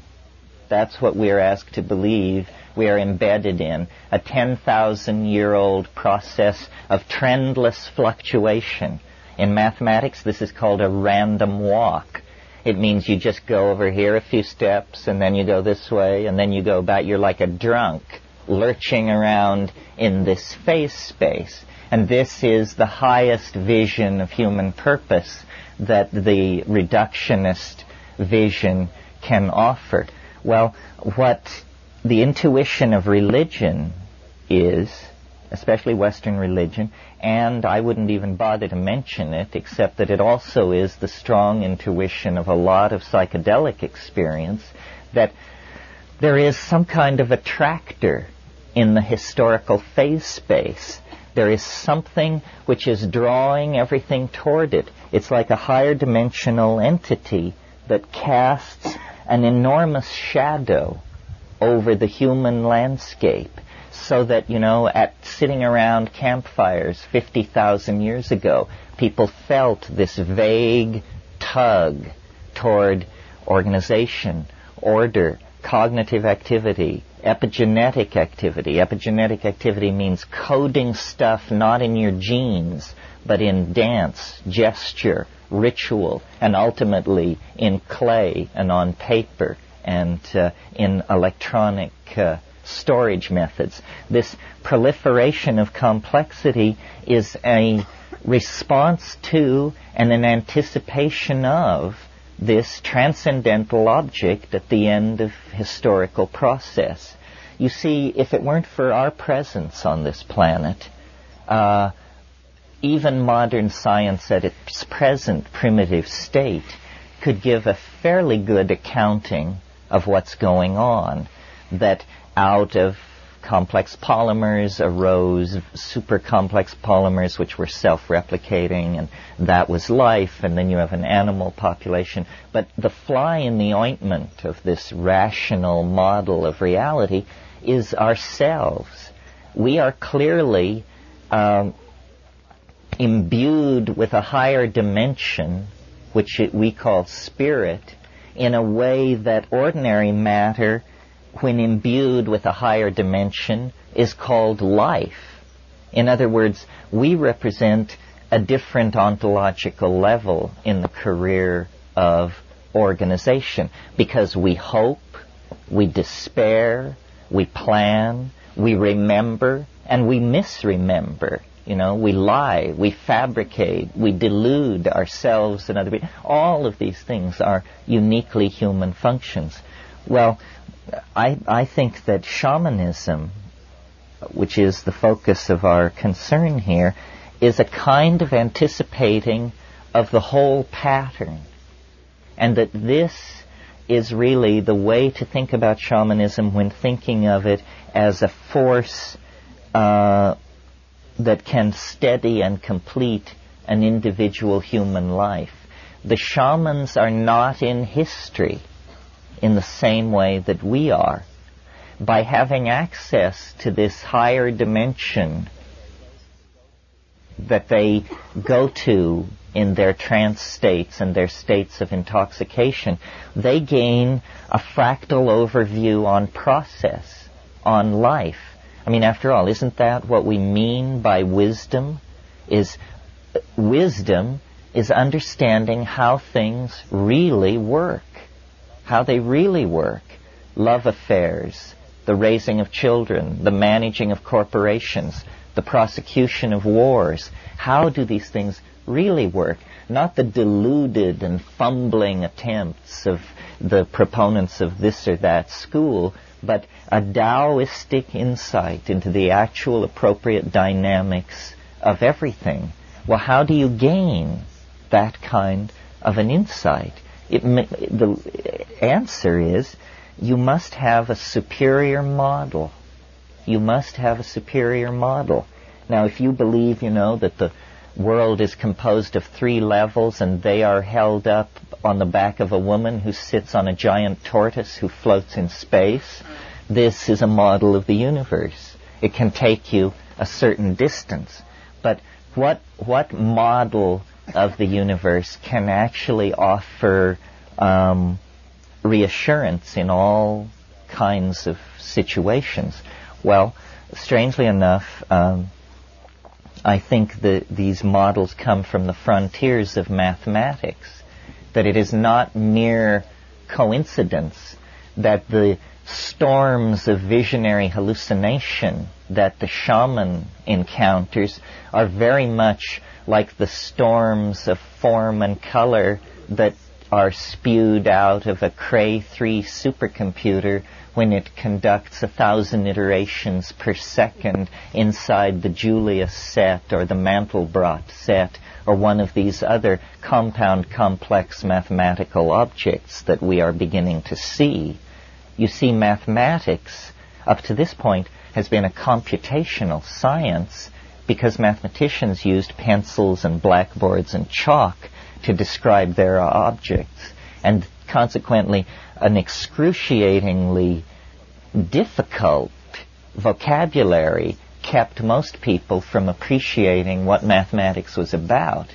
That's 0.68 1.00
what 1.00 1.16
we 1.16 1.30
are 1.30 1.38
asked 1.38 1.74
to 1.74 1.82
believe 1.82 2.48
we 2.76 2.88
are 2.88 2.98
embedded 2.98 3.60
in, 3.60 3.88
a 4.10 4.18
10,000 4.18 5.26
year 5.26 5.54
old 5.54 5.94
process 5.94 6.68
of 6.88 7.02
trendless 7.08 7.88
fluctuation. 7.94 9.00
In 9.38 9.54
mathematics, 9.54 10.22
this 10.22 10.42
is 10.42 10.52
called 10.52 10.80
a 10.80 10.88
random 10.88 11.60
walk. 11.60 12.21
It 12.64 12.78
means 12.78 13.08
you 13.08 13.16
just 13.16 13.46
go 13.46 13.70
over 13.70 13.90
here 13.90 14.16
a 14.16 14.20
few 14.20 14.42
steps, 14.42 15.08
and 15.08 15.20
then 15.20 15.34
you 15.34 15.44
go 15.44 15.62
this 15.62 15.90
way, 15.90 16.26
and 16.26 16.38
then 16.38 16.52
you 16.52 16.62
go 16.62 16.80
back. 16.80 17.04
You're 17.04 17.18
like 17.18 17.40
a 17.40 17.46
drunk, 17.46 18.02
lurching 18.46 19.10
around 19.10 19.72
in 19.98 20.24
this 20.24 20.54
phase 20.54 20.92
space. 20.92 21.64
And 21.90 22.08
this 22.08 22.42
is 22.44 22.74
the 22.74 22.86
highest 22.86 23.54
vision 23.54 24.20
of 24.20 24.30
human 24.30 24.72
purpose 24.72 25.44
that 25.80 26.12
the 26.12 26.62
reductionist 26.62 27.84
vision 28.18 28.88
can 29.22 29.50
offer. 29.50 30.06
Well, 30.44 30.74
what 31.16 31.64
the 32.04 32.22
intuition 32.22 32.92
of 32.94 33.06
religion 33.06 33.92
is, 34.48 34.90
especially 35.52 35.94
Western 35.94 36.38
religion, 36.38 36.90
and 37.20 37.64
I 37.64 37.80
wouldn't 37.80 38.10
even 38.10 38.36
bother 38.36 38.68
to 38.68 38.76
mention 38.76 39.34
it, 39.34 39.54
except 39.54 39.98
that 39.98 40.10
it 40.10 40.20
also 40.20 40.72
is 40.72 40.96
the 40.96 41.08
strong 41.08 41.62
intuition 41.62 42.38
of 42.38 42.48
a 42.48 42.54
lot 42.54 42.92
of 42.92 43.04
psychedelic 43.04 43.82
experience, 43.82 44.64
that 45.12 45.32
there 46.20 46.38
is 46.38 46.56
some 46.56 46.84
kind 46.86 47.20
of 47.20 47.30
attractor 47.30 48.26
in 48.74 48.94
the 48.94 49.02
historical 49.02 49.78
phase 49.78 50.24
space. 50.24 51.00
There 51.34 51.50
is 51.50 51.62
something 51.62 52.42
which 52.66 52.86
is 52.88 53.06
drawing 53.06 53.76
everything 53.76 54.28
toward 54.28 54.72
it. 54.72 54.90
It's 55.12 55.30
like 55.30 55.50
a 55.50 55.56
higher 55.56 55.94
dimensional 55.94 56.80
entity 56.80 57.54
that 57.88 58.10
casts 58.10 58.96
an 59.26 59.44
enormous 59.44 60.08
shadow 60.10 61.00
over 61.60 61.94
the 61.94 62.06
human 62.06 62.64
landscape 62.64 63.60
so 63.92 64.24
that, 64.24 64.50
you 64.50 64.58
know, 64.58 64.88
at 64.88 65.14
sitting 65.24 65.62
around 65.62 66.12
campfires 66.12 67.00
50,000 67.12 68.00
years 68.00 68.30
ago, 68.30 68.68
people 68.96 69.30
felt 69.48 69.86
this 69.90 70.16
vague 70.16 71.02
tug 71.38 72.06
toward 72.54 73.06
organization, 73.46 74.46
order, 74.80 75.38
cognitive 75.62 76.24
activity, 76.24 77.04
epigenetic 77.24 78.16
activity. 78.16 78.74
Epigenetic 78.74 79.44
activity 79.44 79.90
means 79.90 80.24
coding 80.24 80.94
stuff 80.94 81.50
not 81.50 81.82
in 81.82 81.96
your 81.96 82.12
genes, 82.12 82.94
but 83.24 83.40
in 83.40 83.72
dance, 83.72 84.40
gesture, 84.48 85.26
ritual, 85.50 86.22
and 86.40 86.56
ultimately 86.56 87.38
in 87.56 87.80
clay 87.80 88.48
and 88.54 88.72
on 88.72 88.92
paper 88.92 89.56
and 89.84 90.20
uh, 90.34 90.50
in 90.74 91.02
electronic 91.10 91.92
uh, 92.16 92.36
storage 92.64 93.30
methods. 93.30 93.82
This 94.10 94.36
proliferation 94.62 95.58
of 95.58 95.72
complexity 95.72 96.76
is 97.06 97.36
a 97.44 97.86
response 98.24 99.16
to 99.22 99.72
and 99.94 100.12
an 100.12 100.24
anticipation 100.24 101.44
of 101.44 101.96
this 102.38 102.80
transcendental 102.80 103.88
object 103.88 104.54
at 104.54 104.68
the 104.68 104.88
end 104.88 105.20
of 105.20 105.32
historical 105.52 106.26
process. 106.26 107.14
You 107.58 107.68
see, 107.68 108.08
if 108.08 108.34
it 108.34 108.42
weren't 108.42 108.66
for 108.66 108.92
our 108.92 109.10
presence 109.10 109.86
on 109.86 110.02
this 110.02 110.22
planet, 110.22 110.88
uh, 111.46 111.90
even 112.80 113.20
modern 113.20 113.70
science 113.70 114.30
at 114.30 114.44
its 114.44 114.84
present 114.84 115.52
primitive 115.52 116.08
state 116.08 116.76
could 117.20 117.40
give 117.40 117.66
a 117.66 117.78
fairly 118.02 118.38
good 118.38 118.70
accounting 118.72 119.58
of 119.88 120.08
what's 120.08 120.34
going 120.34 120.76
on. 120.76 121.28
That 121.70 122.04
out 122.36 122.76
of 122.76 122.96
complex 123.42 123.96
polymers 123.96 124.80
arose 124.80 125.58
super 125.74 126.18
complex 126.18 126.74
polymers 126.82 127.38
which 127.38 127.58
were 127.58 127.66
self-replicating 127.66 128.98
and 128.98 129.08
that 129.40 129.68
was 129.68 129.90
life 129.90 130.44
and 130.44 130.56
then 130.56 130.70
you 130.70 130.76
have 130.76 130.92
an 130.92 131.04
animal 131.04 131.50
population. 131.50 132.24
But 132.52 132.68
the 132.78 132.90
fly 132.90 133.38
in 133.38 133.58
the 133.58 133.74
ointment 133.74 134.44
of 134.44 134.62
this 134.62 134.92
rational 134.92 135.82
model 135.82 136.46
of 136.46 136.60
reality 136.60 137.26
is 137.62 137.94
ourselves. 137.94 139.10
We 139.54 139.78
are 139.78 139.92
clearly 139.92 140.84
um, 141.30 141.74
imbued 142.98 143.96
with 143.96 144.14
a 144.14 144.20
higher 144.20 144.66
dimension 144.66 145.66
which 146.12 146.40
we 146.52 146.70
call 146.72 147.06
spirit 147.06 147.96
in 148.36 148.54
a 148.54 148.62
way 148.62 149.14
that 149.14 149.46
ordinary 149.50 150.12
matter 150.12 150.84
when 151.40 151.60
imbued 151.60 152.28
with 152.28 152.46
a 152.46 152.52
higher 152.52 152.90
dimension, 152.90 153.72
is 153.94 154.14
called 154.14 154.60
life. 154.60 155.40
In 155.92 156.08
other 156.08 156.28
words, 156.28 156.66
we 156.90 157.14
represent 157.14 157.96
a 158.30 158.38
different 158.38 158.96
ontological 158.96 160.00
level 160.00 160.50
in 160.64 160.80
the 160.80 160.88
career 160.88 161.68
of 161.94 162.32
organization 162.74 163.70
because 163.96 164.34
we 164.34 164.54
hope, 164.54 165.00
we 165.70 165.86
despair, 165.86 166.96
we 167.30 167.44
plan, 167.44 168.30
we 168.56 168.74
remember, 168.74 169.66
and 169.86 170.08
we 170.08 170.18
misremember. 170.18 171.42
You 171.66 171.76
know, 171.76 171.94
we 171.94 172.12
lie, 172.12 172.74
we 172.76 172.90
fabricate, 172.90 173.90
we 173.96 174.12
delude 174.12 174.88
ourselves 174.88 175.68
and 175.68 175.78
other 175.78 175.90
people. 175.90 176.08
All 176.24 176.66
of 176.66 176.78
these 176.78 177.00
things 177.00 177.40
are 177.40 177.62
uniquely 177.86 178.48
human 178.48 178.94
functions. 178.94 179.56
Well, 180.08 180.40
I, 181.14 181.38
I 181.46 181.64
think 181.64 182.04
that 182.06 182.24
shamanism, 182.24 183.30
which 184.32 184.58
is 184.58 184.82
the 184.82 184.92
focus 184.92 185.48
of 185.50 185.64
our 185.64 185.90
concern 185.90 186.58
here, 186.58 186.94
is 187.40 187.60
a 187.60 187.64
kind 187.64 188.22
of 188.22 188.32
anticipating 188.32 189.52
of 189.94 190.10
the 190.10 190.20
whole 190.20 190.64
pattern. 190.64 191.40
And 192.36 192.56
that 192.56 192.70
this 192.72 193.12
is 193.88 194.12
really 194.12 194.60
the 194.60 194.74
way 194.74 195.10
to 195.10 195.24
think 195.24 195.52
about 195.52 195.78
shamanism 195.78 196.54
when 196.54 196.70
thinking 196.70 197.26
of 197.26 197.46
it 197.46 197.62
as 197.94 198.22
a 198.22 198.28
force 198.28 199.16
uh, 199.74 200.34
that 201.18 201.44
can 201.44 201.72
steady 201.72 202.42
and 202.42 202.62
complete 202.62 203.34
an 203.68 203.84
individual 203.84 204.60
human 204.60 205.10
life. 205.10 205.52
The 206.04 206.16
shamans 206.16 206.96
are 206.96 207.10
not 207.10 207.62
in 207.62 207.84
history 207.84 208.60
in 209.42 209.56
the 209.56 209.62
same 209.62 210.12
way 210.12 210.38
that 210.38 210.62
we 210.62 210.92
are. 210.92 211.24
By 212.00 212.22
having 212.22 212.68
access 212.68 213.52
to 213.60 213.70
this 213.70 214.00
higher 214.00 214.50
dimension 214.50 215.50
that 217.40 217.68
they 217.68 218.04
go 218.40 218.68
to 218.68 219.26
in 219.54 219.74
their 219.74 219.92
trance 219.92 220.40
states 220.40 221.00
and 221.00 221.14
their 221.14 221.28
states 221.28 221.80
of 221.80 221.92
intoxication, 221.92 222.98
they 223.36 223.60
gain 223.60 224.22
a 224.48 224.58
fractal 224.58 225.26
overview 225.26 226.06
on 226.06 226.28
process, 226.28 227.28
on 227.64 227.92
life. 227.92 228.40
I 228.86 228.90
mean, 228.90 229.02
after 229.02 229.32
all, 229.32 229.48
isn't 229.48 229.76
that 229.76 230.06
what 230.06 230.24
we 230.24 230.38
mean 230.38 231.02
by 231.02 231.24
wisdom? 231.24 232.00
Is 232.48 232.78
wisdom 233.56 234.40
is 234.74 234.90
understanding 234.90 235.84
how 235.84 236.18
things 236.18 236.82
really 236.90 237.58
work 237.58 238.02
how 238.84 239.02
they 239.02 239.20
really 239.20 239.66
work 239.66 240.02
love 240.54 240.86
affairs, 240.86 241.74
the 242.04 242.14
raising 242.14 242.60
of 242.60 242.70
children, 242.70 243.42
the 243.44 243.50
managing 243.50 244.12
of 244.12 244.24
corporations, 244.24 245.24
the 245.54 245.62
prosecution 245.62 246.52
of 246.52 246.64
wars. 246.64 247.30
How 247.56 247.88
do 247.88 248.04
these 248.04 248.28
things 248.28 248.60
really 248.86 249.26
work? 249.26 249.58
Not 249.88 250.16
the 250.16 250.24
deluded 250.24 251.22
and 251.22 251.40
fumbling 251.40 252.24
attempts 252.24 253.06
of 253.06 253.20
the 253.60 253.84
proponents 253.84 254.60
of 254.60 254.78
this 254.78 255.06
or 255.06 255.16
that 255.18 255.50
school, 255.50 256.14
but 256.42 256.66
a 256.88 257.00
Taoistic 257.00 258.14
insight 258.14 258.90
into 258.90 259.10
the 259.10 259.30
actual 259.30 259.84
appropriate 259.84 260.50
dynamics 260.52 261.54
of 261.80 262.02
everything. 262.02 262.72
Well, 263.06 263.18
how 263.18 263.44
do 263.44 263.54
you 263.54 263.68
gain 263.68 264.42
that 264.90 265.20
kind 265.20 265.72
of 266.00 266.18
an 266.18 266.30
insight? 266.30 266.94
It, 267.32 267.42
the 267.42 268.66
answer 268.82 269.40
is 269.40 269.74
you 270.20 270.36
must 270.36 270.74
have 270.74 271.08
a 271.08 271.16
superior 271.16 272.02
model. 272.02 272.70
You 273.46 273.58
must 273.58 273.96
have 273.96 274.20
a 274.20 274.24
superior 274.24 274.92
model. 274.92 275.46
Now, 275.88 276.04
if 276.04 276.20
you 276.20 276.32
believe, 276.32 276.82
you 276.82 276.90
know, 276.90 277.16
that 277.16 277.38
the 277.38 277.50
world 277.96 278.42
is 278.42 278.54
composed 278.54 279.16
of 279.16 279.24
three 279.24 279.60
levels 279.60 280.20
and 280.20 280.42
they 280.42 280.62
are 280.62 280.82
held 280.82 281.26
up 281.26 281.50
on 281.82 281.98
the 281.98 282.04
back 282.04 282.40
of 282.40 282.52
a 282.52 282.58
woman 282.58 283.00
who 283.00 283.12
sits 283.12 283.54
on 283.54 283.66
a 283.66 283.74
giant 283.74 284.22
tortoise 284.24 284.76
who 284.76 284.88
floats 284.88 285.36
in 285.38 285.48
space, 285.48 286.22
this 286.68 287.08
is 287.08 287.22
a 287.22 287.26
model 287.26 287.74
of 287.74 287.86
the 287.86 287.94
universe. 287.94 288.76
It 289.00 289.14
can 289.14 289.30
take 289.30 289.72
you 289.72 289.94
a 290.18 290.26
certain 290.26 290.74
distance. 290.74 291.42
But 291.82 292.00
what, 292.34 292.60
what 292.78 293.12
model 293.12 294.02
of 294.34 294.56
the 294.56 294.66
universe 294.66 295.36
can 295.42 295.68
actually 295.68 296.32
offer 296.32 297.18
um, 297.58 298.18
reassurance 298.82 299.76
in 299.76 299.90
all 299.90 300.48
kinds 300.88 301.46
of 301.46 301.58
situations. 301.78 302.80
Well, 303.22 303.54
strangely 303.94 304.46
enough, 304.46 305.04
um, 305.10 305.48
I 306.64 306.78
think 306.78 307.20
that 307.22 307.48
these 307.48 307.82
models 307.82 308.34
come 308.34 308.62
from 308.62 308.86
the 308.86 308.94
frontiers 308.94 309.76
of 309.76 309.90
mathematics, 309.90 311.02
that 311.54 311.66
it 311.66 311.76
is 311.76 311.92
not 311.92 312.36
mere 312.36 313.04
coincidence 313.48 314.56
that 314.96 315.28
the 315.28 315.58
storms 315.84 316.86
of 316.88 317.00
visionary 317.00 317.68
hallucination 317.68 318.86
that 319.10 319.38
the 319.40 319.46
shaman 319.46 320.26
encounters 320.46 321.40
are 321.72 321.86
very 321.86 322.26
much 322.26 322.80
like 323.06 323.36
the 323.36 323.46
storms 323.46 324.48
of 324.48 324.58
form 324.80 325.22
and 325.22 325.40
color 325.40 326.00
that 326.28 326.54
are 326.90 327.10
spewed 327.10 327.88
out 327.88 328.26
of 328.26 328.42
a 328.42 328.50
Cray 328.50 329.00
3 329.00 329.42
supercomputer 329.42 330.62
when 330.94 331.12
it 331.12 331.34
conducts 331.34 332.02
a 332.02 332.08
thousand 332.08 332.66
iterations 332.66 333.50
per 333.52 333.72
second 333.72 334.50
inside 334.74 335.40
the 335.40 335.48
Julia 335.48 336.08
set 336.08 336.70
or 336.70 336.84
the 336.84 336.94
Mandelbrot 336.94 337.90
set 337.90 338.38
or 338.66 338.74
one 338.74 339.00
of 339.00 339.14
these 339.14 339.42
other 339.42 339.80
compound 340.02 340.70
complex 340.70 341.42
mathematical 341.42 342.30
objects 342.30 343.02
that 343.02 343.22
we 343.22 343.40
are 343.40 343.52
beginning 343.52 344.02
to 344.02 344.14
see. 344.14 344.78
You 345.38 345.48
see, 345.48 345.72
mathematics, 345.72 346.92
up 347.26 347.40
to 347.42 347.54
this 347.54 347.72
point, 347.72 348.08
has 348.34 348.48
been 348.48 348.66
a 348.66 348.70
computational 348.70 349.82
science 349.82 350.70
because 351.12 351.38
mathematicians 351.38 352.24
used 352.24 352.56
pencils 352.56 353.22
and 353.26 353.42
blackboards 353.42 354.14
and 354.14 354.30
chalk 354.30 354.78
to 355.22 355.34
describe 355.34 355.94
their 355.94 356.18
objects. 356.18 357.12
And 357.44 357.66
consequently, 357.86 358.66
an 358.96 359.18
excruciatingly 359.18 360.82
difficult 361.70 362.50
vocabulary 363.14 364.38
kept 364.62 365.02
most 365.02 365.42
people 365.42 365.82
from 365.82 366.08
appreciating 366.08 367.04
what 367.04 367.22
mathematics 367.22 367.94
was 367.94 368.14
about. 368.14 368.68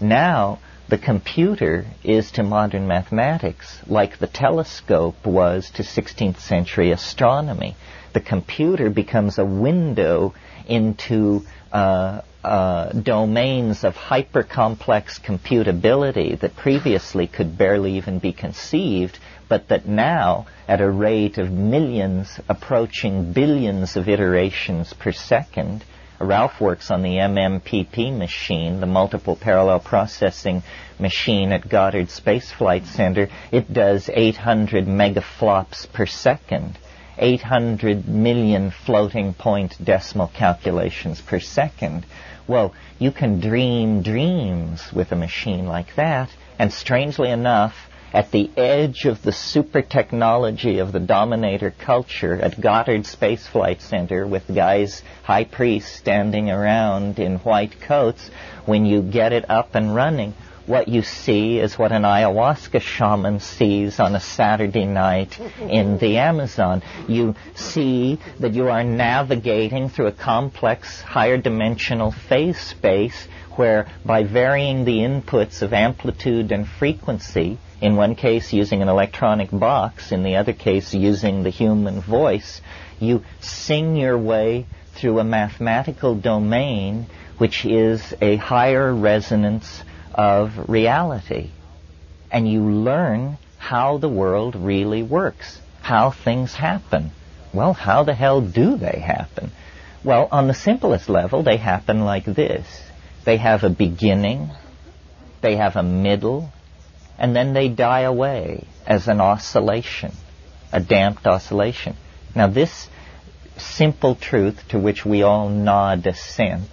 Now, 0.00 0.60
the 0.88 0.96
computer 0.96 1.84
is 2.02 2.30
to 2.32 2.42
modern 2.42 2.86
mathematics 2.86 3.78
like 3.86 4.16
the 4.16 4.26
telescope 4.26 5.26
was 5.26 5.68
to 5.72 5.82
16th 5.82 6.38
century 6.38 6.92
astronomy. 6.92 7.76
The 8.14 8.20
computer 8.20 8.88
becomes 8.88 9.38
a 9.38 9.44
window 9.44 10.32
into 10.66 11.44
uh, 11.74 12.22
uh, 12.44 12.92
domains 12.92 13.82
of 13.82 13.96
hyper 13.96 14.44
complex 14.44 15.18
computability 15.18 16.38
that 16.38 16.54
previously 16.54 17.26
could 17.26 17.58
barely 17.58 17.96
even 17.96 18.20
be 18.20 18.32
conceived, 18.32 19.18
but 19.48 19.68
that 19.68 19.86
now, 19.86 20.46
at 20.68 20.80
a 20.80 20.88
rate 20.88 21.36
of 21.36 21.50
millions 21.50 22.38
approaching 22.48 23.32
billions 23.32 23.96
of 23.96 24.08
iterations 24.08 24.92
per 24.92 25.10
second, 25.10 25.84
Ralph 26.20 26.60
works 26.60 26.92
on 26.92 27.02
the 27.02 27.16
MMPP 27.16 28.16
machine, 28.16 28.78
the 28.80 28.86
multiple 28.86 29.34
parallel 29.34 29.80
processing 29.80 30.62
machine 31.00 31.50
at 31.50 31.68
Goddard 31.68 32.08
Space 32.08 32.52
Flight 32.52 32.86
Center. 32.86 33.28
It 33.50 33.72
does 33.72 34.08
800 34.12 34.86
megaflops 34.86 35.92
per 35.92 36.06
second. 36.06 36.78
800 37.18 38.08
million 38.08 38.70
floating 38.70 39.34
point 39.34 39.82
decimal 39.82 40.28
calculations 40.28 41.20
per 41.20 41.40
second. 41.40 42.06
Well, 42.46 42.74
you 42.98 43.10
can 43.10 43.40
dream 43.40 44.02
dreams 44.02 44.92
with 44.92 45.12
a 45.12 45.16
machine 45.16 45.66
like 45.66 45.94
that, 45.96 46.30
and 46.58 46.72
strangely 46.72 47.30
enough, 47.30 47.74
at 48.14 48.30
the 48.30 48.48
edge 48.56 49.06
of 49.06 49.22
the 49.22 49.32
super 49.32 49.82
technology 49.82 50.78
of 50.78 50.92
the 50.92 51.00
dominator 51.00 51.72
culture 51.76 52.40
at 52.40 52.60
Goddard 52.60 53.06
Space 53.06 53.44
Flight 53.44 53.82
Center 53.82 54.24
with 54.24 54.54
guys, 54.54 55.02
high 55.24 55.42
priests 55.42 55.90
standing 55.96 56.48
around 56.48 57.18
in 57.18 57.38
white 57.38 57.80
coats, 57.80 58.30
when 58.66 58.86
you 58.86 59.02
get 59.02 59.32
it 59.32 59.50
up 59.50 59.74
and 59.74 59.94
running, 59.96 60.32
what 60.66 60.88
you 60.88 61.02
see 61.02 61.58
is 61.58 61.78
what 61.78 61.92
an 61.92 62.02
ayahuasca 62.02 62.80
shaman 62.80 63.38
sees 63.40 64.00
on 64.00 64.14
a 64.14 64.20
Saturday 64.20 64.86
night 64.86 65.38
in 65.60 65.98
the 65.98 66.16
Amazon. 66.16 66.82
You 67.06 67.34
see 67.54 68.18
that 68.40 68.54
you 68.54 68.68
are 68.68 68.82
navigating 68.82 69.90
through 69.90 70.06
a 70.06 70.12
complex, 70.12 71.00
higher 71.02 71.36
dimensional 71.36 72.12
phase 72.12 72.58
space 72.58 73.28
where 73.56 73.86
by 74.04 74.24
varying 74.24 74.84
the 74.84 74.98
inputs 74.98 75.62
of 75.62 75.72
amplitude 75.72 76.50
and 76.50 76.66
frequency, 76.66 77.58
in 77.80 77.96
one 77.96 78.14
case 78.14 78.52
using 78.52 78.80
an 78.80 78.88
electronic 78.88 79.50
box, 79.50 80.12
in 80.12 80.22
the 80.22 80.36
other 80.36 80.52
case 80.52 80.94
using 80.94 81.42
the 81.42 81.50
human 81.50 82.00
voice, 82.00 82.62
you 82.98 83.22
sing 83.40 83.96
your 83.96 84.16
way 84.16 84.66
through 84.94 85.18
a 85.18 85.24
mathematical 85.24 86.14
domain 86.14 87.06
which 87.36 87.66
is 87.66 88.14
a 88.22 88.36
higher 88.36 88.94
resonance 88.94 89.82
of 90.14 90.68
reality. 90.68 91.50
And 92.30 92.48
you 92.48 92.62
learn 92.62 93.38
how 93.58 93.98
the 93.98 94.08
world 94.08 94.56
really 94.56 95.02
works, 95.02 95.60
how 95.82 96.10
things 96.10 96.54
happen. 96.54 97.10
Well, 97.52 97.72
how 97.72 98.04
the 98.04 98.14
hell 98.14 98.40
do 98.40 98.76
they 98.76 98.98
happen? 98.98 99.52
Well, 100.02 100.28
on 100.30 100.48
the 100.48 100.54
simplest 100.54 101.08
level, 101.08 101.42
they 101.42 101.56
happen 101.56 102.04
like 102.04 102.24
this. 102.24 102.66
They 103.24 103.38
have 103.38 103.64
a 103.64 103.70
beginning, 103.70 104.50
they 105.40 105.56
have 105.56 105.76
a 105.76 105.82
middle, 105.82 106.52
and 107.18 107.34
then 107.34 107.54
they 107.54 107.68
die 107.68 108.00
away 108.00 108.66
as 108.86 109.08
an 109.08 109.20
oscillation, 109.20 110.12
a 110.72 110.80
damped 110.80 111.26
oscillation. 111.26 111.96
Now, 112.34 112.48
this 112.48 112.88
simple 113.56 114.14
truth 114.14 114.68
to 114.68 114.78
which 114.78 115.06
we 115.06 115.22
all 115.22 115.48
nod 115.48 116.06
assent 116.06 116.68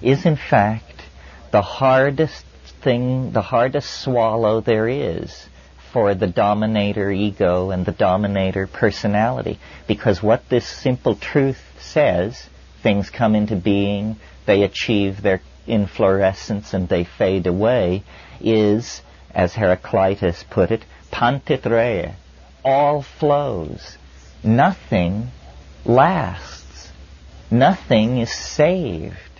is, 0.00 0.24
in 0.24 0.36
fact, 0.36 1.02
the 1.50 1.62
hardest 1.62 2.44
thing, 2.82 3.32
the 3.32 3.42
hardest 3.42 4.02
swallow 4.02 4.60
there 4.60 4.88
is 4.88 5.46
for 5.92 6.14
the 6.14 6.26
dominator 6.26 7.10
ego 7.10 7.70
and 7.70 7.84
the 7.84 7.92
dominator 7.92 8.66
personality. 8.66 9.58
Because 9.86 10.22
what 10.22 10.48
this 10.48 10.66
simple 10.66 11.14
truth 11.14 11.60
says, 11.78 12.48
things 12.82 13.10
come 13.10 13.34
into 13.34 13.56
being, 13.56 14.16
they 14.46 14.62
achieve 14.62 15.22
their 15.22 15.40
inflorescence 15.66 16.72
and 16.72 16.88
they 16.88 17.04
fade 17.04 17.46
away, 17.46 18.02
is, 18.40 19.02
as 19.34 19.54
Heraclitus 19.54 20.44
put 20.50 20.70
it, 20.70 20.84
"Panta 21.10 21.58
rhei," 21.58 22.14
All 22.64 23.02
flows. 23.02 23.98
Nothing 24.42 25.30
lasts. 25.84 26.90
Nothing 27.50 28.18
is 28.18 28.32
saved. 28.32 29.31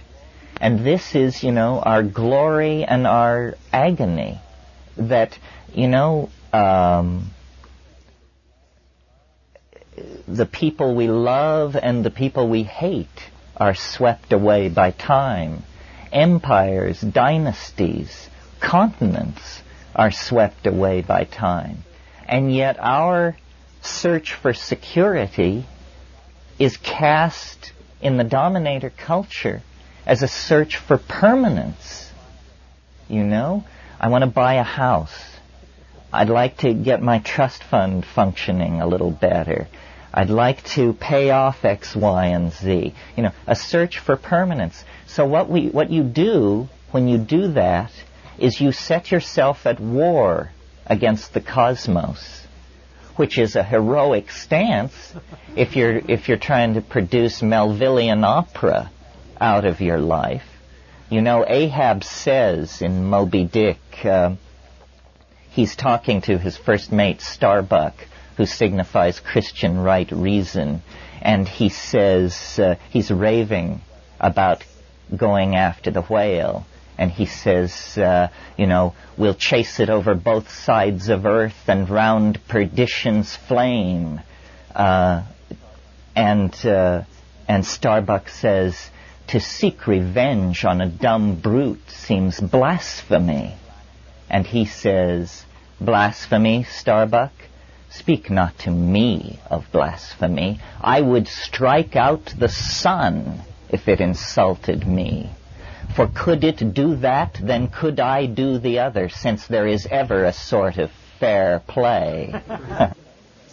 And 0.63 0.79
this 0.87 1.17
is, 1.17 1.43
you 1.43 1.51
know, 1.51 1.81
our 1.81 2.05
glory 2.05 2.85
and 2.85 3.05
our 3.05 3.57
agony. 3.73 4.39
That, 4.97 5.37
you 5.75 5.89
know, 5.89 6.31
um, 6.53 7.33
the 10.29 10.47
people 10.47 10.95
we 10.95 11.09
love 11.09 11.75
and 11.75 12.05
the 12.05 12.13
people 12.13 12.49
we 12.49 12.63
hate 12.63 13.09
are 13.57 13.75
swept 13.75 14.33
away 14.33 14.69
by 14.69 14.93
time. 14.93 15.65
Empires, 16.13 17.01
dynasties, 17.01 18.29
continents 18.61 19.63
are 19.97 20.13
swept 20.13 20.69
away 20.69 21.01
by 21.01 21.25
time. 21.25 21.79
And 22.29 22.55
yet 22.55 22.77
our 22.79 23.37
search 23.81 24.35
for 24.35 24.55
security 24.55 25.67
is 26.61 26.77
cast 26.77 27.73
in 28.01 28.17
the 28.17 28.25
dominator 28.25 28.91
culture 28.91 29.61
as 30.07 30.23
a 30.23 30.29
search 30.29 30.77
for 30.77 30.99
permanence. 30.99 32.11
You 33.09 33.25
know, 33.25 33.65
I 34.01 34.09
want 34.09 34.23
to 34.23 34.31
buy 34.31 34.55
a 34.55 34.63
house. 34.63 35.15
I'd 36.13 36.29
like 36.29 36.59
to 36.59 36.75
get 36.75 37.03
my 37.03 37.21
trust 37.21 37.63
fund 37.63 38.05
functioning 38.05 38.81
a 38.81 38.87
little 38.87 39.11
better. 39.11 39.69
I'd 40.13 40.31
like 40.31 40.63
to 40.77 40.93
pay 40.93 41.31
off 41.31 41.65
X, 41.65 41.97
Y, 41.97 42.27
and 42.27 42.53
Z. 42.53 42.95
You 43.17 43.23
know, 43.23 43.33
a 43.47 43.57
search 43.57 43.99
for 43.99 44.17
permanence. 44.17 44.85
So 45.07 45.25
what 45.27 45.49
we, 45.49 45.69
what 45.69 45.91
you 45.91 46.03
do 46.03 46.69
when 46.91 47.09
you 47.09 47.17
do 47.17 47.53
that 47.53 47.91
is 48.39 48.61
you 48.61 48.73
set 48.73 49.11
yourself 49.11 49.67
at 49.67 49.81
war 49.81 50.51
against 50.85 51.33
the 51.33 51.41
cosmos, 51.41 52.47
which 53.17 53.39
is 53.39 53.57
a 53.57 53.63
heroic 53.63 54.31
stance 54.31 55.15
if 55.57 55.77
you're, 55.77 55.97
if 55.97 56.29
you're 56.29 56.37
trying 56.37 56.75
to 56.75 56.83
produce 56.83 57.41
Melvillian 57.41 58.25
opera 58.25 58.91
out 59.43 59.65
of 59.65 59.81
your 59.81 59.99
life. 59.99 60.47
You 61.11 61.21
know, 61.21 61.45
Ahab 61.47 62.05
says 62.05 62.81
in 62.81 63.05
Moby 63.05 63.45
Dick, 63.45 63.81
uh, 64.05 64.37
he's 65.51 65.77
talking 65.77 66.23
to 66.23 66.39
his 66.39 66.57
first 66.57 66.93
mate, 66.93 67.21
Starbuck, 67.21 67.95
who 68.37 68.47
signifies 68.47 69.21
Christian 69.21 69.79
right 69.79 70.11
reason, 70.11 70.83
and 71.21 71.47
he 71.47 71.69
says, 71.69 72.59
uh, 72.59 72.77
he's 72.91 73.11
raving 73.11 73.81
about 74.19 74.65
going 75.15 75.57
after 75.57 75.91
the 75.91 76.03
whale. 76.03 76.65
And 76.97 77.11
he 77.11 77.27
says, 77.27 77.99
uh, 77.99 78.29
you 78.57 78.67
know, 78.67 78.95
we'll 79.17 79.35
chase 79.35 79.81
it 79.81 79.91
over 79.91 80.15
both 80.15 80.51
sides 80.51 81.09
of 81.09 81.27
earth 81.27 81.69
and 81.69 81.89
round 81.91 82.47
perdition's 82.47 83.35
flame. 83.35 84.21
Uh, 84.75 85.25
and, 86.15 86.55
uh, 86.65 87.03
and 87.49 87.67
Starbuck 87.67 88.29
says, 88.29 88.91
To 89.33 89.41
seek 89.41 89.87
revenge 89.87 90.63
on 90.67 90.83
a 90.83 90.91
dumb 90.91 91.37
brute 91.37 91.91
seems 91.91 92.39
blasphemy. 92.39 93.55
And 94.29 94.47
he 94.47 94.67
says, 94.67 95.47
Blasphemy, 95.81 96.65
Starbuck? 96.65 97.33
Speak 97.89 98.29
not 98.29 98.59
to 98.59 98.71
me 98.71 99.41
of 99.49 99.73
blasphemy. 99.73 100.61
I 100.83 101.01
would 101.01 101.29
strike 101.29 101.97
out 101.97 102.35
the 102.39 102.51
sun 102.51 103.41
if 103.71 103.89
it 103.89 104.03
insulted 104.03 104.87
me. 104.87 105.31
For 105.97 106.09
could 106.09 106.45
it 106.45 106.75
do 106.75 106.97
that, 106.97 107.39
then 107.43 107.69
could 107.69 108.01
I 108.01 108.27
do 108.27 108.59
the 108.59 108.81
other, 108.81 109.09
since 109.09 109.47
there 109.47 109.67
is 109.67 109.87
ever 109.91 110.27
a 110.27 110.35
sort 110.35 110.77
of 110.77 110.91
fair 111.19 111.63
play. 111.67 112.35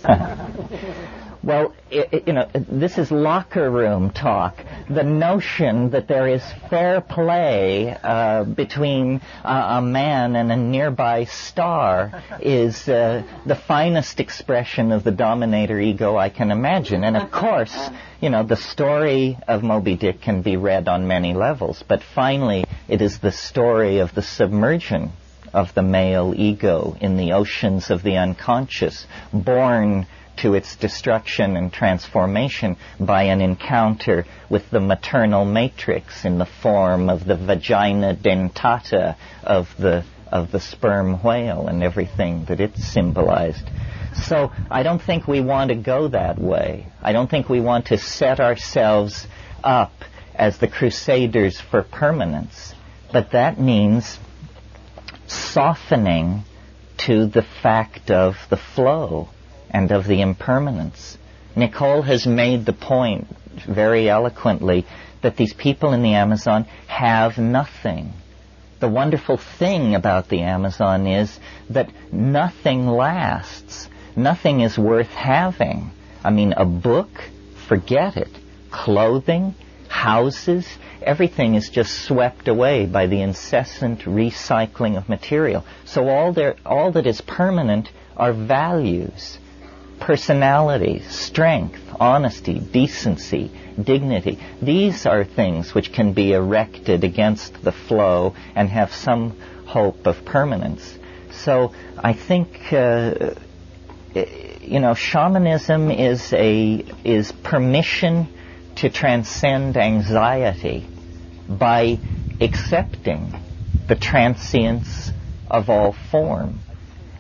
Well, 1.42 1.74
you 1.90 2.34
know, 2.34 2.50
this 2.54 2.98
is 2.98 3.12
locker 3.12 3.72
room 3.72 4.10
talk. 4.10 4.58
The 4.90 5.04
notion 5.04 5.92
that 5.92 6.08
there 6.08 6.28
is 6.28 6.44
fair 6.70 7.00
play 7.00 7.96
uh, 7.96 8.44
between 8.44 9.22
uh, 9.46 9.78
a 9.78 9.82
man 9.82 10.36
and 10.36 10.52
a 10.52 10.58
nearby 10.58 11.24
star 11.24 12.22
is 12.42 12.90
uh, 12.90 13.24
the 13.46 13.56
finest 13.56 14.20
expression 14.20 14.92
of 14.92 15.06
the 15.06 15.12
dominator 15.12 15.80
ego 15.80 16.18
I 16.18 16.28
can 16.28 16.52
imagine. 16.52 17.06
And 17.06 17.16
of 17.16 17.32
course, 17.32 17.90
you 18.20 18.30
know, 18.30 18.44
the 18.44 18.58
story 18.58 19.38
of 19.48 19.64
Moby 19.64 19.96
Dick 19.96 20.20
can 20.20 20.42
be 20.42 20.58
read 20.58 20.90
on 20.90 21.08
many 21.08 21.34
levels, 21.34 21.86
but 21.88 22.04
finally, 22.04 22.66
it 22.90 23.02
is 23.02 23.20
the 23.20 23.32
story 23.32 24.00
of 24.00 24.14
the 24.14 24.22
submersion 24.22 25.14
of 25.54 25.74
the 25.74 25.82
male 25.82 26.34
ego 26.36 26.98
in 27.00 27.18
the 27.18 27.32
oceans 27.32 27.90
of 27.90 28.04
the 28.04 28.18
unconscious, 28.18 29.08
born 29.34 30.06
to 30.42 30.54
its 30.54 30.76
destruction 30.76 31.56
and 31.58 31.72
transformation 31.72 32.78
by 33.00 33.24
an 33.24 33.42
encounter 33.42 34.26
with 34.50 34.70
the 34.70 34.80
maternal 34.80 35.46
matrix 35.46 36.26
in 36.26 36.38
the 36.38 36.46
form 36.46 37.10
of 37.10 37.26
the 37.26 37.36
vagina 37.36 38.16
dentata 38.16 39.16
of 39.44 39.68
the 39.78 40.04
of 40.32 40.52
the 40.52 40.60
sperm 40.60 41.24
whale 41.24 41.68
and 41.68 41.82
everything 41.82 42.46
that 42.46 42.60
it 42.60 42.78
symbolized. 42.78 43.68
So 44.28 44.52
I 44.70 44.84
don't 44.84 45.02
think 45.02 45.28
we 45.28 45.42
want 45.42 45.70
to 45.70 45.76
go 45.76 46.08
that 46.10 46.40
way. 46.40 46.88
I 47.02 47.14
don't 47.14 47.30
think 47.30 47.50
we 47.50 47.62
want 47.62 47.88
to 47.88 47.98
set 47.98 48.40
ourselves 48.40 49.28
up 49.64 49.94
as 50.36 50.58
the 50.60 50.68
crusaders 50.68 51.60
for 51.60 51.82
permanence. 51.84 52.74
But 53.12 53.32
that 53.32 53.60
means 53.60 54.20
softening 55.28 56.44
to 56.98 57.26
the 57.26 57.46
fact 57.64 58.12
of 58.12 58.36
the 58.50 58.58
flow 58.58 59.30
and 59.72 59.92
of 59.92 60.08
the 60.08 60.22
impermanence. 60.22 61.18
Nicole 61.56 62.02
has 62.04 62.26
made 62.26 62.66
the 62.66 62.74
point 62.74 63.28
very 63.68 64.10
eloquently 64.10 64.86
that 65.22 65.36
these 65.36 65.54
people 65.54 65.94
in 65.94 66.02
the 66.02 66.14
Amazon 66.14 66.66
have 66.88 67.38
nothing. 67.38 68.14
The 68.80 68.88
wonderful 68.88 69.38
thing 69.38 69.96
about 69.96 70.30
the 70.30 70.42
Amazon 70.42 71.06
is 71.06 71.40
that 71.70 71.92
nothing 72.14 72.88
lasts. 72.88 73.90
Nothing 74.16 74.62
is 74.62 74.78
worth 74.78 75.10
having. 75.10 75.92
I 76.24 76.30
mean, 76.30 76.54
a 76.56 76.66
book, 76.66 77.10
forget 77.68 78.16
it. 78.16 78.30
Clothing, 78.72 79.56
houses, 79.90 80.68
everything 81.02 81.56
is 81.56 81.70
just 81.70 82.04
swept 82.04 82.48
away 82.48 82.86
by 82.86 83.08
the 83.08 83.22
incessant 83.22 84.02
recycling 84.02 84.98
of 84.98 85.10
material. 85.10 85.66
So 85.86 86.08
all 86.08 86.32
there, 86.32 86.56
all 86.66 86.92
that 86.94 87.06
is 87.06 87.22
permanent 87.22 87.90
are 88.16 88.34
values 88.34 89.40
personality, 90.00 91.02
strength, 91.10 91.82
honesty, 92.00 92.60
decency, 92.60 93.52
dignity. 93.82 94.40
These 94.62 95.06
are 95.06 95.24
things 95.24 95.74
which 95.74 95.92
can 95.92 96.14
be 96.14 96.34
erected 96.34 97.04
against 97.04 97.62
the 97.64 97.72
flow 97.72 98.36
and 98.56 98.70
have 98.70 98.94
some 98.94 99.38
hope 99.66 100.08
of 100.08 100.26
permanence. 100.26 100.98
So 101.32 101.74
I 101.98 102.14
think, 102.14 102.74
uh, 102.74 103.36
you 104.62 104.80
know, 104.80 104.94
shamanism 104.94 105.92
is 105.92 106.34
a 106.34 106.86
is 107.04 107.32
permission 107.32 108.28
to 108.78 108.90
transcend 108.90 109.78
anxiety 109.78 110.88
by 111.48 112.00
accepting 112.42 113.34
the 113.88 113.96
transience 113.96 115.12
of 115.50 115.70
all 115.70 115.96
form, 116.12 116.60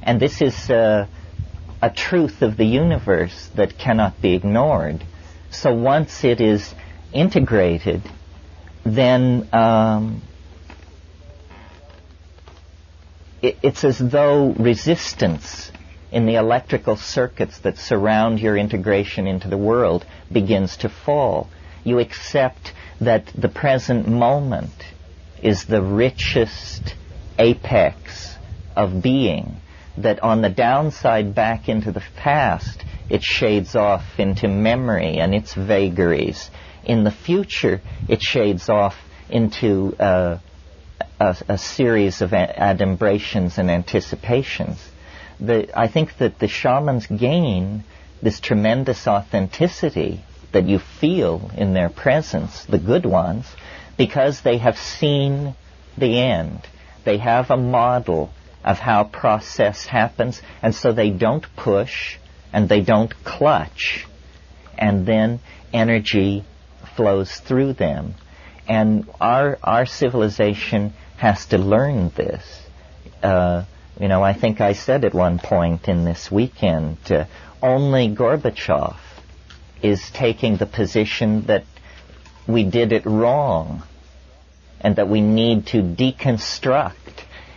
and 0.02 0.20
this 0.20 0.42
is. 0.42 0.70
Uh, 0.70 1.08
a 1.82 1.90
truth 1.90 2.42
of 2.42 2.58
the 2.58 2.66
universe 2.66 3.50
that 3.56 3.78
cannot 3.78 4.22
be 4.22 4.34
ignored. 4.34 5.04
So 5.52 5.74
once 5.74 6.24
it 6.24 6.42
is 6.42 6.74
integrated, 7.14 8.02
then 8.84 9.48
um, 9.54 10.22
it, 13.42 13.58
it's 13.64 13.84
as 13.84 13.98
though 13.98 14.52
resistance 14.52 15.72
in 16.12 16.26
the 16.26 16.36
electrical 16.36 16.96
circuits 16.96 17.60
that 17.60 17.78
surround 17.78 18.40
your 18.40 18.58
integration 18.58 19.28
into 19.28 19.48
the 19.48 19.58
world 19.58 20.06
begins 20.32 20.78
to 20.78 20.90
fall. 20.90 21.50
You 21.84 22.00
accept 22.00 22.74
that 23.00 23.28
the 23.28 23.48
present 23.48 24.08
moment 24.08 24.74
is 25.42 25.66
the 25.66 25.82
richest 25.82 26.96
apex 27.38 28.36
of 28.76 29.02
being 29.02 29.56
that 30.00 30.24
on 30.24 30.41
the 30.41 30.50
downside 30.50 31.36
back 31.36 31.70
into 31.70 31.91
the 31.91 32.04
past, 32.16 32.84
it 33.10 33.24
shades 33.24 33.76
off 33.76 34.04
into 34.20 34.47
memory 34.47 35.18
and 35.18 35.34
its 35.34 35.54
vagaries. 35.54 36.50
In 36.84 37.04
the 37.04 37.12
future, 37.12 37.82
it 38.08 38.22
shades 38.22 38.70
off 38.70 38.95
into 39.30 39.95
uh, 40.00 40.39
a, 41.20 41.38
a, 41.47 41.58
series 41.58 42.22
of 42.22 42.32
adumbrations 42.32 43.58
and 43.58 43.70
anticipations. 43.70 44.80
The, 45.39 45.70
I 45.78 45.88
think 45.88 46.18
that 46.18 46.39
the 46.39 46.47
shamans 46.47 47.06
gain 47.08 47.84
this 48.22 48.39
tremendous 48.39 49.08
authenticity 49.08 50.24
that 50.52 50.68
you 50.68 50.80
feel 50.80 51.52
in 51.56 51.74
their 51.74 51.89
presence, 51.89 52.66
the 52.66 52.80
good 52.80 53.06
ones, 53.06 53.45
because 53.97 54.41
they 54.41 54.58
have 54.58 54.78
seen 54.78 55.56
the 55.97 56.20
end. 56.20 56.62
They 57.06 57.18
have 57.18 57.52
a 57.52 57.58
model 57.58 58.32
of 58.64 58.80
how 58.80 59.03
process 59.03 59.86
happens, 59.86 60.41
and 60.62 60.76
so 60.76 60.91
they 60.91 61.10
don't 61.10 61.45
push 61.55 62.18
and 62.51 62.68
they 62.68 62.82
don't 62.82 63.14
clutch, 63.24 64.05
and 64.78 65.05
then 65.05 65.39
energy 65.72 66.43
flows 66.95 67.32
through 67.39 67.74
them. 67.74 68.16
And 68.68 69.10
our 69.20 69.57
our 69.64 69.86
civilization 69.86 70.93
has 71.18 71.45
to 71.47 71.57
learn 71.57 72.10
this. 72.16 72.43
Uh, 73.22 73.66
you 73.99 74.07
know, 74.07 74.24
I 74.24 74.34
think 74.34 74.62
I 74.62 74.74
said 74.74 75.03
at 75.03 75.14
one 75.14 75.39
point 75.39 75.88
in 75.88 76.05
this 76.05 76.32
weekend, 76.32 76.97
uh, 77.12 77.26
only 77.62 78.07
Gorbachev 78.10 78.95
is 79.82 80.10
taking 80.12 80.57
the 80.57 80.66
position 80.66 81.43
that 81.47 81.66
we 82.47 82.64
did 82.64 82.91
it 82.93 83.05
wrong 83.05 83.84
and 84.82 84.95
that 84.95 85.10
we 85.10 85.22
need 85.22 85.68
to 85.68 85.82
deconstruct 85.82 86.99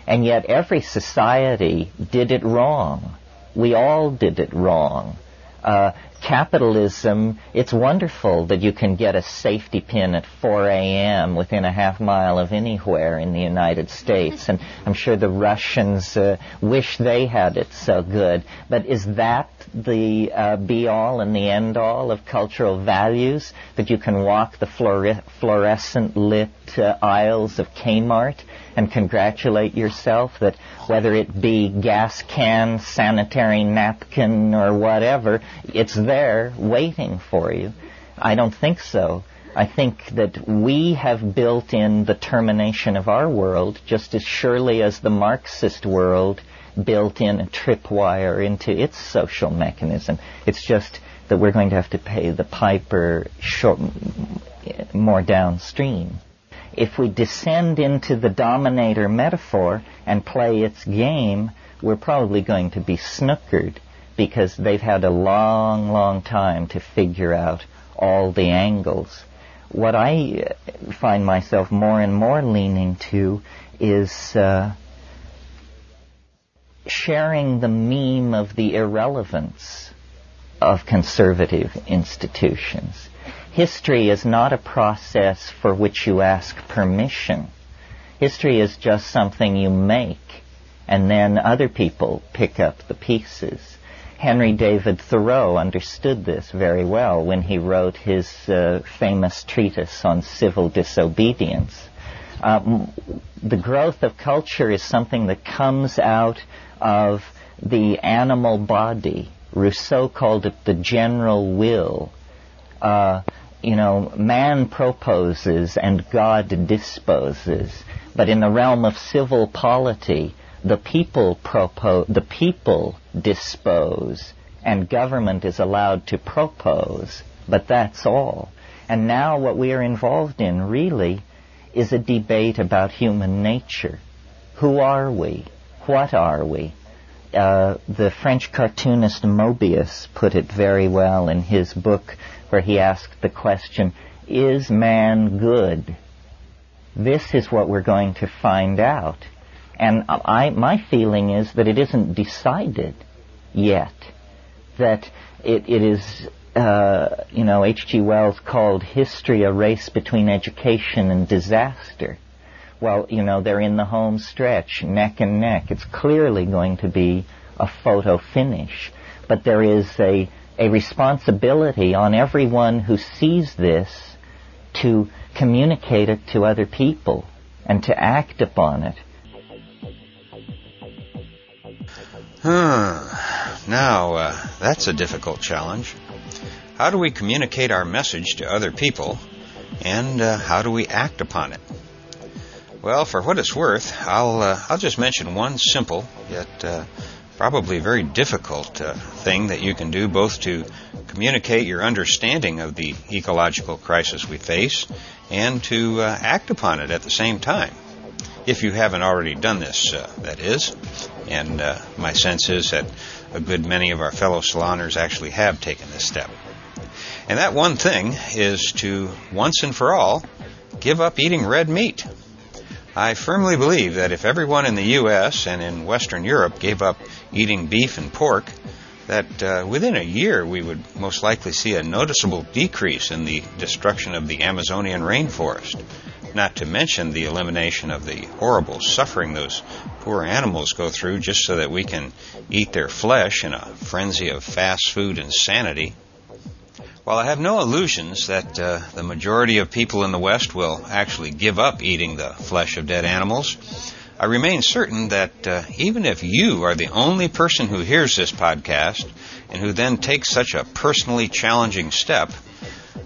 and 0.07 0.25
yet 0.25 0.47
every 0.47 0.81
society 0.81 1.91
did 2.11 2.33
it 2.33 2.43
wrong. 2.43 3.15
We 3.55 3.75
all 3.75 4.11
did 4.11 4.39
it 4.39 4.53
wrong. 4.53 5.17
Uh, 5.63 5.93
capitalism, 6.23 7.39
it's 7.53 7.73
wonderful 7.73 8.47
that 8.47 8.61
you 8.61 8.73
can 8.73 8.97
get 8.97 9.17
a 9.17 9.23
safety 9.23 9.81
pin 9.81 10.15
at 10.15 10.25
4 10.41 10.69
a.m. 10.69 11.35
within 11.35 11.65
a 11.65 11.73
half 11.73 12.01
mile 12.01 12.39
of 12.39 12.53
anywhere 12.53 13.19
in 13.19 13.33
the 13.33 13.41
United 13.41 13.91
States. 13.91 14.49
And 14.49 14.61
I'm 14.87 14.95
sure 14.95 15.17
the 15.17 15.29
Russians 15.29 16.17
uh, 16.17 16.37
wish 16.61 16.97
they 16.99 17.27
had 17.27 17.57
it 17.57 17.73
so 17.73 18.03
good. 18.03 18.45
But 18.71 18.87
is 18.87 19.05
that 19.17 19.51
the 19.75 20.33
uh, 20.33 20.57
be 20.57 20.87
all 20.87 21.21
and 21.21 21.35
the 21.35 21.51
end 21.51 21.77
all 21.77 22.13
of 22.13 22.25
cultural 22.25 22.83
values? 22.83 23.53
That 23.77 23.91
you 23.91 23.99
can 23.99 24.23
walk 24.23 24.59
the 24.59 24.67
fluorescent 24.67 26.17
lit 26.17 26.51
uh, 26.79 26.97
aisles 27.03 27.59
of 27.59 27.67
Kmart 27.71 28.39
and 28.77 28.91
congratulate 28.91 29.75
yourself 29.75 30.33
that 30.41 30.57
whether 30.87 31.15
it 31.15 31.41
be 31.41 31.69
gas 31.69 32.23
can, 32.23 32.81
sanitary 32.81 33.65
napkin, 33.65 34.55
or 34.55 34.77
whatever, 34.79 35.43
it's 35.65 35.95
there 35.95 36.12
waiting 36.57 37.19
for 37.19 37.53
you. 37.53 37.73
I 38.19 38.35
don't 38.35 38.55
think 38.55 38.81
so. 38.81 39.25
I 39.55 39.67
think 39.67 40.07
that 40.13 40.49
we 40.49 40.95
have 40.95 41.35
built 41.35 41.75
in 41.75 42.05
the 42.05 42.15
termination 42.15 42.97
of 42.97 43.09
our 43.09 43.29
world 43.29 43.81
just 43.87 44.15
as 44.15 44.23
surely 44.23 44.83
as 44.83 45.01
the 45.01 45.11
Marxist 45.11 45.85
world 45.85 46.41
built 46.83 47.21
in 47.21 47.41
a 47.41 47.47
tripwire 47.47 48.45
into 48.45 48.71
its 48.71 48.97
social 48.97 49.51
mechanism. 49.51 50.19
It's 50.47 50.65
just 50.65 51.01
that 51.29 51.39
we're 51.39 51.53
going 51.53 51.71
to 51.71 51.77
have 51.77 51.91
to 51.91 51.99
pay 51.99 52.31
the 52.31 52.45
piper 52.45 53.27
short, 53.41 53.81
more 54.95 55.23
downstream 55.23 56.19
if 56.75 56.99
we 56.99 57.09
descend 57.09 57.79
into 57.79 58.17
the 58.17 58.31
dominator 58.31 59.09
metaphor 59.09 59.83
and 60.07 60.25
play 60.25 60.63
its 60.63 60.85
game, 60.85 61.51
we're 61.83 61.97
probably 61.97 62.41
going 62.41 62.71
to 62.71 62.81
be 62.81 62.97
snookered 62.97 63.75
because 64.17 64.57
they've 64.57 64.81
had 64.81 65.05
a 65.05 65.11
long, 65.11 65.91
long 65.91 66.23
time 66.23 66.67
to 66.69 66.81
figure 66.81 67.33
out 67.33 67.65
all 67.97 68.33
the 68.33 68.51
angles. 68.51 69.23
what 69.71 69.95
I 69.95 70.53
find 71.01 71.25
myself 71.25 71.71
more 71.71 72.01
and 72.01 72.15
more 72.15 72.43
leaning 72.43 72.97
to 73.11 73.41
is 73.81 74.37
uh, 74.37 74.75
sharing 76.87 77.61
the 77.61 77.69
meme 77.69 78.35
of 78.35 78.55
the 78.55 78.75
irrelevance 78.75 79.91
of 80.61 80.85
conservative 80.87 81.77
institutions. 81.87 83.09
History 83.53 84.09
is 84.11 84.25
not 84.25 84.53
a 84.53 84.59
process 84.59 85.51
for 85.51 85.75
which 85.75 86.07
you 86.07 86.21
ask 86.21 86.57
permission. 86.69 87.49
History 88.19 88.61
is 88.61 88.77
just 88.77 89.11
something 89.11 89.57
you 89.57 89.71
make, 89.71 90.43
and 90.87 91.11
then 91.11 91.39
other 91.39 91.69
people 91.69 92.23
pick 92.33 92.61
up 92.61 92.87
the 92.89 92.95
pieces. 92.95 93.72
Henry 94.23 94.53
David 94.53 95.01
Thoreau 95.01 95.57
understood 95.57 96.25
this 96.25 96.49
very 96.53 96.85
well 96.85 97.25
when 97.25 97.43
he 97.43 97.59
wrote 97.59 97.97
his 97.97 98.29
uh, 98.49 98.81
famous 99.01 99.43
treatise 99.43 100.05
on 100.05 100.23
civil 100.23 100.69
disobedience. 100.69 101.77
Um, 102.41 102.93
the 103.43 103.57
growth 103.57 104.05
of 104.05 104.17
culture 104.17 104.71
is 104.71 104.81
something 104.81 105.27
that 105.27 105.45
comes 105.45 105.99
out 105.99 106.41
of 106.81 107.25
the 107.61 107.99
animal 107.99 108.59
body. 108.59 109.29
Rousseau 109.53 110.09
called 110.09 110.47
it 110.47 110.55
the 110.65 110.75
general 110.75 111.57
will. 111.57 112.13
Uh, 112.81 113.23
you 113.61 113.75
know, 113.75 114.13
man 114.17 114.69
proposes 114.69 115.77
and 115.77 116.09
God 116.13 116.69
disposes. 116.69 117.73
But 118.15 118.29
in 118.29 118.39
the 118.39 118.51
realm 118.51 118.85
of 118.85 118.97
civil 118.99 119.49
polity, 119.49 120.37
the 120.65 120.77
people 120.77 121.39
propose, 121.43 122.07
the 122.09 122.21
people 122.21 122.97
dispose, 123.19 124.33
and 124.65 124.89
government 124.89 125.45
is 125.45 125.59
allowed 125.59 126.07
to 126.09 126.19
propose, 126.19 127.23
but 127.49 127.67
that's 127.67 128.07
all. 128.07 128.53
And 128.89 129.07
now 129.07 129.39
what 129.39 129.57
we 129.57 129.73
are 129.73 129.83
involved 129.83 130.41
in 130.41 130.63
really 130.63 131.23
is 131.75 131.93
a 131.93 131.99
debate 131.99 132.59
about 132.59 132.91
human 132.91 133.43
nature. 133.43 133.99
Who 134.57 134.79
are 134.79 135.11
we? 135.11 135.47
What 135.87 136.15
are 136.15 136.45
we? 136.45 136.75
Uh, 137.35 137.79
the 137.89 138.11
French 138.11 138.53
cartoonist 138.53 139.25
Moebius 139.25 140.07
put 140.15 140.35
it 140.35 140.53
very 140.53 140.87
well 140.87 141.29
in 141.29 141.41
his 141.43 141.73
book 141.73 142.17
where 142.51 142.61
he 142.61 142.79
asked 142.79 143.21
the 143.23 143.31
question, 143.31 143.95
is 144.29 144.71
man 144.71 145.39
good? 145.39 145.97
This 146.95 147.35
is 147.35 147.51
what 147.51 147.69
we're 147.69 147.83
going 147.83 148.15
to 148.15 148.27
find 148.27 148.79
out. 148.79 149.17
And 149.79 150.05
I, 150.09 150.51
my 150.51 150.79
feeling 150.91 151.31
is 151.31 151.53
that 151.55 151.67
it 151.69 151.79
isn't 151.79 152.15
decided 152.15 152.95
yet. 153.53 153.95
That 154.79 155.11
it, 155.45 155.69
it 155.69 155.83
is, 155.83 156.29
uh, 156.55 157.25
you 157.31 157.45
know, 157.45 157.65
H.G. 157.65 158.01
Wells 158.01 158.39
called 158.41 158.83
history 158.83 159.43
a 159.43 159.53
race 159.53 159.89
between 159.89 160.29
education 160.29 161.11
and 161.11 161.27
disaster. 161.27 162.19
Well, 162.81 163.07
you 163.09 163.23
know, 163.23 163.41
they're 163.41 163.61
in 163.61 163.77
the 163.77 163.85
home 163.85 164.19
stretch, 164.19 164.83
neck 164.83 165.21
and 165.21 165.41
neck. 165.41 165.71
It's 165.71 165.85
clearly 165.85 166.47
going 166.47 166.79
to 166.79 166.89
be 166.89 167.25
a 167.59 167.69
photo 167.69 168.19
finish. 168.19 168.93
But 169.29 169.45
there 169.45 169.63
is 169.63 169.89
a, 169.99 170.29
a 170.59 170.69
responsibility 170.69 171.95
on 171.95 172.15
everyone 172.15 172.81
who 172.81 172.99
sees 172.99 173.55
this 173.55 174.17
to 174.83 175.09
communicate 175.35 176.09
it 176.09 176.27
to 176.33 176.45
other 176.45 176.67
people 176.67 177.25
and 177.65 177.83
to 177.85 177.99
act 177.99 178.41
upon 178.41 178.83
it. 178.83 178.97
Hmm. 182.43 183.71
Now, 183.71 184.15
uh, 184.15 184.47
that's 184.59 184.89
a 184.89 184.93
difficult 184.93 185.41
challenge. 185.41 185.95
How 186.77 186.91
do 186.91 186.99
we 186.99 187.13
communicate 187.13 187.71
our 187.71 187.85
message 187.85 188.35
to 188.39 188.53
other 188.53 188.73
people, 188.73 189.21
and 189.83 190.21
uh, 190.21 190.39
how 190.39 190.63
do 190.63 190.71
we 190.73 190.89
act 190.89 191.21
upon 191.21 191.53
it? 191.53 191.61
Well, 192.83 193.05
for 193.05 193.23
what 193.23 193.39
it's 193.39 193.55
worth, 193.55 193.97
I'll 194.09 194.43
uh, 194.43 194.61
I'll 194.69 194.79
just 194.79 194.99
mention 194.99 195.37
one 195.37 195.57
simple 195.57 196.05
yet 196.29 196.65
uh, 196.65 196.85
probably 197.37 197.79
very 197.79 198.03
difficult 198.03 198.81
uh, 198.81 198.95
thing 198.95 199.47
that 199.47 199.63
you 199.63 199.77
can 199.77 199.93
do, 199.93 200.09
both 200.09 200.41
to 200.41 200.65
communicate 201.07 201.65
your 201.65 201.85
understanding 201.85 202.59
of 202.59 202.75
the 202.75 202.97
ecological 203.13 203.77
crisis 203.77 204.29
we 204.29 204.39
face, 204.39 204.89
and 205.31 205.63
to 205.63 206.01
uh, 206.01 206.19
act 206.21 206.51
upon 206.51 206.81
it 206.81 206.91
at 206.91 207.03
the 207.03 207.11
same 207.11 207.39
time. 207.39 207.73
If 208.47 208.65
you 208.65 208.73
haven't 208.73 209.03
already 209.03 209.37
done 209.37 209.61
this, 209.61 209.93
that 209.93 210.41
is 210.41 210.75
and 211.29 211.61
uh, 211.61 211.79
my 211.97 212.13
sense 212.13 212.49
is 212.49 212.71
that 212.71 212.87
a 213.33 213.41
good 213.41 213.67
many 213.67 213.91
of 213.91 214.01
our 214.01 214.13
fellow 214.13 214.41
saloners 214.41 214.97
actually 214.97 215.31
have 215.31 215.61
taken 215.61 215.91
this 215.91 216.05
step. 216.05 216.31
And 217.29 217.39
that 217.39 217.55
one 217.55 217.77
thing 217.77 218.15
is 218.35 218.73
to 218.77 219.11
once 219.33 219.63
and 219.63 219.75
for 219.75 219.95
all 219.95 220.25
give 220.81 221.01
up 221.01 221.19
eating 221.19 221.47
red 221.47 221.69
meat. 221.69 222.05
I 222.95 223.15
firmly 223.15 223.57
believe 223.57 223.95
that 223.95 224.13
if 224.13 224.25
everyone 224.25 224.67
in 224.67 224.75
the 224.75 224.83
U.S. 225.01 225.47
and 225.47 225.63
in 225.63 225.87
Western 225.87 226.25
Europe 226.25 226.59
gave 226.59 226.83
up 226.83 226.99
eating 227.33 227.69
beef 227.69 227.97
and 227.97 228.13
pork, 228.13 228.45
that 229.07 229.43
uh, 229.43 229.67
within 229.67 229.97
a 229.97 230.03
year 230.03 230.45
we 230.45 230.63
would 230.63 230.81
most 230.97 231.23
likely 231.23 231.53
see 231.53 231.75
a 231.75 231.83
noticeable 231.83 232.43
decrease 232.53 233.11
in 233.11 233.25
the 233.25 233.43
destruction 233.59 234.15
of 234.15 234.29
the 234.29 234.43
Amazonian 234.43 235.01
rainforest 235.01 235.83
not 236.35 236.57
to 236.57 236.67
mention 236.67 237.11
the 237.11 237.25
elimination 237.25 237.91
of 237.91 238.05
the 238.05 238.27
horrible 238.39 238.81
suffering 238.81 239.33
those 239.33 239.63
poor 240.01 240.25
animals 240.25 240.73
go 240.73 240.89
through 240.89 241.19
just 241.19 241.45
so 241.45 241.57
that 241.57 241.71
we 241.71 241.85
can 241.85 242.13
eat 242.51 242.73
their 242.73 242.89
flesh 242.89 243.45
in 243.45 243.53
a 243.55 243.67
frenzy 243.77 244.29
of 244.29 244.45
fast 244.45 244.91
food 244.91 245.19
insanity. 245.19 245.95
While 247.05 247.19
I 247.19 247.25
have 247.25 247.41
no 247.41 247.61
illusions 247.61 248.29
that 248.29 248.59
uh, 248.61 248.81
the 248.95 249.03
majority 249.03 249.59
of 249.59 249.71
people 249.71 250.05
in 250.05 250.13
the 250.13 250.19
West 250.19 250.55
will 250.55 250.81
actually 250.89 251.31
give 251.31 251.59
up 251.59 251.83
eating 251.83 252.17
the 252.17 252.31
flesh 252.31 252.77
of 252.77 252.87
dead 252.87 253.05
animals, 253.05 253.57
I 254.21 254.27
remain 254.27 254.63
certain 254.63 255.09
that 255.09 255.49
uh, 255.49 255.63
even 255.79 256.05
if 256.05 256.23
you 256.23 256.63
are 256.63 256.77
the 256.77 256.91
only 256.91 257.27
person 257.27 257.67
who 257.67 257.81
hears 257.81 258.15
this 258.15 258.31
podcast 258.31 259.09
and 259.51 259.61
who 259.61 259.73
then 259.73 259.97
takes 259.97 260.31
such 260.31 260.55
a 260.55 260.65
personally 260.65 261.27
challenging 261.27 261.91
step, 261.91 262.31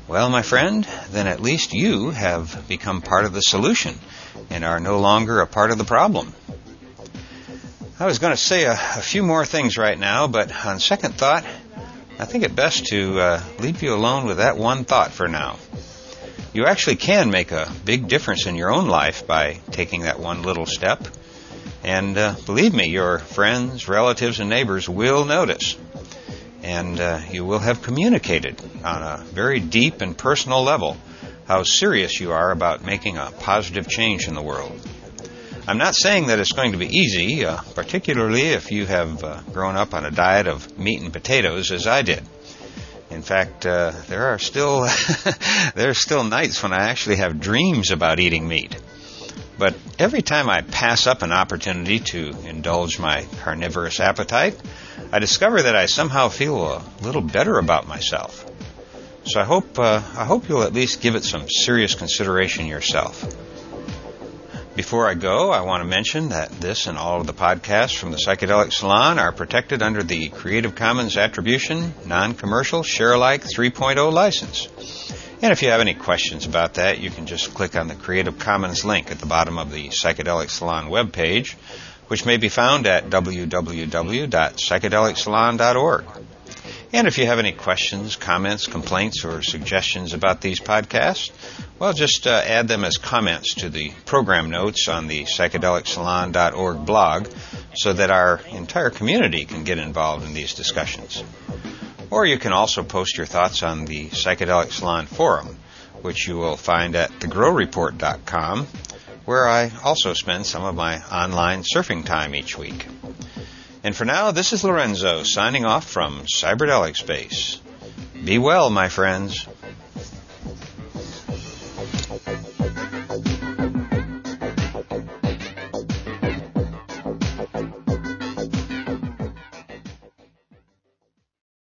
well, 0.09 0.31
my 0.31 0.43
friend, 0.43 0.87
then 1.11 1.27
at 1.27 1.43
least 1.43 1.73
you 1.73 2.11
have 2.11 2.69
become 2.69 3.03
part 3.03 3.25
of 3.25 3.33
the 3.33 3.41
solution 3.41 3.99
and 4.51 4.65
are 4.65 4.79
no 4.79 5.01
longer 5.01 5.41
a 5.41 5.49
part 5.49 5.73
of 5.73 5.79
the 5.79 5.85
problem. 5.85 6.33
I 7.99 8.07
was 8.07 8.21
going 8.21 8.33
to 8.33 8.37
say 8.37 8.65
a, 8.65 8.73
a 8.73 9.03
few 9.03 9.25
more 9.25 9.45
things 9.45 9.77
right 9.77 9.99
now, 9.99 10.29
but 10.29 10.53
on 10.65 10.79
second 10.79 11.15
thought, 11.15 11.45
I 12.21 12.25
think 12.25 12.45
it 12.45 12.55
best 12.55 12.87
to 12.87 13.19
uh, 13.19 13.43
leave 13.59 13.83
you 13.83 13.95
alone 13.95 14.27
with 14.27 14.37
that 14.37 14.57
one 14.57 14.85
thought 14.85 15.11
for 15.11 15.27
now. 15.27 15.59
You 16.53 16.67
actually 16.67 16.97
can 16.97 17.31
make 17.31 17.51
a 17.51 17.73
big 17.85 18.07
difference 18.07 18.47
in 18.47 18.55
your 18.55 18.73
own 18.73 18.87
life 18.87 19.27
by 19.27 19.61
taking 19.73 20.03
that 20.03 20.21
one 20.21 20.43
little 20.43 20.67
step. 20.67 21.07
And 21.83 22.17
uh, 22.17 22.37
believe 22.47 22.73
me, 22.73 22.89
your 22.89 23.19
friends, 23.19 23.89
relatives, 23.89 24.39
and 24.39 24.49
neighbors 24.49 24.89
will 24.89 25.25
notice 25.25 25.77
and 26.67 26.99
uh, 26.99 27.21
you 27.31 27.45
will 27.45 27.61
have 27.61 27.81
communicated 27.81 28.61
on 28.85 29.01
a 29.01 29.25
very 29.27 29.61
deep 29.61 30.01
and 30.01 30.19
personal 30.19 30.65
level 30.65 30.97
how 31.47 31.63
serious 31.63 32.19
you 32.19 32.33
are 32.33 32.51
about 32.51 32.85
making 32.85 33.17
a 33.17 33.31
positive 33.39 33.89
change 33.89 34.27
in 34.27 34.35
the 34.35 34.43
world. 34.43 34.73
I'm 35.69 35.79
not 35.79 35.95
saying 35.95 36.27
that 36.27 36.41
it's 36.41 36.51
going 36.51 36.73
to 36.73 36.79
be 36.79 36.89
easy, 36.89 37.45
uh, 37.45 37.61
particularly 37.77 38.49
if 38.49 38.73
you 38.73 38.85
have 38.85 39.23
uh, 39.23 39.43
grown 39.53 39.77
up 39.77 39.95
on 39.95 40.05
a 40.05 40.11
diet 40.11 40.49
of 40.49 40.77
meat 40.77 41.01
and 41.01 41.13
potatoes 41.13 41.71
as 41.71 41.87
I 41.87 42.03
did. 42.03 42.25
In 43.11 43.23
fact, 43.23 43.65
uh, 43.65 43.93
there 44.09 44.27
are 44.27 44.39
still 44.41 44.81
there 45.77 45.91
are 45.91 45.95
still 45.95 46.25
nights 46.25 46.61
when 46.65 46.73
I 46.73 46.89
actually 46.89 47.17
have 47.17 47.39
dreams 47.39 47.93
about 47.93 48.19
eating 48.19 48.49
meat. 48.49 48.77
But 49.57 49.77
every 50.01 50.23
time 50.23 50.51
I 50.51 50.63
pass 50.63 51.07
up 51.07 51.23
an 51.23 51.31
opportunity 51.31 52.01
to 52.01 52.35
indulge 52.45 52.99
my 52.99 53.25
carnivorous 53.43 54.01
appetite, 54.01 54.61
I 55.13 55.19
discover 55.19 55.63
that 55.63 55.77
I 55.77 55.87
somehow 55.87 56.29
feel 56.29 56.65
a 56.65 56.85
little 57.03 57.23
better 57.23 57.59
about 57.59 57.87
myself. 57.87 58.45
So 59.25 59.41
I 59.41 59.45
hope 59.45 59.79
uh, 59.79 60.03
I 60.17 60.25
hope 60.25 60.49
you'll 60.49 60.63
at 60.63 60.73
least 60.73 61.01
give 61.01 61.17
it 61.17 61.25
some 61.25 61.49
serious 61.49 61.95
consideration 61.95 62.67
yourself. 62.67 63.25
Before 64.77 65.09
I 65.09 65.15
go, 65.15 65.51
I 65.51 65.63
want 65.63 65.81
to 65.81 65.89
mention 65.89 66.29
that 66.29 66.51
this 66.61 66.87
and 66.87 66.99
all 66.99 67.21
of 67.21 67.27
the 67.27 67.33
podcasts 67.33 67.97
from 67.97 68.11
the 68.11 68.19
Psychedelic 68.19 68.75
Salon 68.75 69.19
are 69.19 69.33
protected 69.33 69.81
under 69.81 70.03
the 70.03 70.29
Creative 70.29 70.75
Commons 70.75 71.17
Attribution 71.17 71.95
Non-Commercial 72.05 72.83
Share-alike 72.83 73.43
3.0 73.43 74.13
license. 74.13 74.69
And 75.41 75.51
if 75.51 75.63
you 75.63 75.71
have 75.71 75.81
any 75.81 75.95
questions 75.95 76.45
about 76.45 76.75
that, 76.75 76.99
you 76.99 77.09
can 77.09 77.25
just 77.25 77.55
click 77.55 77.75
on 77.75 77.89
the 77.89 77.95
Creative 77.95 78.39
Commons 78.39 78.85
link 78.85 79.11
at 79.11 79.19
the 79.19 79.27
bottom 79.27 79.57
of 79.57 79.73
the 79.73 79.89
Psychedelic 79.89 80.51
Salon 80.51 80.91
webpage 80.91 81.55
which 82.09 82.25
may 82.25 82.37
be 82.37 82.49
found 82.49 82.87
at 82.87 83.11
www.psychedelicsalon.org. 83.11 86.05
And 86.93 87.07
if 87.07 87.19
you 87.19 87.27
have 87.27 87.39
any 87.39 87.53
questions, 87.53 88.17
comments, 88.17 88.67
complaints, 88.67 89.25
or 89.25 89.43
suggestions 89.43 90.15
about 90.15 90.41
these 90.41 90.61
podcasts, 90.61 91.31
well, 91.79 91.93
just 91.93 92.27
uh, 92.27 92.43
add 92.45 92.69
them 92.69 92.85
as 92.85 92.97
comments 92.97 93.55
to 93.57 93.69
the 93.69 93.91
program 94.07 94.51
notes 94.51 94.89
on 94.89 95.09
the 95.09 95.25
psychedelicsalon.org 95.25 96.87
blog 96.87 97.29
so 97.75 97.93
that 97.93 98.11
our 98.11 98.41
entire 98.51 98.91
community 98.91 99.45
can 99.45 99.65
get 99.65 99.79
involved 99.79 100.25
in 100.25 100.33
these 100.33 100.55
discussions. 100.55 101.23
Or 102.11 102.25
you 102.25 102.39
can 102.39 102.53
also 102.53 102.83
post 102.83 103.17
your 103.17 103.27
thoughts 103.27 103.63
on 103.63 103.85
the 103.85 104.09
Psychedelic 104.09 104.71
Salon 104.71 105.07
forum, 105.07 105.59
which 106.03 106.29
you 106.29 106.37
will 106.37 106.57
find 106.57 106.95
at 106.95 107.11
thegrowreport.com, 107.19 108.67
where 109.27 109.47
I 109.47 109.71
also 109.85 110.15
spend 110.15 110.47
some 110.47 110.65
of 110.65 110.75
my 110.75 111.03
online 111.13 111.63
surfing 111.63 112.07
time 112.07 112.35
each 112.35 112.57
week. 112.57 112.87
And 113.85 113.95
for 113.95 114.05
now, 114.05 114.31
this 114.31 114.53
is 114.53 114.65
Lorenzo 114.65 115.23
signing 115.25 115.65
off 115.65 115.89
from 115.89 116.23
Cyberdelic 116.23 116.97
Space. 116.97 117.61
Be 118.25 118.39
well, 118.39 118.71
my 118.71 118.89
friends. 118.89 119.47